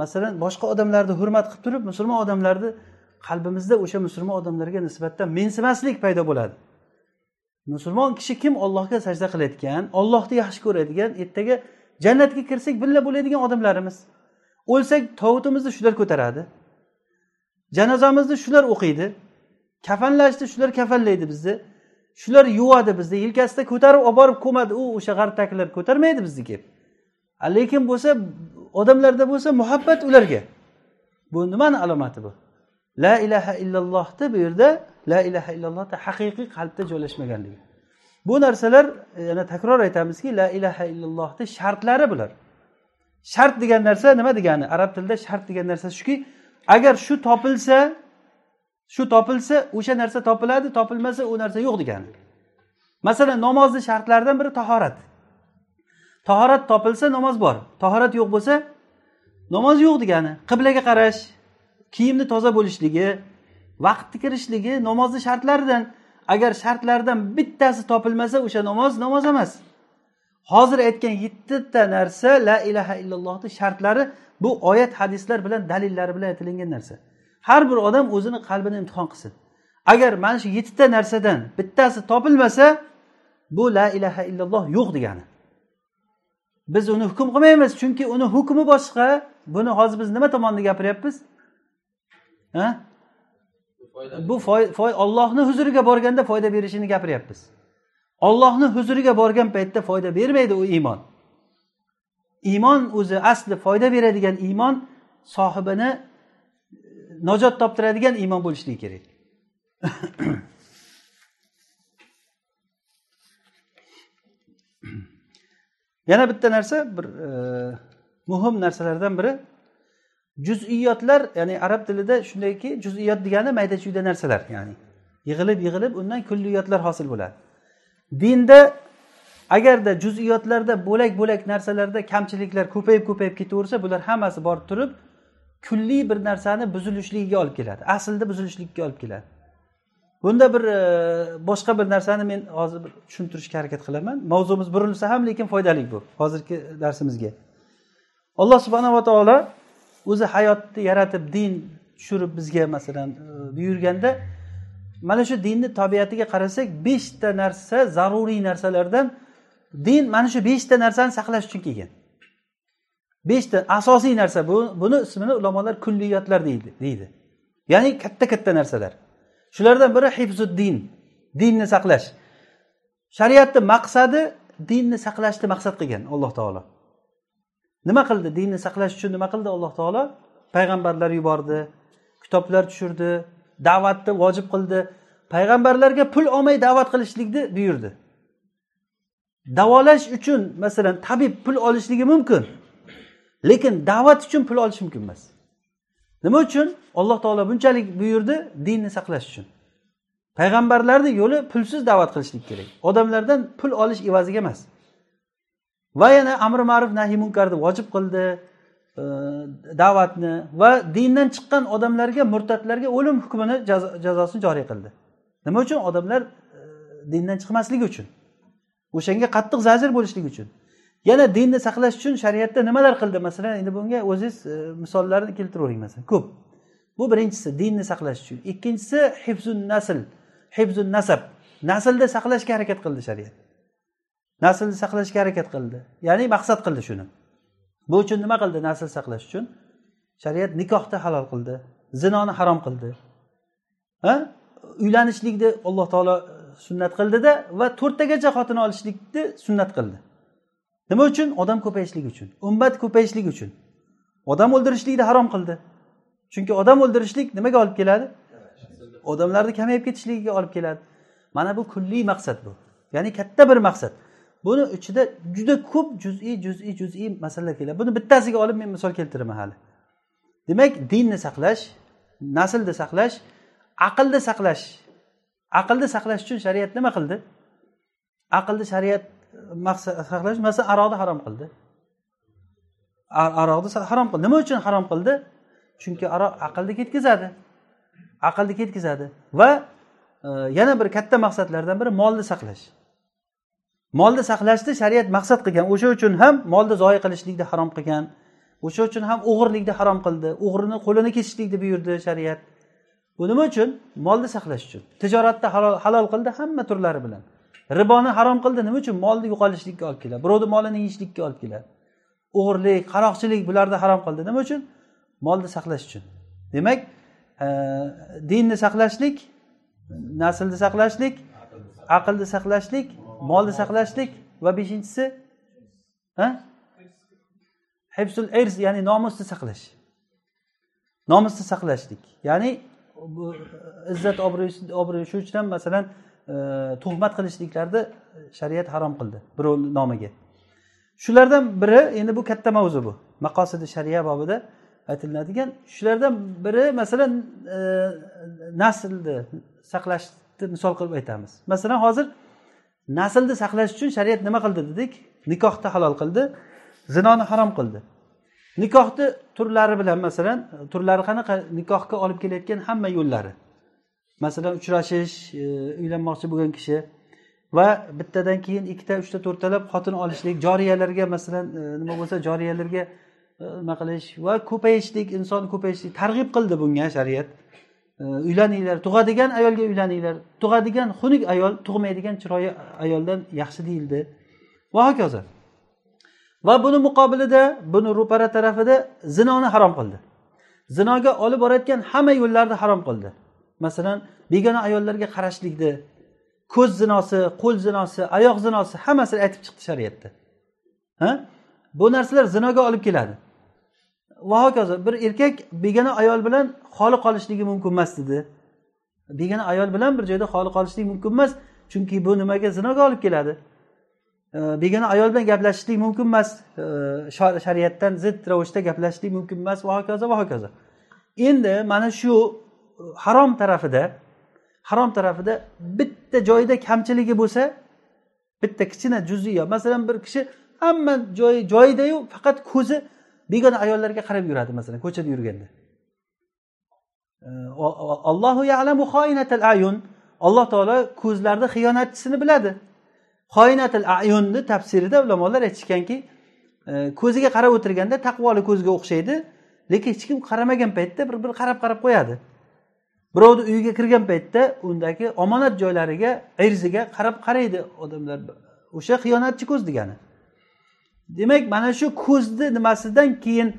masalan 0.01 0.33
boshqa 0.43 0.65
odamlarni 0.73 1.13
hurmat 1.21 1.45
qilib 1.51 1.63
turib 1.65 1.83
musulmon 1.89 2.17
odamlarni 2.25 2.69
qalbimizda 3.27 3.75
o'sha 3.83 3.99
musulmon 4.07 4.35
odamlarga 4.41 4.79
nisbatan 4.87 5.27
mensimaslik 5.39 5.95
paydo 6.03 6.23
bo'ladi. 6.29 6.55
Musulmon 7.73 8.11
kishi 8.19 8.33
kim? 8.39 8.53
Ollohga 8.65 8.97
sajda 9.07 9.27
qilayotgan 9.33 9.83
ollohni 9.99 10.35
yaxshi 10.43 10.59
ko'radigan 10.65 11.11
ertaga 11.23 11.55
jannatga 12.05 12.41
kirsak 12.49 12.75
birga 12.81 13.01
bo'ladigan 13.07 13.41
odamlarimiz. 13.47 13.95
O'lsak 14.73 15.01
tovutimizni 15.21 15.71
shular 15.77 15.93
ko'taradi. 16.01 16.41
Janozamizni 17.77 18.38
shular 18.43 18.63
o'qiydi. 18.73 19.05
Kafanlashdi 19.88 20.45
shular 20.53 20.69
kafanlaydi 20.79 21.25
bizni 21.31 21.53
shular 22.21 22.45
yuvadi 22.59 22.91
bizni 22.99 23.17
yelkasida 23.25 23.63
ko'tarib 23.71 24.01
olib 24.07 24.17
borib 24.19 24.38
ko'madi. 24.45 24.73
U 24.81 24.83
o'sha 24.97 25.13
g'arbdagilar 25.19 25.67
ko'tarmaydi 25.77 26.21
bizniki 26.27 26.57
lekin 27.55 27.88
bo'lsa 27.88 28.17
odamlarda 28.73 29.29
bo'lsa 29.31 29.51
muhabbat 29.51 30.03
ularga. 30.03 30.41
Bu 31.33 31.51
nimani 31.51 31.77
alomati 31.77 32.23
bu? 32.23 32.33
La 32.97 33.19
ilaha 33.19 33.53
illallohni 33.55 34.33
bu 34.33 34.38
yerda 34.38 34.67
la 35.07 35.21
ilaha 35.21 35.51
illallohni 35.53 35.95
haqiqiy 36.05 36.47
qalbda 36.49 36.88
joylashmaganligi. 36.91 37.57
Bu 38.25 38.41
narsalar 38.41 38.86
e, 39.15 39.23
yana 39.23 39.45
takror 39.45 39.79
aytamizki 39.79 40.38
la 40.38 40.49
ilaha 40.49 40.86
illallohni 40.86 41.47
shartlari 41.47 42.09
bular. 42.09 42.29
Shart 43.23 43.62
degan 43.62 43.83
narsa 43.83 44.15
nima 44.15 44.36
degani? 44.36 44.67
Arab 44.67 44.95
tilida 44.95 45.17
shart 45.17 45.49
degan 45.49 45.67
narsa 45.67 45.89
shuki 45.89 46.25
agar 46.67 46.95
shu 46.97 47.21
topilsa 47.21 47.95
shu 48.88 49.04
topilsa 49.10 49.56
o'sha 49.73 49.93
narsa 49.95 50.19
topiladi 50.23 50.73
topilmasa 50.73 51.26
u 51.26 51.38
narsa 51.38 51.60
yo'q 51.60 51.78
degani. 51.82 52.10
Masalan 53.04 53.39
namozni 53.41 53.82
shartlaridan 53.82 54.39
biri 54.39 54.54
tahorat. 54.60 54.95
Tahorat 56.26 56.67
topilsa 56.71 57.12
namoz 57.12 57.36
bor. 57.39 57.56
Tahorat 57.80 58.13
yo'q 58.19 58.30
bo'lsa 58.36 58.54
namoz 59.56 59.78
yo'q 59.86 59.97
degani. 60.04 60.32
Qiblaga 60.49 60.82
qarash 60.89 61.19
kiyimni 61.95 62.26
toza 62.32 62.49
bo'lishligi 62.58 63.08
vaqtni 63.86 64.17
kirishligi 64.23 64.73
namozni 64.88 65.19
shartlaridan. 65.28 65.84
Agar 66.34 66.52
shartlardan 66.63 67.19
bittasi 67.38 67.82
topilmasa 67.91 68.38
o'sha 68.45 68.62
namoz 68.69 68.91
namoz 69.04 69.26
emas. 69.26 69.52
Hozir 70.43 70.79
aytgan 70.79 71.10
yettita 71.10 71.91
narsa 71.91 72.29
la 72.29 72.60
ilaha 72.60 72.95
illallohni 72.95 73.49
shartlari 73.49 74.12
bu 74.41 74.60
oyat 74.62 74.93
hadislar 74.93 75.45
bilan 75.45 75.69
dalillari 75.69 76.15
bilan 76.15 76.27
aytilingan 76.27 76.71
narsa. 76.71 76.95
Har 77.41 77.71
bir 77.71 77.75
odam 77.75 78.13
o'zini 78.13 78.41
qalbini 78.41 78.77
imtihon 78.77 79.08
qilsin. 79.08 79.32
Agar 79.86 80.13
mana 80.13 80.39
shu 80.39 80.49
yettita 80.49 80.91
narsadan 80.91 81.39
bittasi 81.58 82.08
topilmasa 82.08 82.82
bu 83.51 83.75
la 83.75 83.89
ilaha 83.89 84.23
illalloh 84.23 84.69
yo'q 84.69 84.93
degani. 84.93 85.23
Biz 86.67 86.89
uni 86.89 87.03
hukm 87.03 87.27
qilmaymiz 87.34 87.71
chunki 87.79 88.08
uni 88.08 88.23
hukmi 88.23 88.67
boshqa. 88.67 89.08
Buni 89.47 89.69
hozir 89.69 89.99
biz 89.99 90.10
nima 90.12 90.32
tomonni 90.32 90.63
gapiryapmiz? 90.63 91.21
Bu 94.29 94.36
ollohni 95.03 95.41
huzuriga 95.41 95.86
borganda 95.86 96.23
foyda 96.23 96.53
berishini 96.53 96.88
gapiryapmiz 96.88 97.49
ollohni 98.27 98.67
huzuriga 98.75 99.17
borgan 99.17 99.51
paytda 99.55 99.81
foyda 99.81 100.15
bermaydi 100.15 100.53
u 100.53 100.65
iymon. 100.65 100.99
Iymon 102.43 102.91
o'zi 102.99 103.19
asli 103.19 103.55
foyda 103.55 103.91
beradigan 103.91 104.38
iymon 104.47 104.89
sohibini 105.36 105.89
e, 105.91 105.97
najot 107.29 107.59
toptiradigan 107.59 108.15
iymon 108.15 108.43
bo'lishligi 108.43 108.79
kerak. 108.83 109.01
Yana 116.07 116.29
bitta 116.29 116.51
narsa 116.51 116.97
bir 116.97 117.05
e, 117.25 117.27
muhim 118.27 118.62
narsalardan 118.62 119.17
biri 119.17 119.39
juz'iyotlar 120.47 121.21
ya'ni 121.36 121.59
arab 121.59 121.88
tilida 121.88 122.23
shundayki 122.23 122.81
juz'iyot 122.83 123.25
degani 123.25 123.51
mayda 123.51 123.77
chuyda 123.83 124.03
narsalar 124.03 124.41
ya'ni 124.55 124.75
yig'ilib 125.29 125.59
yig'ilib 125.65 125.93
undan 126.01 126.21
kulliyotlar 126.29 126.81
hosil 126.88 127.09
bo'ladi. 127.13 127.33
Dinda 128.19 128.73
agarda 129.49 129.99
juz'iyotlarda 130.04 130.86
bo'lak 130.86 131.17
bo'lak 131.17 131.47
narsalarda 131.47 132.06
kamchiliklar 132.06 132.69
ko'payib 132.76 133.04
ko'payib 133.10 133.36
ketaversa 133.38 133.84
bular 133.84 134.02
hammasi 134.02 134.43
borib 134.43 134.65
turib 134.71 134.91
kulli 135.69 136.10
bir 136.10 136.23
narsani 136.23 136.73
buzilishligiga 136.73 137.38
olib 137.39 137.56
keladi. 137.56 137.82
Aslida 137.86 138.30
buzilishlikka 138.30 138.84
olib 138.86 138.97
keladi. 139.04 139.23
Bunda 140.23 140.54
bir 140.54 140.63
e, 140.63 141.47
boshqa 141.47 141.78
bir 141.80 141.89
narsani 141.89 142.23
men 142.23 142.41
hozir 142.41 142.82
tushuntirishga 143.08 143.60
harakat 143.60 143.86
qilaman. 143.86 144.28
Mavzumiz 144.28 144.73
burilsa 144.73 145.10
ham 145.10 145.28
lekin 145.28 145.47
foydali 145.47 145.91
bu 145.91 146.04
hozirgi 146.17 146.62
darsimizga. 146.82 147.32
Alloh 148.38 148.60
subhanava 148.60 149.04
taolo 149.04 149.47
o'zi 150.06 150.26
hayotni 150.26 150.84
yaratib 150.84 151.34
din 151.34 151.54
tushirib 151.97 152.38
bizga 152.38 152.67
masalan 152.67 153.10
e, 153.10 153.56
buyurganda 153.58 154.15
mana 155.09 155.23
shu 155.29 155.35
dinni 155.47 155.67
tabiatiga 155.79 156.25
qarasak 156.33 156.67
beshta 156.85 157.29
narsa 157.41 157.77
zaruriy 157.97 158.39
narsalardan 158.47 159.05
din 159.87 160.03
mana 160.13 160.27
shu 160.33 160.39
beshta 160.49 160.75
narsani 160.85 161.11
saqlash 161.19 161.45
uchun 161.49 161.61
kelgan. 161.65 161.89
Beshta 163.29 163.57
asosiy 163.77 164.15
narsa 164.21 164.39
bu 164.49 164.57
buni 164.81 164.97
ismini 165.05 165.33
ulamolar 165.39 165.75
kulliyotlar 165.85 166.41
deydi 166.49 166.69
deydi. 166.83 167.05
Ya'ni 167.73 167.89
katta 168.03 168.25
katta 168.31 168.51
narsalar. 168.59 168.93
Shulardan 169.55 169.91
biri 169.95 170.09
hifzuddin 170.17 170.75
dinni 171.41 171.65
saqlash. 171.73 172.05
Shariatni 173.17 173.61
maqsadi 173.73 174.21
dinni 174.69 174.97
saqlashni 175.05 175.47
maqsad 175.53 175.75
qilgan 175.79 176.03
alloh 176.13 176.31
taolo. 176.39 176.61
Nima 177.89 178.03
qildi? 178.09 178.30
Dinni 178.39 178.57
saqlash 178.65 178.93
uchun 178.97 179.11
nima 179.15 179.28
qildi 179.34 179.49
alloh 179.55 179.71
taolo? 179.80 180.03
Payg'ambarlar 180.55 181.11
yubordi 181.19 181.59
kitoblar 182.23 182.63
tushirdi 182.69 183.11
da'vatni 183.60 184.12
vojib 184.24 184.45
qildi. 184.54 184.88
Payg'ambarlarga 185.34 186.12
pul 186.12 186.26
olmay 186.26 186.62
da'vat 186.62 186.91
qilishlikni 186.93 187.56
buyurdi. 187.56 187.89
Davolash 189.47 190.06
uchun 190.18 190.41
masalan 190.60 191.01
tabib 191.01 191.34
pul 191.45 191.56
olishligi 191.56 192.06
mumkin 192.06 192.43
lekin 193.49 193.86
da'vat 193.88 194.26
uchun 194.26 194.43
pul 194.43 194.58
olish 194.58 194.82
mumkin 194.82 195.01
emas. 195.01 195.22
Nima 196.24 196.38
uchun? 196.38 196.76
Alloh 196.95 197.22
taolo 197.22 197.49
bunchalik 197.49 197.99
buyurdi 197.99 198.36
dinni 198.66 198.89
saqlash 198.89 199.28
uchun. 199.32 199.45
Payg'ambarlarni 200.38 201.12
yo'li 201.22 201.38
pulsiz 201.51 201.82
da'vat 201.86 202.14
qilishlik 202.14 202.47
kerak. 202.49 202.68
Odamlardan 202.89 203.39
pul 203.60 203.72
olish 203.72 204.01
evaziga 204.10 204.38
emas. 204.38 204.60
Va 205.95 206.10
yana 206.12 206.34
amri 206.45 206.64
ma'ruf 206.72 206.91
nahiy 206.99 207.18
munkarni 207.24 207.58
vojib 207.66 207.88
qildi. 207.95 208.24
Э, 208.97 209.01
da'vatni 209.77 210.33
va 210.53 210.93
dindan 210.95 211.29
chiqqan 211.35 211.63
odamlarga 211.75 212.23
murtadlarga 212.33 212.89
o'lim 212.97 213.21
hukmini 213.23 213.55
jazosini 214.05 214.41
joriy 214.45 214.65
qildi. 214.71 214.89
Nima 215.45 215.59
uchun? 215.65 215.79
Odamlar 215.89 216.21
e, 216.21 216.27
dindan 217.13 217.37
chiqmasligi 217.41 217.83
uchun. 217.91 218.05
O'shanga 218.97 219.27
qattiq 219.35 219.59
zazir 219.69 219.89
bo'lishligi 219.97 220.27
uchun. 220.33 220.47
Yana 221.09 221.25
dinni 221.37 221.59
saqlash 221.67 221.95
uchun 221.99 222.13
shariatda 222.23 222.59
nimalar 222.69 222.93
qildi? 223.01 223.17
Masalan 223.27 223.57
endi 223.61 223.71
bunga 223.77 223.99
o'zingiz 224.11 224.37
e, 224.45 224.57
misollarni 224.83 225.33
keltiravering 225.39 225.79
masalan. 225.85 226.05
Ko'p. 226.11 226.25
Bu 226.97 227.03
birinchisi 227.11 227.49
dinni 227.61 227.83
saqlash 227.91 228.19
uchun. 228.23 228.39
Ikkinchisi 228.51 228.99
hibzun 229.25 229.59
nasl 229.73 229.99
hifzun 230.57 230.87
nasab. 230.97 231.21
Naslni 231.71 232.07
saqlashga 232.15 232.51
harakat 232.57 232.79
qildi 232.85 233.01
shariat. 233.09 233.33
Naslni 234.45 234.75
saqlashga 234.83 235.19
harakat 235.23 235.47
qildi. 235.55 235.77
Ya'ni 236.07 236.25
maqsad 236.35 236.59
qildi 236.65 236.81
shuni. 236.89 237.05
Bu 237.89 237.97
uchun 238.03 238.19
nima 238.25 238.38
qildi? 238.43 238.59
Nasl 238.69 238.88
saqlash 238.97 239.25
uchun. 239.29 239.45
Shariat 240.23 240.51
nikohni 240.61 240.97
halol 241.05 241.25
qildi. 241.31 241.53
Zinoni 242.01 242.34
harom 242.39 242.59
qildi. 242.65 242.89
Ha? 244.05 244.15
Uylanishlikni 244.84 245.49
alloh 245.69 245.88
taolo 245.93 246.15
e, 246.17 246.23
sunnat 246.67 246.93
qildida 246.99 247.31
va 247.59 247.67
to'rttagacha 247.79 248.29
xotin 248.38 248.57
olishlikni 248.65 249.23
sunnat 249.45 249.69
qildi. 249.77 249.97
Nima 250.91 251.03
uchun? 251.11 251.29
Odam 251.41 251.59
ko'payishligi 251.65 252.07
uchun. 252.13 252.29
Ummat 252.47 252.73
ko'payishligi 252.84 253.29
uchun. 253.36 253.49
Odam 254.31 254.49
o'ldirishlikni 254.55 255.03
harom 255.09 255.27
qildi. 255.34 255.53
Chunki 256.34 256.53
odam 256.61 256.77
o'ldirishlik 256.86 257.27
nimaga 257.38 257.57
olib 257.63 257.75
keladi? 257.79 258.05
Odamlarni 259.11 259.53
kamayib 259.59 259.84
ketishligiga 259.88 260.31
olib 260.39 260.51
keladi. 260.55 260.79
Mana 261.38 261.51
bu 261.57 261.63
kulliy 261.73 262.03
maqsad 262.11 262.38
bu. 262.45 262.51
Ya'ni 262.95 263.13
katta 263.13 263.49
bir 263.49 263.57
maqsad. 263.67 263.93
Buni 264.45 264.63
ichida 264.75 265.01
juda 265.35 265.55
ko'p 265.71 265.87
juz'iy 266.03 266.35
juz'iy 266.45 266.73
juz'iy 266.81 267.09
masalalar 267.25 267.55
keladi. 267.59 267.79
Buni 267.79 267.91
bittasiga 267.97 268.37
olib 268.43 268.57
men 268.61 268.69
misol 268.75 268.91
keltiraman 268.99 269.37
hali. 269.41 269.55
Demak 270.47 270.73
dinni 270.91 271.17
saqlash 271.25 271.61
naslni 272.37 272.73
saqlash 272.81 273.15
aqlni 273.87 274.19
saqlash. 274.29 274.63
Aqlni 275.59 275.87
saqlash 275.95 276.21
uchun 276.25 276.39
shariat 276.45 276.71
nima 276.77 276.89
qildi? 276.95 277.15
Aqlni 278.39 278.65
shariat 278.73 279.03
e, 279.05 279.11
maqsad 279.67 279.95
saqlash 280.11 280.39
masalan 280.47 280.69
aroqni 280.73 280.97
harom 281.01 281.19
qildi. 281.25 281.45
Aroqni 283.43 283.85
harom 283.91 284.07
qildi. 284.11 284.23
Nima 284.25 284.37
uchun 284.43 284.59
harom 284.65 284.85
qildi? 284.91 285.13
Chunki 285.81 286.05
aroq 286.15 286.33
aqlni 286.47 286.73
ketkazadi. 286.79 287.27
Aqlni 288.29 288.53
ketkazadi. 288.59 289.05
Va 289.39 289.49
e, 290.27 290.29
yana 290.59 290.73
bir 290.79 290.87
katta 290.97 291.15
maqsadlardan 291.25 291.75
biri 291.81 291.91
molni 292.01 292.23
saqlash. 292.31 292.63
Molni 293.99 294.23
saqlashni 294.31 294.73
shariat 294.81 295.07
maqsad 295.17 295.39
qilgan. 295.45 295.65
O'sha 295.73 295.87
uchun 295.95 296.13
ham 296.21 296.35
molni 296.53 296.75
zoya 296.83 296.99
qilishlikni 297.05 297.45
harom 297.51 297.69
qilgan. 297.77 298.03
O'sha 298.67 298.81
uchun 298.89 299.03
ham 299.09 299.19
o'g'irlikni 299.31 299.73
harom 299.79 299.99
qildi. 300.05 300.29
O'g'rini 300.45 300.77
qo'lini 300.85 301.11
kesishlikni 301.17 301.57
buyurdi 301.63 301.93
shariat. 302.07 302.39
Bu 303.17 303.23
nima 303.29 303.43
uchun? 303.51 303.69
Molni 304.07 304.27
saqlash 304.35 304.63
uchun. 304.67 304.81
Tijoratni 305.01 305.47
halol 305.85 306.07
qildi 306.13 306.29
hamma 306.37 306.63
turlari 306.69 306.99
bilan. 307.05 307.21
Riboni 307.79 308.11
harom 308.17 308.37
qildi 308.45 308.61
nima 308.67 308.77
uchun? 308.83 308.95
Molni 309.05 309.27
yo'qolishlikka 309.33 309.83
olib 309.89 309.99
keladi. 310.03 310.21
Birovni 310.25 310.47
molini 310.55 310.77
yeyishlikka 310.83 311.21
olib 311.27 311.39
keladi. 311.43 311.65
O'g'irlik 312.39 312.83
qaroqchilik 312.93 313.41
bularni 313.49 313.77
harom 313.83 314.01
qildi. 314.05 314.21
Nima 314.29 314.39
uchun? 314.45 314.61
Molni 315.27 315.47
saqlash 315.55 315.83
uchun. 315.87 316.03
Demak 316.53 316.79
e, 317.45 317.47
dinni 318.31 318.55
saqlashlik 318.63 319.17
naslni 320.23 320.57
saqlashlik 320.63 321.15
aqlni 321.97 322.25
saqlashlik 322.33 322.87
molni 323.30 323.53
saqlashlik 323.59 324.11
va 324.45 324.51
beshinchisi 324.59 325.05
hibsul 327.97 328.28
irs 328.41 328.55
ya'ni 328.65 328.82
nomusni 328.91 329.26
saqlash. 329.32 329.63
Nomusni 331.11 331.43
saqlashlik. 331.51 332.03
Ya'ni 332.30 332.51
bu 333.15 333.36
izzat 333.93 334.19
obro' 334.19 335.05
shu 335.09 335.17
uchun 335.24 335.38
ham 335.39 335.47
masalan 335.55 335.86
e, 336.34 336.36
tuhmat 336.84 337.13
qilishliklarni 337.17 337.82
shariat 338.39 338.67
harom 338.74 338.93
qildi 338.99 339.19
birovni 339.38 339.69
nomiga. 339.80 340.09
Shulardan 341.03 341.43
biri 341.61 341.80
endi 341.99 342.15
bu 342.15 342.24
katta 342.30 342.51
mavzu 342.57 342.80
bu. 342.88 342.93
Maqosidi 343.26 343.67
shariya 343.76 344.01
bobida 344.09 344.36
aytilinadigan 344.91 345.49
shulardan 345.76 346.13
biri 346.45 346.63
masalan 346.82 347.11
e, 347.55 347.57
naslni 348.63 349.17
saqlashni 349.74 350.45
misol 350.55 350.74
qilib 350.80 350.93
aytamiz. 350.99 351.32
Masalan 351.53 351.80
hozir 351.86 352.05
naslni 352.88 353.36
saqlash 353.36 353.71
uchun 353.75 353.89
shariat 353.97 354.21
nima 354.27 354.39
qildi 354.45 354.61
dedik? 354.69 354.91
Nikohni 355.31 355.67
halol 355.75 355.95
qildi 356.01 356.23
zinoni 356.95 357.23
harom 357.31 357.51
qildi. 357.57 357.79
Nikohni 358.63 359.05
turlari 359.36 359.75
bilan 359.81 359.99
masalan 360.07 360.39
turlari 360.71 361.03
qanaqa? 361.09 361.34
Nikohga 361.59 361.95
olib 362.05 362.17
kelayotgan 362.23 362.59
hamma 362.67 362.89
yo'llari. 362.97 363.31
Masalan 364.25 364.53
uchrashish 364.59 365.15
e, 365.43 365.45
uylanmoqchi 365.81 366.25
bo'lgan 366.31 366.51
kishi 366.57 366.77
va 367.57 367.67
bittadan 367.99 368.41
keyin 368.45 368.65
ikkita 368.73 368.99
uchta 369.03 369.17
to'rttalab 369.25 369.63
xotin 369.73 369.95
olishlik 370.03 370.38
joriyalarga 370.45 371.05
masalan 371.15 371.45
e, 371.59 371.61
nima 371.81 371.95
bo'lsa 371.99 372.15
joriyalarga 372.27 372.84
e, 372.84 373.45
nima 373.61 373.75
qilish 373.81 374.07
va 374.25 374.34
ko'payishlik 374.51 375.07
inson 375.19 375.43
ko'payishlik 375.53 375.93
targ'ib 376.01 376.29
qildi 376.36 376.55
bunga 376.63 376.88
shariat. 376.97 377.27
Э, 377.99 378.03
uylaninglar. 378.03 378.77
Tug'adigan 378.81 379.29
ayolga 379.29 379.61
uylaninglar. 379.61 380.15
Tug'adigan 380.41 380.89
xunuk 380.99 381.21
ayol 381.33 381.53
tug'maydigan 381.67 382.15
chiroyli 382.21 382.51
ayoldan 382.83 383.19
yaxshi 383.41 383.61
deyildi. 383.67 383.99
Va 384.73 384.81
hokazo. 384.89 385.21
Va 386.47 386.63
buni 386.63 386.77
muqobilida 386.87 387.41
buni 387.73 387.89
ro'para 387.99 388.27
tarafida 388.35 388.75
zinoni 389.17 389.47
harom 389.53 389.73
qildi. 389.79 389.97
Zinoga 390.77 391.11
olib 391.25 391.39
borayotgan 391.43 391.81
hamma 391.91 392.13
yo'llarni 392.21 392.55
harom 392.61 392.81
qildi. 392.87 393.09
Masalan 393.65 393.97
begona 394.31 394.59
ayollarga 394.67 395.07
qarashlikni 395.15 395.71
ko'z 396.55 396.71
zinosi 396.81 397.19
qo'l 397.41 397.57
zinosi 397.65 398.01
oyoq 398.17 398.37
zinosi 398.45 398.75
hammasini 398.85 399.19
aytib 399.25 399.41
chiqdi 399.45 399.61
shariatda. 399.67 400.07
Ha? 401.01 401.11
Bu 401.79 401.85
narsalar 401.95 402.25
zinoga 402.35 402.61
olib 402.69 402.81
keladi. 402.87 403.13
Va 404.32 404.43
hokazo 404.45 404.86
bir 404.86 404.93
erkak 404.93 405.36
begona 405.51 405.95
ayol 406.01 406.26
bilan 406.26 406.45
xoli 406.78 406.97
qolishligi 407.05 407.43
mumkin 407.43 407.69
emas 407.69 407.97
dedi. 407.97 408.28
Begona 409.09 409.43
ayol 409.45 409.74
bilan 409.74 409.97
bir 409.97 410.05
joyda 410.11 410.26
xoli 410.34 410.49
qolishlik 410.57 410.86
mumkin 410.91 411.09
emas 411.15 411.32
chunki 411.71 412.05
bu 412.05 412.17
nimaga 412.17 412.51
zinoga 412.51 412.82
olib 412.88 413.01
keladi? 413.05 413.38
Begona 414.63 414.88
ayol 414.88 415.09
bilan 415.13 415.26
gaplashishlik 415.26 415.78
mumkin 415.78 416.05
emas. 416.11 416.30
Shariatdan 417.45 417.95
zid 417.95 418.28
ravishda 418.28 418.59
gaplashishlik 418.59 419.11
mumkin 419.17 419.38
emas. 419.43 419.65
Va 419.65 419.74
hokazo 419.80 420.09
va 420.09 420.17
hokazo. 420.21 420.49
Endi 421.17 421.63
mana 421.63 421.91
shu 421.91 422.13
e, 422.80 422.84
harom 422.95 423.38
tarafida 423.38 423.84
harom 424.63 424.93
tarafida 424.93 425.34
bitta 425.59 426.26
joyda 426.26 426.59
kamchiligi 426.59 427.17
bo'lsa 427.21 427.53
bitta 428.43 428.63
kichkina 428.69 429.07
juziy 429.09 429.41
masalan 429.53 429.88
bir 429.88 429.99
kishi 430.05 430.28
hamma 430.59 430.93
joyi 431.19 431.47
joyidayu 431.53 431.97
faqat 432.13 432.38
ko'zi 432.51 432.78
begona 433.32 433.57
ayollarga 433.65 434.01
qarab 434.09 434.26
yuradi 434.30 434.51
masalan 434.59 434.80
ko'chada 434.86 435.09
yurganda. 435.13 435.47
Allohu 438.11 438.45
yalamu 438.45 438.86
ayun. 439.53 439.76
Alloh 440.28 440.45
taolo 440.49 440.78
ko'zlarni 440.95 441.47
xiyonatchisini 441.55 442.17
biladi. 442.21 442.51
Xoinatil 443.36 443.86
ayunni 443.99 444.45
tafsirida 444.45 444.97
ulamolar 445.03 445.41
aytishganki 445.41 445.95
e, 446.67 446.74
ko'ziga 447.01 447.30
qarab 447.36 447.51
o'tirganda 447.57 447.95
taqvoli 448.07 448.41
ko'zga 448.49 448.71
o'xshaydi 448.78 449.15
lekin 449.71 449.89
hech 449.93 450.03
kim 450.07 450.17
qaramagan 450.30 450.71
paytda 450.78 451.01
bir 451.09 451.17
bir 451.24 451.32
qarab 451.39 451.57
qarab 451.63 451.80
qo'yadi. 451.86 452.13
Birovni 453.15 453.43
uyiga 453.51 453.74
kirgan 453.80 454.03
paytda 454.11 454.41
undagi 454.69 455.05
omonat 455.24 455.53
joylariga 455.61 456.11
irziga 456.45 456.82
qarab 456.97 457.15
qaraydi 457.26 457.59
odamlar. 457.84 458.19
O'sha 458.78 458.95
xiyonatchi 459.03 459.45
ko'z 459.51 459.61
degani. 459.69 459.95
Demak 461.18 461.49
mana 461.49 461.74
shu 461.74 461.95
ko'zni 461.95 462.53
nimasidan 462.53 463.20
keyin 463.20 463.49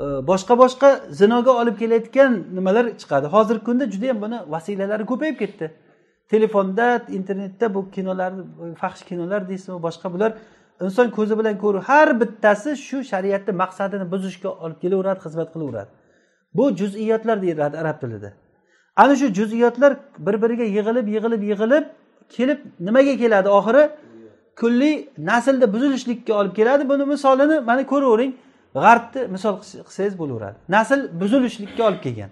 e, 0.00 0.04
boshqa 0.30 0.54
boshqa 0.62 0.88
zinoga 1.20 1.52
olib 1.60 1.76
kelayotgan 1.82 2.32
nimalar 2.56 2.84
chiqadi. 3.00 3.26
Hozirgi 3.34 3.64
kunda 3.64 3.84
juda 3.92 4.06
yam 4.06 4.18
buni 4.24 4.38
vasilalari 4.54 5.04
ko'payib 5.12 5.36
ketdi. 5.42 5.66
Telefonda 6.28 6.86
internetda 7.18 7.74
bu 7.74 7.90
kinolar 7.90 8.32
faxsh 8.82 9.02
kinolar 9.10 9.48
deysizmi 9.48 9.82
boshqa 9.86 10.12
bular 10.14 10.32
inson 10.84 11.10
ko'zi 11.16 11.38
bilan 11.38 11.58
ko'ru 11.58 11.78
har 11.88 12.08
bittasi 12.20 12.70
shu 12.76 12.98
shariatni 13.12 13.52
maqsadini 13.62 14.06
buzishga 14.12 14.50
olib 14.64 14.78
kelaveradi 14.82 15.20
xizmat 15.24 15.48
qilaveradi. 15.54 15.90
Bu 16.56 16.64
juz'iyatlar 16.80 17.42
deyiladi 17.42 17.76
arab 17.82 18.00
tilida. 18.02 18.30
Ana 18.96 19.14
shu 19.20 19.26
juz'iyatlar 19.38 19.92
bir 20.26 20.36
biriga 20.42 20.66
yig'ilib 20.76 21.06
yig'ilib 21.14 21.42
yig'ilib 21.50 21.84
kelib 22.36 22.58
nimaga 22.86 23.14
keladi 23.22 23.48
oxiri? 23.58 23.82
Kulli 24.60 25.08
naslni 25.18 25.72
buzilishlikka 25.74 26.34
olib 26.40 26.54
keladi. 26.58 26.88
Buni 26.88 27.04
misolini 27.04 27.60
mana 27.60 27.86
ko'ravering. 27.92 28.32
G'arbni 28.74 29.26
misol 29.34 29.54
qilsangiz 29.60 30.14
bo'laveradi. 30.18 30.56
Nasl 30.68 31.00
buzilishlikka 31.20 31.82
olib 31.88 32.00
kelgan. 32.06 32.30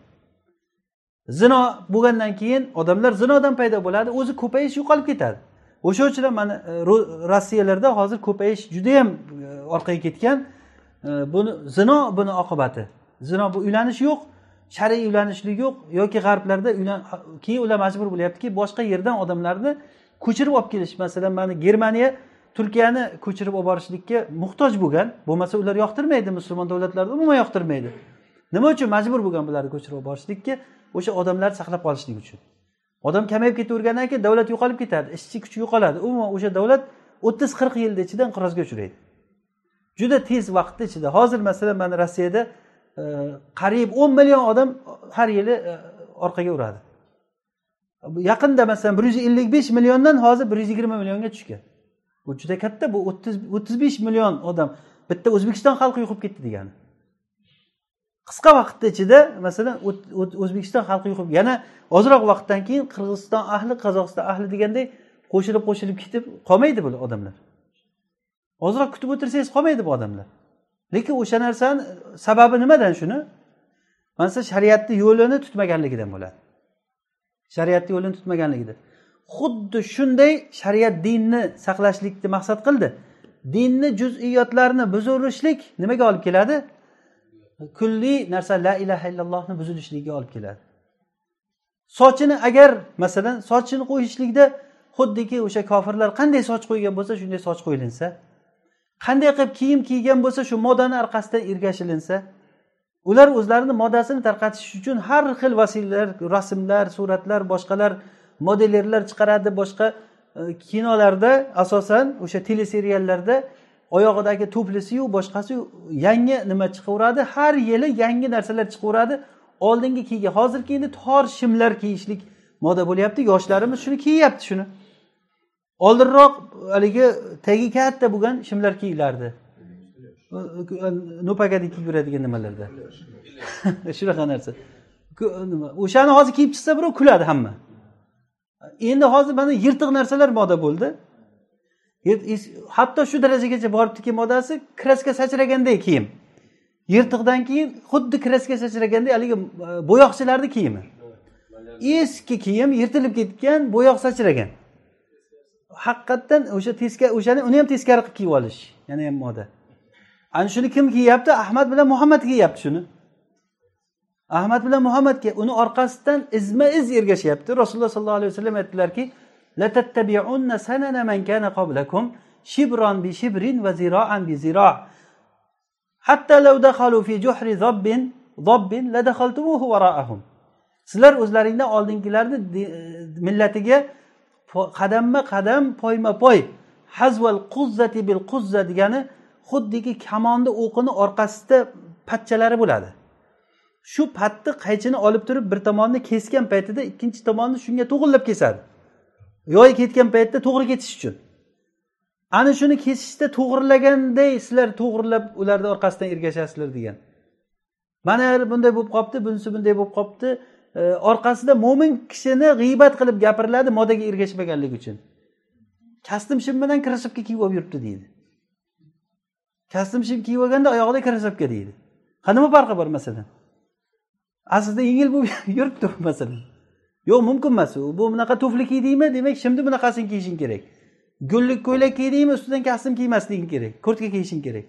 Zino 1.28 1.60
bo'lgandan 1.88 2.36
keyin 2.40 2.70
odamlar 2.74 3.12
zinodan 3.12 3.54
paydo 3.56 3.84
bo'ladi. 3.84 4.10
O'zi 4.10 4.36
ko'payish 4.42 4.76
yo'qolib 4.80 5.06
ketadi. 5.10 5.38
O'sha 5.82 6.04
uchun 6.10 6.22
ham 6.22 6.34
mana 6.34 6.54
e, 6.54 6.72
rossiyalarda 7.32 7.88
hozir 7.96 8.18
ko'payish 8.26 8.62
judayam 8.74 9.08
e, 9.08 9.62
orqaga 9.74 10.00
ketgan. 10.00 10.46
E, 11.04 11.08
buni 11.32 11.50
zino 11.76 12.16
buni 12.16 12.32
oqibati. 12.42 12.88
Zino 13.20 13.54
bu 13.54 13.58
uylanish 13.58 14.00
yo'q 14.00 14.18
shar'iy 14.76 15.06
uylanishlik 15.08 15.58
yo'q. 15.58 15.74
Yoki 15.92 16.18
g'arblarda 16.26 16.70
keyin 17.42 17.62
ular 17.62 17.78
majbur 17.84 18.06
bo'lyaptiki 18.12 18.56
boshqa 18.56 18.82
yerdan 18.82 19.18
odamlarni 19.22 19.76
ko'chirib 20.24 20.52
olib 20.58 20.70
kelish 20.72 20.98
masalan 20.98 21.32
mana 21.32 21.52
germaniya 21.52 22.08
turkiyani 22.56 23.02
ko'chirib 23.24 23.54
olib 23.58 23.68
borishlikka 23.70 24.18
muhtoj 24.42 24.72
bo'lgan. 24.82 25.06
Bo'lmasa 25.28 25.54
ular 25.62 25.76
yoqtirmaydi 25.84 26.30
musulmon 26.38 26.66
davlatlarni 26.70 27.12
umuman 27.16 27.36
yoqtirmaydi. 27.42 27.88
Nima 28.52 28.68
uchun 28.74 28.88
majbur 28.96 29.20
bo'lgan 29.26 29.44
bularni 29.48 29.70
ko'chirib 29.74 29.96
olib 29.98 30.08
borishlikka? 30.10 30.54
O'sha 30.98 31.12
odamlarni 31.20 31.56
saqlab 31.60 31.82
qolishlik 31.86 32.16
uchun. 32.22 32.38
Odam 33.08 33.24
kamayib 33.32 33.56
ketavergandan 33.60 34.06
keyin 34.10 34.22
davlat 34.26 34.48
yo'qolib 34.54 34.78
ketadi 34.82 35.08
ishchi 35.18 35.38
kuchi 35.44 35.58
yo'qoladi. 35.64 35.98
Umuman 36.06 36.28
o'sha 36.36 36.50
davlat 36.58 36.82
o'ttiz 37.28 37.50
qirq 37.60 37.74
yilni 37.82 38.00
ichida 38.06 38.22
inqirozga 38.28 38.62
uchraydi. 38.66 38.96
Juda 40.00 40.18
tez 40.30 40.44
vaqtni 40.58 40.84
ichida. 40.90 41.08
Hozir 41.16 41.40
masalan 41.50 41.76
mana 41.82 41.98
rossiyada 42.02 42.40
e, 43.00 43.04
qariyb 43.60 43.90
o'n 44.02 44.12
million 44.18 44.42
odam 44.50 44.68
har 45.16 45.28
yili 45.38 45.54
e, 45.70 45.72
orqaga 46.26 46.50
uradi. 46.56 46.78
Yaqinda 48.02 48.66
masalan 48.66 48.98
bir 48.98 49.04
yuz 49.04 49.16
ellik 49.16 49.52
besh 49.52 49.70
milliondan 49.70 50.16
hozir 50.22 50.50
bir 50.50 50.56
yuz 50.56 50.68
yigirma 50.68 50.98
millionga 50.98 51.30
tushgan. 51.30 51.60
Bu 52.26 52.38
juda 52.38 52.58
katta 52.58 52.92
bu 52.92 53.08
o'ttiz 53.08 53.36
o'ttiz 53.52 53.80
besh 53.80 54.00
million 54.00 54.34
odam. 54.42 54.76
Bitta 55.10 55.30
o'zbekiston 55.30 55.74
xalqi 55.80 56.00
yo'qolib 56.00 56.22
ketdi 56.22 56.40
degani. 56.46 56.70
Qisqa 58.28 58.50
vaqtni 58.60 58.88
ichida 58.92 59.18
masalan 59.46 59.76
o'zbekiston 60.44 60.82
xalqi 60.90 61.08
yo'qolib 61.12 61.32
yana 61.38 61.54
ozroq 61.90 62.22
vaqtdan 62.30 62.60
keyin 62.68 62.84
qirg'iziston 62.94 63.42
ahli 63.56 63.74
qozog'iston 63.84 64.24
ahli 64.32 64.46
deganday 64.54 64.84
qo'shilib 65.32 65.62
qo'shilib 65.68 65.96
ketib 66.02 66.24
qolmaydi 66.48 66.80
bu 66.84 66.88
odamlar. 67.06 67.34
Ozroq 68.66 68.90
kutib 68.94 69.08
o'tirsangiz 69.14 69.48
qolmaydi 69.54 69.82
bu 69.86 69.90
odamlar. 69.96 70.26
Lekin 70.94 71.14
o'sha 71.22 71.38
narsani 71.46 71.82
sababi 72.26 72.56
nimadan 72.64 72.92
shuni? 73.00 73.18
Mana 74.18 74.42
shariatni 74.52 74.94
yo'lini 75.04 75.36
tutmaganligidan 75.44 76.08
bo'ladi. 76.14 76.36
Shariatni 77.56 77.90
yo'lini 77.96 78.14
tutmaganligida. 78.18 78.74
Xuddi 79.36 79.80
shunday 79.94 80.32
shariat 80.60 80.94
dinni 81.06 81.42
saqlashlikni 81.66 82.28
maqsad 82.36 82.58
qildi. 82.66 82.88
Dinni 83.54 83.88
juz'iyotlarini 84.00 84.84
buzilishlik 84.94 85.60
nimaga 85.82 86.04
olib 86.10 86.22
keladi? 86.26 86.56
Kulli 87.78 88.14
narsa 88.34 88.54
la 88.66 88.74
ilaha 88.84 89.06
illallohni 89.10 89.54
buzilishligiga 89.60 90.12
olib 90.18 90.30
keladi. 90.36 90.60
Sochini 91.98 92.36
agar 92.48 92.70
masalan 93.04 93.36
sochini 93.50 93.84
qo'yishlikda 93.90 94.44
xuddiki 94.98 95.38
o'sha 95.46 95.62
kofirlar 95.72 96.10
qanday 96.20 96.42
soch 96.50 96.64
qo'ygan 96.70 96.94
bo'lsa 96.98 97.12
shunday 97.20 97.40
soch 97.48 97.60
qo'yilinsa 97.66 98.06
qanday 99.06 99.30
qilib 99.36 99.52
kiyim 99.60 99.80
kiygan 99.88 100.18
bo'lsa 100.24 100.40
shu 100.50 100.56
modani 100.66 100.96
orqasidan 101.02 101.42
ergashilinsa 101.52 102.14
ular 103.10 103.28
o'zlarini 103.38 103.74
modasini 103.82 104.22
tarqatish 104.28 104.68
uchun 104.78 104.96
har 105.08 105.24
xil 105.40 105.52
vositalar 105.60 106.08
rasmlar 106.34 106.86
suratlar 106.96 107.40
boshqalar 107.52 107.92
modellerlar 108.48 109.02
chiqaradi. 109.10 109.48
Boshqa 109.60 109.86
e, 109.92 110.58
kinolarda 110.68 111.32
asosan 111.62 112.06
o'sha 112.24 112.40
teleseriallarda 112.48 113.36
oyog'idagi 113.96 114.46
to'plisiyu 114.56 115.04
boshqasiyu 115.16 115.60
yangi 116.06 116.36
nima 116.50 116.66
chiqaveradi? 116.76 117.20
Har 117.34 117.54
yili 117.70 117.88
yangi 118.02 118.28
narsalar 118.34 118.66
chiqaveradi. 118.74 119.14
Oldingi 119.68 120.02
kiygan 120.10 120.32
hozirgi 120.38 120.72
endi 120.78 120.88
tor 121.00 121.24
shimlar 121.38 121.72
kiyishlik 121.82 122.20
moda 122.64 122.82
bo'lyapti. 122.90 123.20
Yoshlarimiz 123.32 123.78
shuni 123.84 123.98
kiyyapti 124.06 124.44
shuni. 124.48 124.64
Oldinroq 125.86 126.34
haligi 126.74 127.06
tagi 127.46 127.68
katta 127.76 128.06
bo'lgan 128.14 128.34
shimlar 128.48 128.72
kiyilardi 128.82 129.28
no'pakadek 130.32 131.74
kiyib 131.74 131.86
yuradigan 131.86 132.22
nimalarda? 132.22 132.66
Shunaqa 133.98 134.28
narsa. 134.28 134.52
O'shani 135.84 136.10
hozir 136.18 136.32
kiyib 136.38 136.50
chiqsa 136.54 136.78
birov 136.78 136.92
kuladi 137.00 137.24
hamma. 137.24 137.54
Endi 138.80 139.04
hozir 139.04 139.34
mana 139.34 139.52
yirtiq 139.52 139.90
narsalar 139.98 140.28
moda 140.28 140.62
bo'ldi. 140.62 140.88
Hatto 142.68 143.06
shu 143.06 143.22
darajagacha 143.22 143.72
boribdiki 143.72 144.12
modasi 144.12 144.60
kraska 144.76 145.14
sachraganday 145.14 145.80
kiyim. 145.80 146.08
Yirtiqdan 146.88 147.44
keyin 147.44 147.68
xuddi 147.90 148.20
kraska 148.20 148.56
sachraganday 148.58 149.12
haligi 149.12 149.32
e, 149.32 149.38
bo'yoqchilarni 149.90 150.48
kiyimi. 150.50 150.82
Eski 151.80 152.38
kiyim 152.38 152.72
yirtilib 152.72 153.14
ketgan 153.14 153.72
bo'yoq 153.72 153.98
sachragan. 154.06 154.48
Haqiqatdan 155.86 156.42
o'sha 156.56 156.72
teskari 156.82 157.12
o'shani 157.18 157.42
uni 157.48 157.56
ham 157.60 157.66
teskari 157.66 158.00
qilib 158.00 158.16
kiyib 158.18 158.32
olish 158.38 158.58
yana 158.88 159.06
ham 159.06 159.14
moda. 159.24 159.44
ana 160.32 160.48
shuni 160.48 160.70
kim 160.70 160.90
kiyyapti 160.90 161.32
ahmad 161.32 161.70
bilan 161.72 161.88
muhammad 161.88 162.22
kiyyapti 162.22 162.60
shuni. 162.60 162.82
Ahmad 164.28 164.64
bilan 164.66 164.82
muhammadga 164.82 165.30
uni 165.36 165.52
orqasidan 165.52 166.26
izma 166.32 166.68
iz 166.68 166.92
ergashyapti. 166.92 167.56
Rasululloh 167.56 167.88
sollallohu 167.88 168.16
alayhi 168.20 168.32
vasallam 168.32 168.56
aytdilarki 168.56 169.12
sanana 170.58 171.04
man 171.04 171.24
kana 171.24 171.48
qoblakum 171.58 172.12
shibron 172.44 173.02
bi 173.04 173.12
shibrin 173.12 173.64
va 173.64 173.72
ziroan 173.72 174.26
bi 174.28 174.36
ziro 174.36 174.70
hatta 175.98 176.44
law 176.44 176.62
dakhalu 176.62 177.02
fi 177.02 177.14
juhri 177.22 177.56
zabbin 177.56 178.14
zabbin 178.38 178.92
la 178.92 179.06
dakhaltumuhu 179.06 179.68
wara'ahum. 179.72 180.20
Sizlar 180.84 181.14
o'zlaringdan 181.22 181.68
oldingilarni 181.76 182.36
millatiga 183.26 183.86
qadamma 184.78 185.20
qadam 185.32 185.74
poyma 185.82 186.18
poy. 186.18 186.38
Hazval 186.98 187.40
quzzati 187.54 188.00
bil 188.08 188.20
quzza 188.30 188.68
degani 188.68 189.00
xuddiki 189.50 189.92
kamonni 190.08 190.50
o'qini 190.64 190.92
orqasida 191.02 191.58
patchalari 192.08 192.56
bo'ladi. 192.62 192.88
Shu 193.92 194.02
patni 194.18 194.52
qaychini 194.64 194.98
olib 195.06 195.22
turib 195.28 195.46
bir 195.52 195.60
tomonni 195.68 196.02
kesgan 196.10 196.44
paytida 196.52 196.82
ikkinchi 196.90 197.20
tomonni 197.28 197.58
shunga 197.64 197.84
to'g'irlab 197.92 198.24
kesadi. 198.30 198.58
Yoyi 199.56 199.74
ketgan 199.80 200.08
paytda 200.16 200.38
to'g'ri 200.46 200.66
ketish 200.70 200.92
uchun. 200.96 201.14
Ana 202.38 202.52
shuni 202.60 202.76
kesishda 202.86 203.26
to'g'irlaganday 203.38 204.30
sizlar 204.46 204.68
to'g'irlab 204.80 205.24
ularni 205.40 205.68
orqasidan 205.74 206.08
ergashasizlar 206.14 206.68
degan. 206.76 206.96
Mana 208.04 208.50
bunday 208.50 208.72
bo'lib 208.76 208.90
qolibdi 208.96 209.18
bunisi 209.26 209.48
bunday 209.54 209.74
bo'lib 209.78 209.92
qolibdi 209.98 210.28
orqasida 211.10 211.54
mo'min 211.64 211.92
kishini 212.12 212.48
g'iybat 212.60 212.94
qilib 213.00 213.16
gapiriladi 213.24 213.70
modaga 213.78 214.04
ergashmaganligi 214.10 214.74
uchun. 214.80 214.96
Kastim 216.08 216.38
shim 216.46 216.56
bilan 216.62 216.78
krossovka 216.86 217.22
kiyib 217.28 217.40
olib 217.44 217.54
yuribdi 217.58 217.78
deydi. 217.86 218.06
Kostyum 219.72 220.02
shim 220.08 220.22
kiyib 220.26 220.40
olganda 220.40 220.70
oyog'ida 220.74 221.00
krossovka 221.06 221.50
deydi. 221.50 221.72
Ha 222.26 222.32
nima 222.32 222.50
farqi 222.50 222.76
bor 222.80 222.86
masalan? 222.96 223.26
Aslida 224.56 224.82
yengil 224.82 225.12
bo'lib 225.14 225.30
yuribdi 225.58 225.86
masalan. 226.08 226.40
Yo'q 227.10 227.22
mumkin 227.28 227.52
emas 227.56 227.76
u. 227.76 227.98
Bu 227.98 228.12
bunaqa 228.12 228.38
tufli 228.42 228.64
kiydingmi 228.70 229.14
demak 229.14 229.36
shimni 229.42 229.66
bunaqasini 229.66 230.08
kiyishing 230.08 230.38
kerak. 230.42 230.62
Gullik 231.20 231.60
ko'ylak 231.68 231.96
kiydingmi 232.00 232.32
ustidan 232.38 232.62
kostyum 232.68 232.94
kiymasliging 233.00 233.48
kerak. 233.54 233.72
Kurtka 233.82 234.08
kiyishing 234.14 234.42
kerak. 234.46 234.66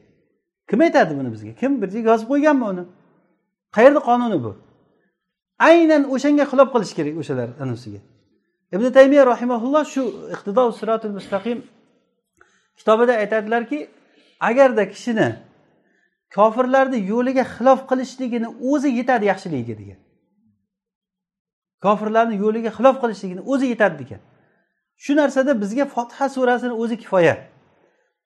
Kim 0.70 0.80
aytadi 0.82 1.18
buni 1.20 1.32
bizga? 1.36 1.52
Kim? 1.62 1.82
Bir 1.82 1.90
joyga 1.94 2.10
yozib 2.12 2.28
qo'yganmi 2.32 2.66
uni? 2.72 2.84
Qayerda 3.76 4.00
qonuni 4.10 4.38
bu? 4.46 4.52
Aynan 5.70 6.04
o'shanga 6.14 6.46
xilof 6.52 6.70
qilish 6.74 6.94
kerak 6.98 7.16
o'shalar 7.22 7.50
anisiga 7.64 8.00
ibn 8.72 8.92
taymiya 8.92 9.26
rahimaulloh 9.26 9.86
shu 9.94 10.04
iqtido 10.36 10.64
siratul 10.80 11.14
mustaqim 11.18 11.58
kitobida 12.80 13.14
aytadilarki 13.24 13.80
agarda 14.40 14.84
kishini 14.90 15.30
kofirlarni 16.36 17.00
yo'liga 17.12 17.44
xilof 17.56 17.80
qilishligini 17.90 18.50
o'zi 18.72 18.90
yetadi 19.00 19.26
yaxshiligiga 19.32 19.76
degan. 19.82 20.00
Kofirlarni 21.86 22.36
yo'liga 22.44 22.72
xilof 22.78 22.96
qilishligini 23.04 23.42
o'zi 23.52 23.66
yetadi 23.74 23.96
degan. 24.02 24.22
Shu 25.04 25.16
narsada 25.16 25.62
bizga 25.62 25.86
fotiha 25.96 26.30
surasini 26.36 26.74
o'zi 26.84 26.98
kifoya. 27.04 27.36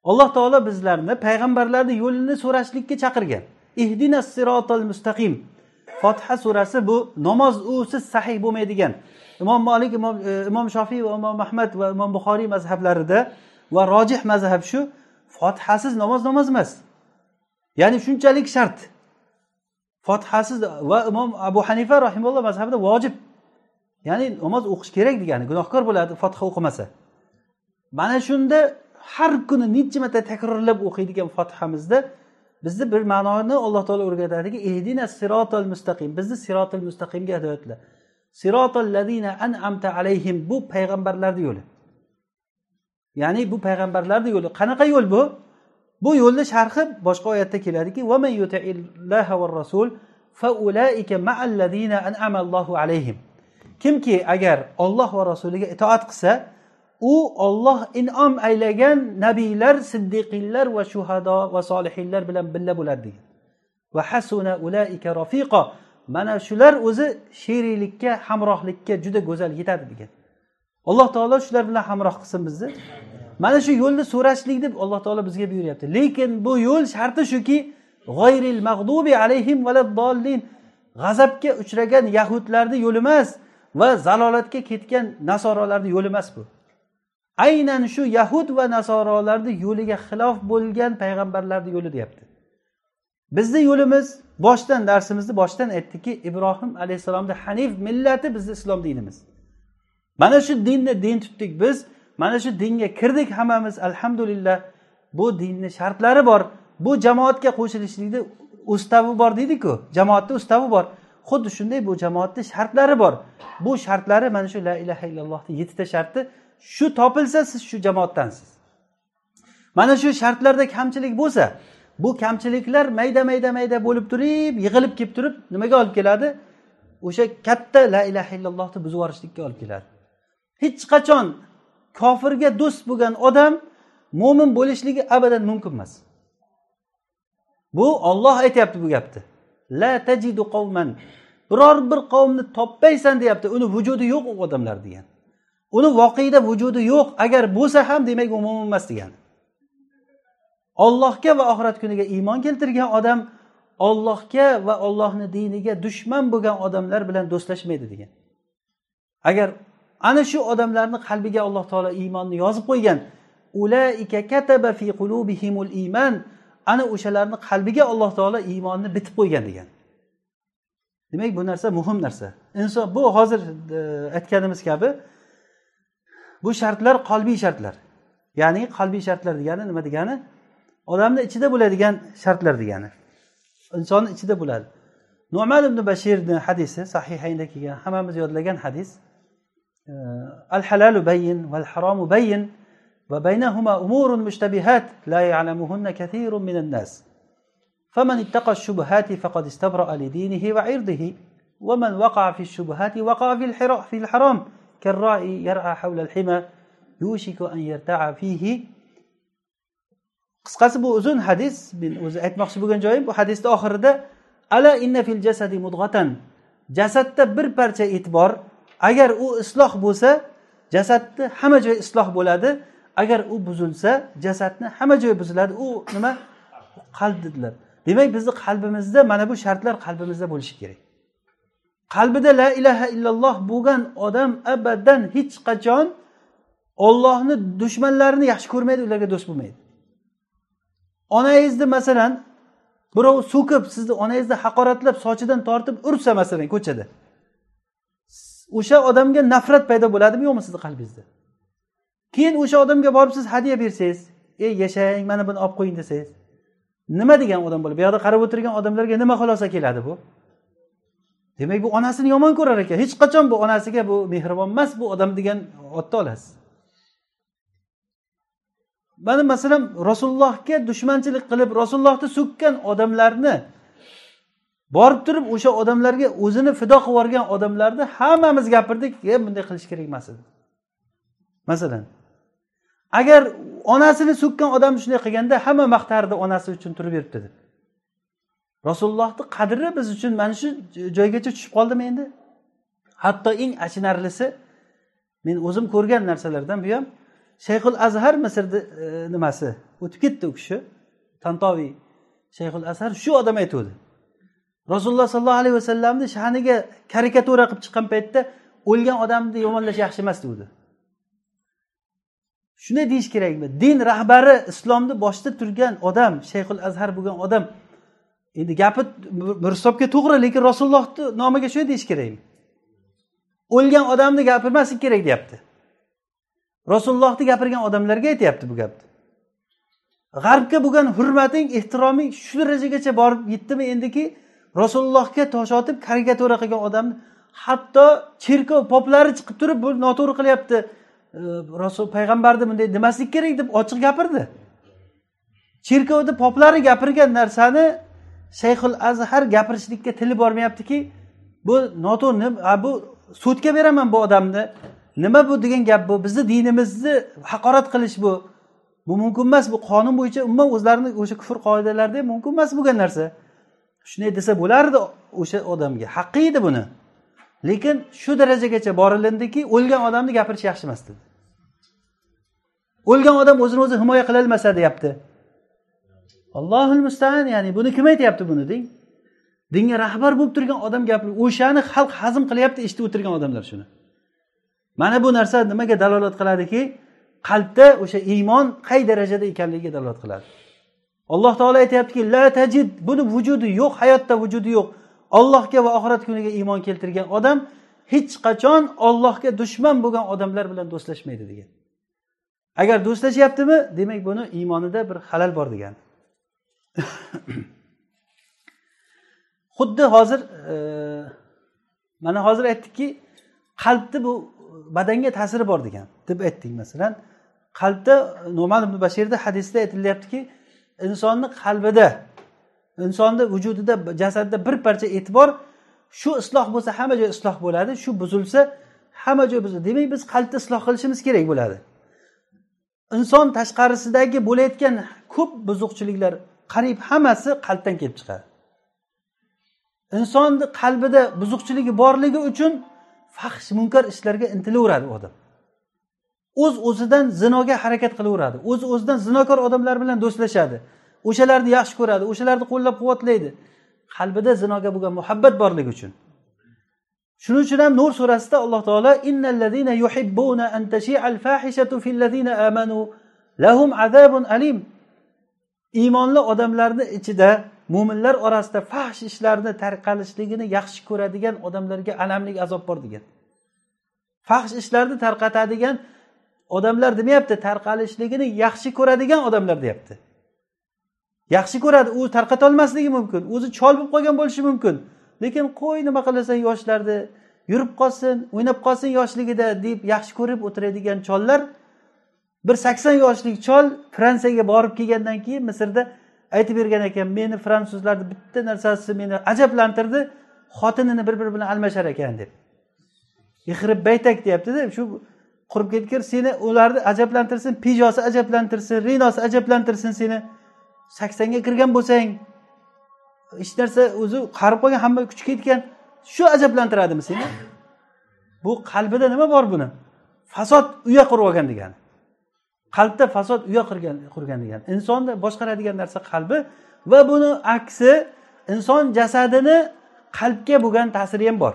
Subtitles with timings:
[0.10, 3.44] Alloh taolo bizlarni payg'ambarlarni yo'lini so'rashlikka chaqirgan.
[3.84, 5.34] Ihdina sirotal mustaqim.
[6.02, 6.98] Fotiha surasi bu
[7.28, 8.94] namoz usiz sahih bo'lmaydigan.
[9.44, 13.20] Imom molik imom e, imom shofiy va imom ahmad va imom buxoriy mazhablarida
[13.76, 14.80] va rojih mazhab shu.
[15.38, 16.70] Fotihasiz namoz namoz emas.
[17.82, 18.78] Ya'ni shunchalik shart.
[20.08, 23.14] Fotihasiz va imom abu hanifa rahimulloh mazhabida vojib.
[24.10, 26.86] Ya'ni namoz o'qish kerak degani gunohkor bo'ladi fotiha o'qimasa.
[28.00, 28.60] Mana shunda
[29.16, 31.98] har kuni necha marta takrorlab o'qiydigan fotihamizda
[32.66, 36.10] bizni bir ma'noni alloh taolo o'rgatadiki ehdina sirotol mustaqim.
[36.18, 37.76] Bizni sirotol mustaqimga hidoyatla
[38.42, 41.62] sirotol ladina an'amta alayhim bu payg'ambarlarni yo'li.
[43.16, 44.50] Ya'ni bu payg'ambarlarni yo'li.
[44.60, 45.22] Qanaqa yo'l bu?
[46.02, 48.02] Bu yo'lni sharhi boshqa oyatda keladiki
[49.60, 49.88] rasul
[53.84, 56.32] kimki agar olloh va rasuliga itoat qilsa
[57.02, 57.16] u
[57.48, 63.24] olloh inom aylagan nabiylar siddiqiylar va shuhado va solihinlar bilan birga bo'ladi degan.
[63.96, 65.62] Va hasuna ulaika rafiqo
[66.08, 67.08] mana shular o'zi
[67.44, 70.10] sheriklikka hamrohlikka juda go'zal yetadi degan.
[70.90, 72.70] Alloh taolo shular bilan hamroh qilsin bizni.
[73.40, 75.86] Mana shu yo'lni so'rashlik deb alloh taolo bizga buyuryapti.
[75.94, 77.58] Lekin bu yo'l sharti shuki
[78.18, 80.40] g'oyril mag'dubi alayhim valaddolin
[81.02, 83.30] g'azabga uchragan yahudlarni yo'li emas
[83.80, 86.42] va zalolatga ketgan nasorolarni yo'li emas bu.
[87.38, 92.24] Aynan shu yahud va nasorolarni yo'liga xilof bo'lgan payg'ambarlarni yo'li deyapti.
[93.38, 94.06] Bizni yo'limiz
[94.46, 99.18] boshdan darsimizni boshdan aytdikki ibrohim alayhissalomni hanif millati bizni islom dinimiz.
[100.18, 101.86] Mana shu dinni din tutdik biz
[102.18, 104.62] mana shu dinga kirdik hammamiz alhamdulillah.
[105.14, 106.42] Bu dinni shartlari bor.
[106.80, 108.20] Bu jamoatga qo'shilishlikni
[108.66, 110.86] ustavi bor deydiku jamoatni ustavi bor.
[111.30, 113.14] Xuddi shunday bu jamoatni shartlari bor.
[113.60, 116.28] Bu shartlari mana shu la ilaha illallohni yettita sharti.
[116.60, 118.48] Shu topilsa siz shu jamoatdansiz.
[119.76, 121.54] Mana shu shartlarda kamchilik bo'lsa
[122.00, 126.28] bu kamchiliklar mayda mayda mayda bo'lib turib yig'ilib kelib turib nimaga olib keladi?
[127.02, 129.93] O'sha katta la ilaha illallohni buzib yuborishlikka olib keladi.
[130.62, 131.26] Hech qachon
[132.00, 133.54] kofirga do'st bo'lgan odam
[134.22, 135.92] mo'min bo'lishligi abadan mumkin emas.
[137.74, 139.22] Bu olloh aytyapti bu gapni.
[139.82, 140.90] La tajidu qavman.
[141.52, 143.48] Biror bir qavmni topmaysan deyapti.
[143.56, 145.06] Uni vujudi yo'q u odamlar degan.
[145.78, 147.08] Uni voqeda vujudi yo'q.
[147.18, 149.18] Agar bo'lsa ham demak u mo'min emas degani
[150.76, 153.20] ollohga va oxirat kuniga iymon keltirgan odam
[153.80, 158.10] ollohga va ollohni diniga dushman bo'lgan odamlar bilan do'stlashmaydi degan.
[159.30, 159.50] Agar
[160.10, 163.00] ana shu odamlarni qalbiga alloh taolo iymonni yozib qo'ygan.
[163.64, 166.14] Ulaika kataba fi qulubihimul iymon
[166.72, 169.68] ana o'shalarni qalbiga alloh taolo iymonni bitib qo'ygan degan.
[171.12, 172.28] Demak bu narsa muhim narsa.
[172.62, 173.42] Inson bu hozir
[173.78, 173.80] e,
[174.18, 174.90] aytganimiz kabi
[176.44, 177.76] bu shartlar qalbiy shartlar.
[178.42, 180.16] Ya'ni qalbiy shartlar degani nima degani?
[180.94, 182.90] Odamni ichida bo'ladigan shartlar degani.
[183.78, 184.66] Insonni ichida bo'ladi.
[185.36, 188.90] Nu'man ibn bashirni hadisi sahihaynda kelgan hammamiz yodlagan hadis.
[189.90, 192.52] آه، الحلال بين والحرام بين
[193.10, 197.06] وبينهما أمور مشتبهات لا يعلمهن كثير من الناس.
[197.92, 201.14] فمن اتقى الشبهات فقد استبرأ لدينه وعرضه
[201.60, 203.36] ومن وقع في الشبهات وقع
[203.82, 204.46] في الحرام
[204.82, 206.46] كالراعي يرعى حول الحمى
[207.02, 208.64] يوشك أن يرتع فيه.
[210.46, 214.06] قصة بو أزون حديث من أزعيت مقصب جايب وحديث آخر ده
[214.54, 216.16] ألا إن في الجسد مضغة
[216.70, 218.44] جسد تبر برشا إتبار
[218.90, 220.10] agar u isloh bo'lsa
[220.76, 222.50] jasadni hamma joyi isloh bo'ladi.
[223.02, 223.92] Agar u buzilsa
[224.26, 225.54] jasadni hamma joyi buziladi.
[225.66, 226.12] U nima?
[227.00, 227.54] Qalb dedilar.
[227.88, 230.80] Demak bizni qalbimizda mana bu shartlar qalbimizda bo'lishi kerak.
[231.96, 235.86] Qalbida la ilaha illalloh bo'lgan odam abadan hech qachon
[236.88, 239.56] ollohni dushmanlarini yaxshi ko'rmaydi ularga do'st bo'lmaydi.
[241.18, 242.12] Onangizni masalan
[242.96, 246.84] birov so'kib sizni onangizni haqoratlab sochidan tortib ursa masalan ko'chada.
[248.60, 251.04] O'sha odamga nafrat paydo bo'ladimi yo'qmi sizni qalbingizda?
[252.16, 254.00] Keyin o'sha odamga borib siz hadya bersangiz
[254.46, 256.10] ey yashang mana buni olib qo'ying desangiz
[257.00, 259.94] nima degan odam bo'ladi bu yoqda qarab o'tirgan odamlarga nima xulosa keladi bu?
[261.40, 262.78] Demak bu onasini yomon ko'rar ekan.
[262.84, 265.40] Hech qachon bu onasiga bu mehribon emas bu odam degan
[265.80, 266.30] otni olasiz.
[269.08, 273.36] Mana masalan rasulullohga dushmanchilik qilib rasulullohni so'kkan odamlarni
[274.76, 279.86] borib turib o'sha odamlarga o'zini fido qilib yuborgan odamlarni hammamiz gapirdik e bunday qilish kerak
[279.92, 280.22] emas edi.
[281.52, 281.84] Masalan
[283.00, 283.22] agar
[283.74, 287.34] onasini so'kkan odam shunday qilganda hamma maqtardi onasi uchun turib yuribdi deb.
[288.70, 290.48] Rasulullohni qadri biz uchun mana shu
[290.98, 292.06] joygacha tushib qoldimi endi?
[293.04, 294.26] Hatto eng achinarlisi
[295.26, 296.86] men o'zim ko'rgan narsalardan bu ham
[297.48, 299.50] shayxul azhar misrni e, nimasi?
[299.84, 300.58] O'tib ketdi u kishi.
[301.24, 301.72] Tantoviy
[302.38, 303.72] shayxul azhar shu odam aytuvdi.
[304.70, 306.56] Rasululloh sollallohu alayhi vasallamni sha'niga
[306.94, 308.20] karikatura qilib chiqqan paytda
[308.72, 310.48] o'lgan odamni yomonlash yaxshi emas degandi
[312.64, 313.62] shunday deyish kerakmi?
[313.62, 317.44] Din rahbari islomni boshida turgan odam shayxul azhar bo'lgan odam
[318.36, 318.82] endi gapi
[319.44, 322.20] bir hisobga to'g'ri lekin rasulullohni nomiga shunday deyish kerakmi?
[323.58, 325.36] O'lgan odamni gapirmaslik kerak deyapti.
[326.74, 328.84] Rasulullohni gapirgan odamlarga aytyapti bu gapni.
[330.26, 334.06] G'arbga bo'lgan hurmating ehtiroming shu darajagacha borib yetdimi endiki?
[334.62, 336.96] Rasulullohga tosh otib karikatura qilgan odamni
[337.46, 337.86] hatto
[338.24, 340.58] cherkov poplari chiqib turib bu noto'g'ri qilyapti.
[341.64, 344.22] Rasul payg'ambarni bunday demaslik kerak deb ochiq gapirdi.
[345.68, 347.66] Cherkovni poplari gapirgan narsani
[348.42, 350.78] shayxul azhar gapirishlikka tili bormayaptiki
[351.48, 352.28] bu noto'g'ri
[352.64, 352.72] bu
[353.24, 354.44] sudga beraman bu odamni.
[354.98, 356.04] Nima bu degan gap bu?
[356.04, 358.14] Bizni dinimizni haqorat qilish bu.
[358.88, 363.12] Bu mumkin emas bu qonun bo'yicha umuman o'zlarini o'sha kufr qoidalarida mumkin emas bo'lgan narsa.
[363.90, 364.80] Shunday desa bo'lardi
[365.22, 365.88] o'sha odamga.
[365.98, 366.64] Haqqi edi buni.
[367.50, 371.02] Lekin shu darajagacha borilindiki o'lgan odamni gapirish yaxshi emas dedi.
[372.92, 374.90] O'lgan odam o'zini o'zi himoya qilolmasa deyapti.
[376.40, 378.64] Allohul mustaan ya'ni buni kim aytyapti buni deng?
[379.54, 383.66] Dinga rahbar bo'lib turgan odam gapir o'shani xalq hazm qilyapti eshitib o'tirgan odamlar shuni.
[384.82, 386.62] Mana bu narsa nimaga dalolat qiladiki?
[387.30, 390.26] Qalbda o'sha iymon qay darajada ekanligiga dalolat qiladi.
[391.14, 394.68] Alloh taolo aytyaptiki la tajid buni vujudi yo'q hayotda vujudi yo'q.
[395.20, 397.38] Ollohga va oxirat kuniga iymon keltirgan odam
[397.94, 401.50] hech qachon ollohga dushman bo'lgan odamlar bilan do'stlashmaydi degan.
[402.62, 405.78] Agar do'stlashyaptimi demak buni iymonida bir halal bor degani
[409.58, 410.20] xuddi hozir
[410.54, 410.56] e,
[412.06, 412.88] mana hozir aytdikki
[413.64, 414.14] qalbni bu
[414.78, 415.88] badanga ta'siri bor degan.
[416.08, 416.94] Deb aytdik masalan
[417.62, 417.96] qalbda
[418.40, 420.20] noman ibn bashirda hadisda aytilyaptiki
[420.88, 421.88] insonni qalbida
[422.86, 425.30] insonni vujudida jasadda bir parcha e'tibor
[426.00, 428.40] shu isloh bo'lsa hamma joy isloh bo'ladi shu buzilsa
[429.04, 429.66] hamma joy buziladi.
[429.70, 431.58] Demak biz qalbni isloh qilishimiz kerak bo'ladi.
[432.98, 434.76] Inson tashqarisidagi bo'layotgan
[435.16, 436.14] ko'p buzuqchiliklar
[436.54, 438.24] qariyb hammasi qalbdan kelib chiqadi.
[440.00, 442.52] Insonni qalbida buzuqchiligi borligi uchun
[443.18, 445.14] fahsh munkar ishlarga intilaveradi u odam.
[446.36, 448.38] O'z o'zidan zinoga harakat qilaveradi.
[448.52, 450.58] O'z o'zidan zinokor odamlar bilan do'stlashadi.
[451.10, 453.30] O'shalarni yaxshi ko'radi o'shalarni qo'llab quvvatlaydi.
[453.98, 455.92] Qalbida zinoga bo'lgan muhabbat borligi uchun.
[457.24, 462.78] Shuning uchun ham nur surasida alloh taolo innalladina yuhibbuna an tashi'al fahishatu fillazina amanu
[463.44, 464.58] lahum azabun alim.
[465.82, 467.30] Iymonli odamlarni ichida
[467.74, 473.04] mo'minlar orasida fahsh ishlarni tarqalishligini yaxshi ko'radigan odamlarga alamli azob bor degan.
[474.30, 475.76] Fahsh ishlarni tarqatadigan
[476.58, 479.94] odamlar demayapti tarqalishligini yaxshi ko'radigan odamlar deyapti.
[481.38, 484.76] Yaxshi ko'radi u tarqatolmasligi mumkin o'zi chol bo'lib qolgan bo'lishi mumkin.
[485.24, 486.98] Lekin qo'y nima qilasan yoshlarni
[487.52, 491.42] yurib qolsin o'ynab qolsin yoshligida deb yaxshi ko'rib o'tiradigan chollar
[492.48, 495.82] bir sakson yoshlik chol fransiyaga borib kelgandan keyin misrda
[496.38, 500.00] aytib bergan ekan meni fransuzlarni bitta narsasi meni ajablantirdi
[500.60, 502.30] xotinini bir biri bilan almashar ekan deb.
[503.52, 504.84] Ixrib baytak deyaptida shu
[505.54, 510.18] qurib ketgir seni ularni ajablantirsin pijosi ajablantirsin rinosi ajablantirsin seni.
[511.00, 512.08] Saksonga kirgan bo'lsang
[513.40, 515.60] hech narsa o'zi qarib qolgan hamma kuchi ketgan.
[516.14, 517.26] Shu ajablantiradimi seni?
[518.44, 519.68] Bu qalbida nima bor buni?
[520.34, 521.76] Fasod uya qurib olgan degani.
[522.78, 524.64] Qalbda fasod uya qurgan qurgan degani.
[524.76, 526.38] Insonni boshqaradigan narsa qalbi
[526.92, 527.92] va buni aksi
[528.54, 529.58] inson jasadini
[530.20, 531.54] qalbga bo'lgan ta'siri ham bor.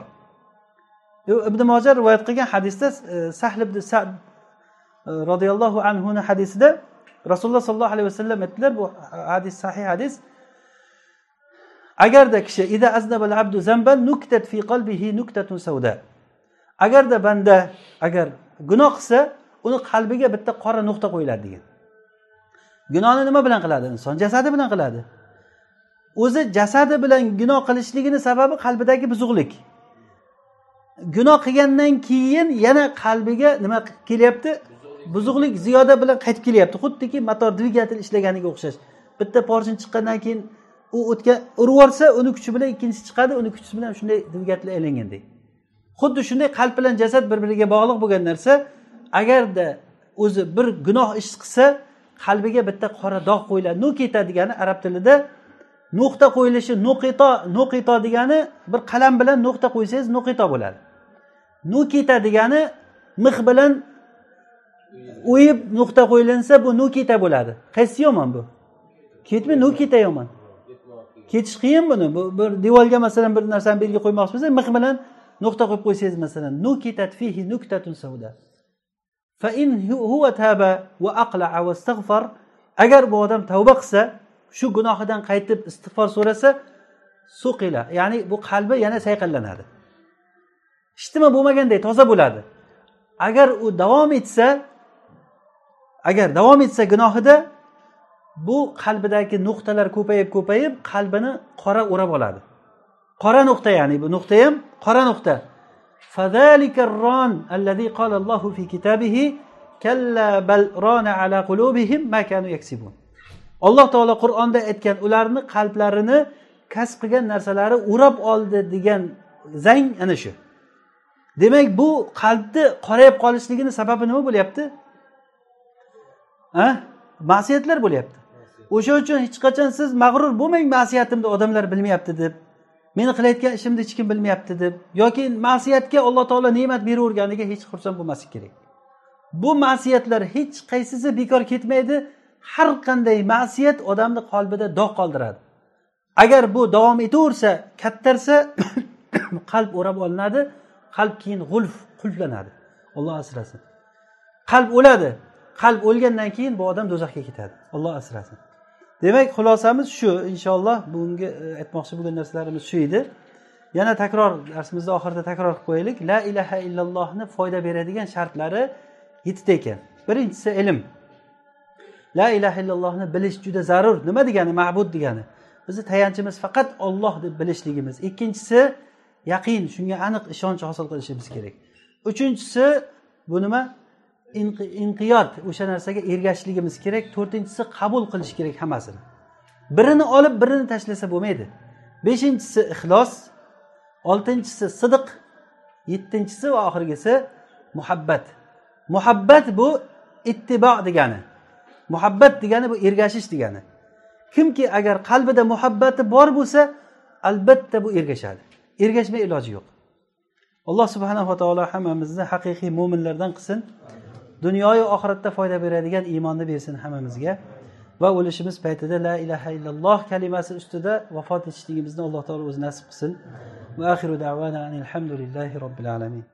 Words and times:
Ibn 1.28 1.60
moja 1.66 1.94
rivoyat 1.96 2.22
qilgan 2.26 2.46
hadisda 2.46 2.86
e, 3.14 3.32
sahl 3.32 3.60
ibn 3.60 3.80
sad 3.80 4.08
e, 4.08 5.10
roziyallohu 5.30 5.78
anhuni 5.80 6.20
hadisida 6.20 6.80
rasululloh 7.28 7.60
sollallohu 7.60 7.92
alayhi 7.94 8.08
vasallam 8.10 8.38
aytdilar 8.42 8.76
bu 8.76 8.84
hadis 9.32 9.54
sahih 9.54 9.84
hadis 9.92 10.20
agarda 11.98 12.44
kishi 12.44 12.62
ida 12.62 12.94
aznabal 12.94 13.32
abdu 13.32 13.60
zamban 13.60 14.06
nuktat 14.06 14.46
fi 14.46 14.58
qalbihi 14.60 15.16
nuktatun 15.16 15.58
savda. 15.58 15.98
Agarda 16.78 17.24
banda 17.24 17.70
agar 18.00 18.28
gunoh 18.60 18.92
qilsa 18.96 19.32
uni 19.66 19.78
qalbiga 19.90 20.32
bitta 20.34 20.52
qora 20.64 20.82
nuqta 20.88 21.06
qo'yiladi 21.14 21.42
degan. 21.46 21.62
Gunohni 22.94 23.22
nima 23.28 23.40
bilan 23.46 23.60
qiladi? 23.64 23.86
Inson 23.94 24.14
jasadi 24.22 24.48
bilan 24.54 24.68
qiladi. 24.72 25.00
O'zi 26.22 26.40
jasadi 26.58 26.94
bilan 27.02 27.22
gunoh 27.40 27.60
qilishligini 27.68 28.18
sababi 28.28 28.54
qalbidagi 28.64 29.06
buzuqlik. 29.12 29.52
Gunoh 31.02 31.42
qilgandan 31.46 32.00
keyin 32.00 32.48
yana 32.50 32.94
qalbiga 32.94 33.58
nima 33.62 33.84
kelyapti? 34.06 34.60
Buzuqlik 35.14 35.58
ziyoda 35.58 36.02
bilan 36.02 36.18
qaytib 36.18 36.44
kelyapti. 36.44 36.78
Xuddiki 36.78 37.20
motor 37.20 37.58
dvigatel 37.58 37.98
ishlaganiga 37.98 38.48
o'xshash. 38.48 38.76
Bitta 39.20 39.46
porsin 39.46 39.76
chiqqandan 39.76 40.18
keyin 40.24 40.40
u 40.92 40.98
o'tgan 41.12 41.38
urib 41.56 41.72
yuborsa 41.72 42.12
uni 42.12 42.30
kuchi 42.36 42.54
bilan 42.54 42.68
ikkinchisi 42.74 43.02
chiqadi 43.08 43.32
uni 43.40 43.50
kuchi 43.54 43.76
bilan 43.76 43.92
shunday 43.98 44.18
dvigatel 44.34 44.68
aylangandek 44.76 45.22
xuddi 46.00 46.20
shunday 46.28 46.48
qalb 46.58 46.74
bilan 46.78 46.94
jasad 47.02 47.24
bir 47.30 47.38
biriga 47.42 47.66
bog'liq 47.74 47.98
bo'lgan 48.02 48.22
narsa 48.30 48.52
agarda 49.20 49.66
o'zi 50.24 50.42
bir 50.56 50.66
gunoh 50.86 51.10
ish 51.20 51.32
qilsa 51.42 51.64
qalbiga 52.24 52.62
bitta 52.68 52.86
qora 53.00 53.18
dog' 53.30 53.44
qo'yiladi. 53.50 53.78
Nukita 53.84 54.20
degani 54.28 54.52
arab 54.62 54.78
tilida 54.84 55.14
nuqta 56.00 56.26
qo'yilishi 56.36 56.74
nuqito 56.86 57.30
nuqito 57.56 57.94
degani 58.06 58.38
bir 58.72 58.80
qalam 58.90 59.14
bilan 59.20 59.38
nuqta 59.46 59.68
qo'ysangiz 59.76 60.08
nuqito 60.16 60.44
bo'ladi. 60.52 60.78
Nukita 61.64 62.24
degani 62.24 62.68
mix 63.16 63.36
bilan 63.46 63.72
o'yib 65.32 65.58
nuqta 65.78 66.02
qo'yilinsa 66.10 66.64
bu 66.64 66.78
nukita 66.78 67.20
bo'ladi. 67.20 67.52
Qaysi 67.76 68.02
yomon 68.02 68.28
bu? 68.34 68.42
Ketmi 69.24 69.60
nukita 69.60 69.98
yomon. 70.06 70.28
Ketish 71.30 71.56
qiyin 71.62 71.90
buni. 71.90 72.14
Bu 72.14 72.38
bir 72.38 72.50
devorga 72.62 72.98
masalan 72.98 73.36
bir 73.36 73.44
narsani 73.50 73.80
belgi 73.80 73.98
qo'ymoqchi 74.04 74.34
bo'lsak 74.34 74.50
mix 74.58 74.68
bilan 74.76 74.94
nuqta 75.44 75.64
qo'yib 75.70 75.82
qo'ysangiz 75.86 76.16
masalan 76.24 76.52
nukitat 76.64 77.12
fihi 77.20 77.42
nuktatun 77.52 77.94
savda 78.02 78.30
agar 82.84 83.02
bu 83.10 83.16
odam 83.24 83.42
tavba 83.46 83.74
qilsa 83.80 84.00
shu 84.58 84.66
gunohidan 84.76 85.20
qaytib 85.28 85.60
istig'for 85.70 86.08
so'rasa 86.16 86.48
suqila. 87.42 87.82
Ya'ni 87.98 88.18
bu 88.30 88.36
qalbi 88.48 88.74
yana 88.84 88.98
sayqallanadi. 89.06 89.62
ishtima 91.00 91.28
bo'lmaganday 91.34 91.80
toza 91.86 92.04
bo'ladi. 92.10 92.40
Agar 93.26 93.48
u 93.64 93.78
davom 93.78 94.10
etsa 94.18 94.46
agar 96.10 96.28
davom 96.38 96.60
etsa 96.66 96.82
gunohida 96.92 97.34
bu 98.46 98.58
qalbidagi 98.84 99.36
nuqtalar 99.48 99.88
ko'payib 99.96 100.28
ko'payib 100.36 100.72
qalbini 100.90 101.32
qora 101.62 101.82
o'rab 101.92 102.10
oladi. 102.16 102.40
Qora 103.22 103.42
nuqta 103.50 103.70
ya'ni 103.78 103.96
bu 104.02 104.08
nuqta 104.14 104.34
ham 104.42 104.54
qora 104.86 105.02
nuqta. 105.10 105.34
Alloh 113.68 113.86
taolo 113.94 114.14
qur'onda 114.24 114.58
aytgan 114.70 114.96
ularni 115.06 115.40
qalblarini 115.54 116.18
kasb 116.74 116.96
qilgan 117.02 117.24
narsalari 117.32 117.76
o'rab 117.92 118.16
oldi 118.32 118.58
degan 118.74 119.02
zang 119.66 119.86
ana 120.04 120.16
shu. 120.22 120.30
Demak 121.40 121.78
bu 121.78 121.88
qalbni 122.14 122.64
qorayib 122.86 123.16
qolishligini 123.24 123.72
sababi 123.72 124.08
nima 124.08 124.26
bo'lyapti? 124.26 124.62
A 126.54 126.66
ma'siyatlar 127.20 127.82
bo'lyapti. 127.82 128.16
O'sha 128.70 128.92
uchun 129.00 129.18
hech 129.24 129.38
qachon 129.44 129.70
siz 129.78 129.94
mag'rur 130.04 130.32
bo'lmang 130.40 130.66
ma'siyatimni 130.76 131.26
odamlar 131.34 131.64
bilmayapti 131.72 132.18
deb. 132.18 132.32
Meni 132.98 133.12
qilayotgan 133.18 133.52
ishimni 133.58 133.80
hech 133.84 133.94
kim 133.96 134.06
bilmayapti 134.10 134.60
deb. 134.60 134.74
Yoki 135.02 135.24
ma'siyatga 135.46 136.00
alloh 136.08 136.24
taolo 136.30 136.50
ne'mat 136.58 136.82
beraverganiga 136.88 137.44
hech 137.52 137.64
xursand 137.70 137.96
bo'lmaslik 137.98 138.30
kerak. 138.34 138.52
Bu 139.32 139.50
ma'siyatlar 139.64 140.22
hech 140.34 140.54
qaysisi 140.70 141.16
bekor 141.16 141.42
ketmaydi. 141.52 141.96
Har 142.52 142.68
qanday 142.86 143.18
ma'siyat 143.34 143.78
odamni 143.90 144.22
qalbida 144.32 144.66
dog' 144.78 144.94
qoldiradi. 144.98 145.38
Agar 146.22 146.54
bu 146.54 146.72
davom 146.72 147.00
etaversa 147.06 147.50
kattarsa 147.82 148.36
qalb 149.52 149.70
o'rab 149.78 149.96
olinadi. 150.06 150.40
Qalb 150.98 151.14
keyin 151.22 151.40
g'ulf 151.52 151.74
qulflanadi. 152.02 152.50
Olloh 152.98 153.14
asrasin. 153.22 153.60
Qalb 154.52 154.70
o'ladi. 154.78 155.10
Qalb 155.62 155.80
o'lgandan 155.88 156.30
keyin 156.36 156.54
bu 156.58 156.64
odam 156.70 156.86
do'zaxga 156.92 157.22
ketadi. 157.28 157.54
Olloh 157.76 157.94
asrasin. 158.00 158.38
Demak 159.02 159.28
xulosamiz 159.36 159.88
shu. 159.98 160.10
Inshaalloh 160.32 160.78
bugungi 160.92 161.28
e, 161.42 161.46
aytmoqchi 161.62 161.92
bo'lgan 161.98 162.14
narsalarimiz 162.20 162.64
shu 162.70 162.76
edi. 162.86 163.00
Yana 163.78 163.92
takror 164.02 164.30
darsimizni 164.54 164.92
oxirida 164.98 165.22
takror 165.30 165.52
qilib 165.52 165.66
qo'yaylik. 165.68 165.96
La 166.10 166.18
ilaha 166.30 166.56
illallohni 166.66 167.24
foyda 167.36 167.58
beradigan 167.66 168.06
shartlari 168.14 168.62
yettita 169.28 169.52
ekan. 169.58 169.78
Birinchisi 170.08 170.50
ilm. 170.60 170.78
La 172.18 172.26
ilaha 172.38 172.60
illallohni 172.62 173.14
bilish 173.14 173.36
juda 173.44 173.62
zarur. 173.70 173.96
Nima 174.08 174.22
degani? 174.28 174.52
Ma'bud 174.60 174.88
degani. 174.96 175.22
Bizni 175.68 175.82
tayanchimiz 175.90 176.36
faqat 176.44 176.68
olloh 176.86 177.14
deb 177.22 177.34
bilishligimiz. 177.40 177.96
Ikkinchisi 178.08 178.60
yaqin 179.26 179.62
shunga 179.74 179.96
aniq 180.06 180.24
ishonch 180.34 180.62
hosil 180.68 180.86
qilishimiz 180.90 181.28
kerak. 181.34 181.54
Uchinchisi 182.04 182.84
bu 183.28 183.42
nima? 183.42 183.74
Inqiyot 184.84 185.32
o'sha 185.48 185.64
narsaga 185.72 186.00
ergashishligimiz 186.12 186.74
kerak. 186.84 187.04
To'rtinchisi 187.16 187.62
qabul 187.78 188.04
qilish 188.12 188.32
kerak 188.38 188.56
hammasini. 188.62 189.00
Birini 189.70 190.04
olib 190.16 190.34
birini 190.42 190.66
tashlasa 190.72 191.06
bo'lmaydi. 191.12 191.44
Beshinchisi 192.06 192.60
ixlos. 192.74 193.12
Oltinchisi 194.10 194.66
sidiq. 194.80 195.06
Yettinchisi 195.92 196.46
va 196.54 196.60
oxirgisi 196.68 197.12
muhabbat. 197.74 198.24
Muhabbat 198.88 199.46
bu 199.58 199.68
ittibo 200.24 200.72
degani. 200.84 201.20
Muhabbat 201.88 202.42
degani 202.42 202.70
bu 202.70 202.76
ergashish 202.76 203.30
degani. 203.32 203.60
Kimki 204.34 204.72
agar 204.78 204.96
qalbida 205.10 205.44
muhabbati 205.44 206.10
bor 206.10 206.28
bo'lsa 206.36 206.60
albatta 207.22 207.84
bu 207.84 207.92
ergashadi. 207.92 208.47
Ergashmay 208.84 209.22
iloji 209.26 209.50
yo'q. 209.56 209.66
Alloh 210.70 210.88
subhanava 210.94 211.34
taolo 211.42 211.62
hammamizni 211.72 212.24
haqiqiy 212.32 212.70
mo'minlardan 212.78 213.30
qilsin. 213.36 213.60
Dunyoyu 214.44 214.84
oxiratda 214.94 215.30
foyda 215.36 215.56
beradigan 215.64 216.04
iymonni 216.12 216.44
bersin 216.50 216.74
hammamizga. 216.82 217.32
Va 218.02 218.08
o'lishimiz 218.18 218.56
paytida 218.64 218.96
la 219.06 219.14
ilaha 219.24 219.50
illalloh 219.56 219.98
kalimasi 220.10 220.52
ustida 220.60 220.92
vafot 221.16 221.42
etishligimizni 221.50 222.02
alloh 222.06 222.22
taolo 222.28 222.44
o'zi 222.50 222.60
nasib 222.66 222.84
qilsin. 222.90 223.12
Va 223.78 223.86
axiru 223.94 224.16
davana 224.26 224.60
alhamdulillahi 224.82 225.54
robbil 225.64 225.88
alamin. 225.96 226.24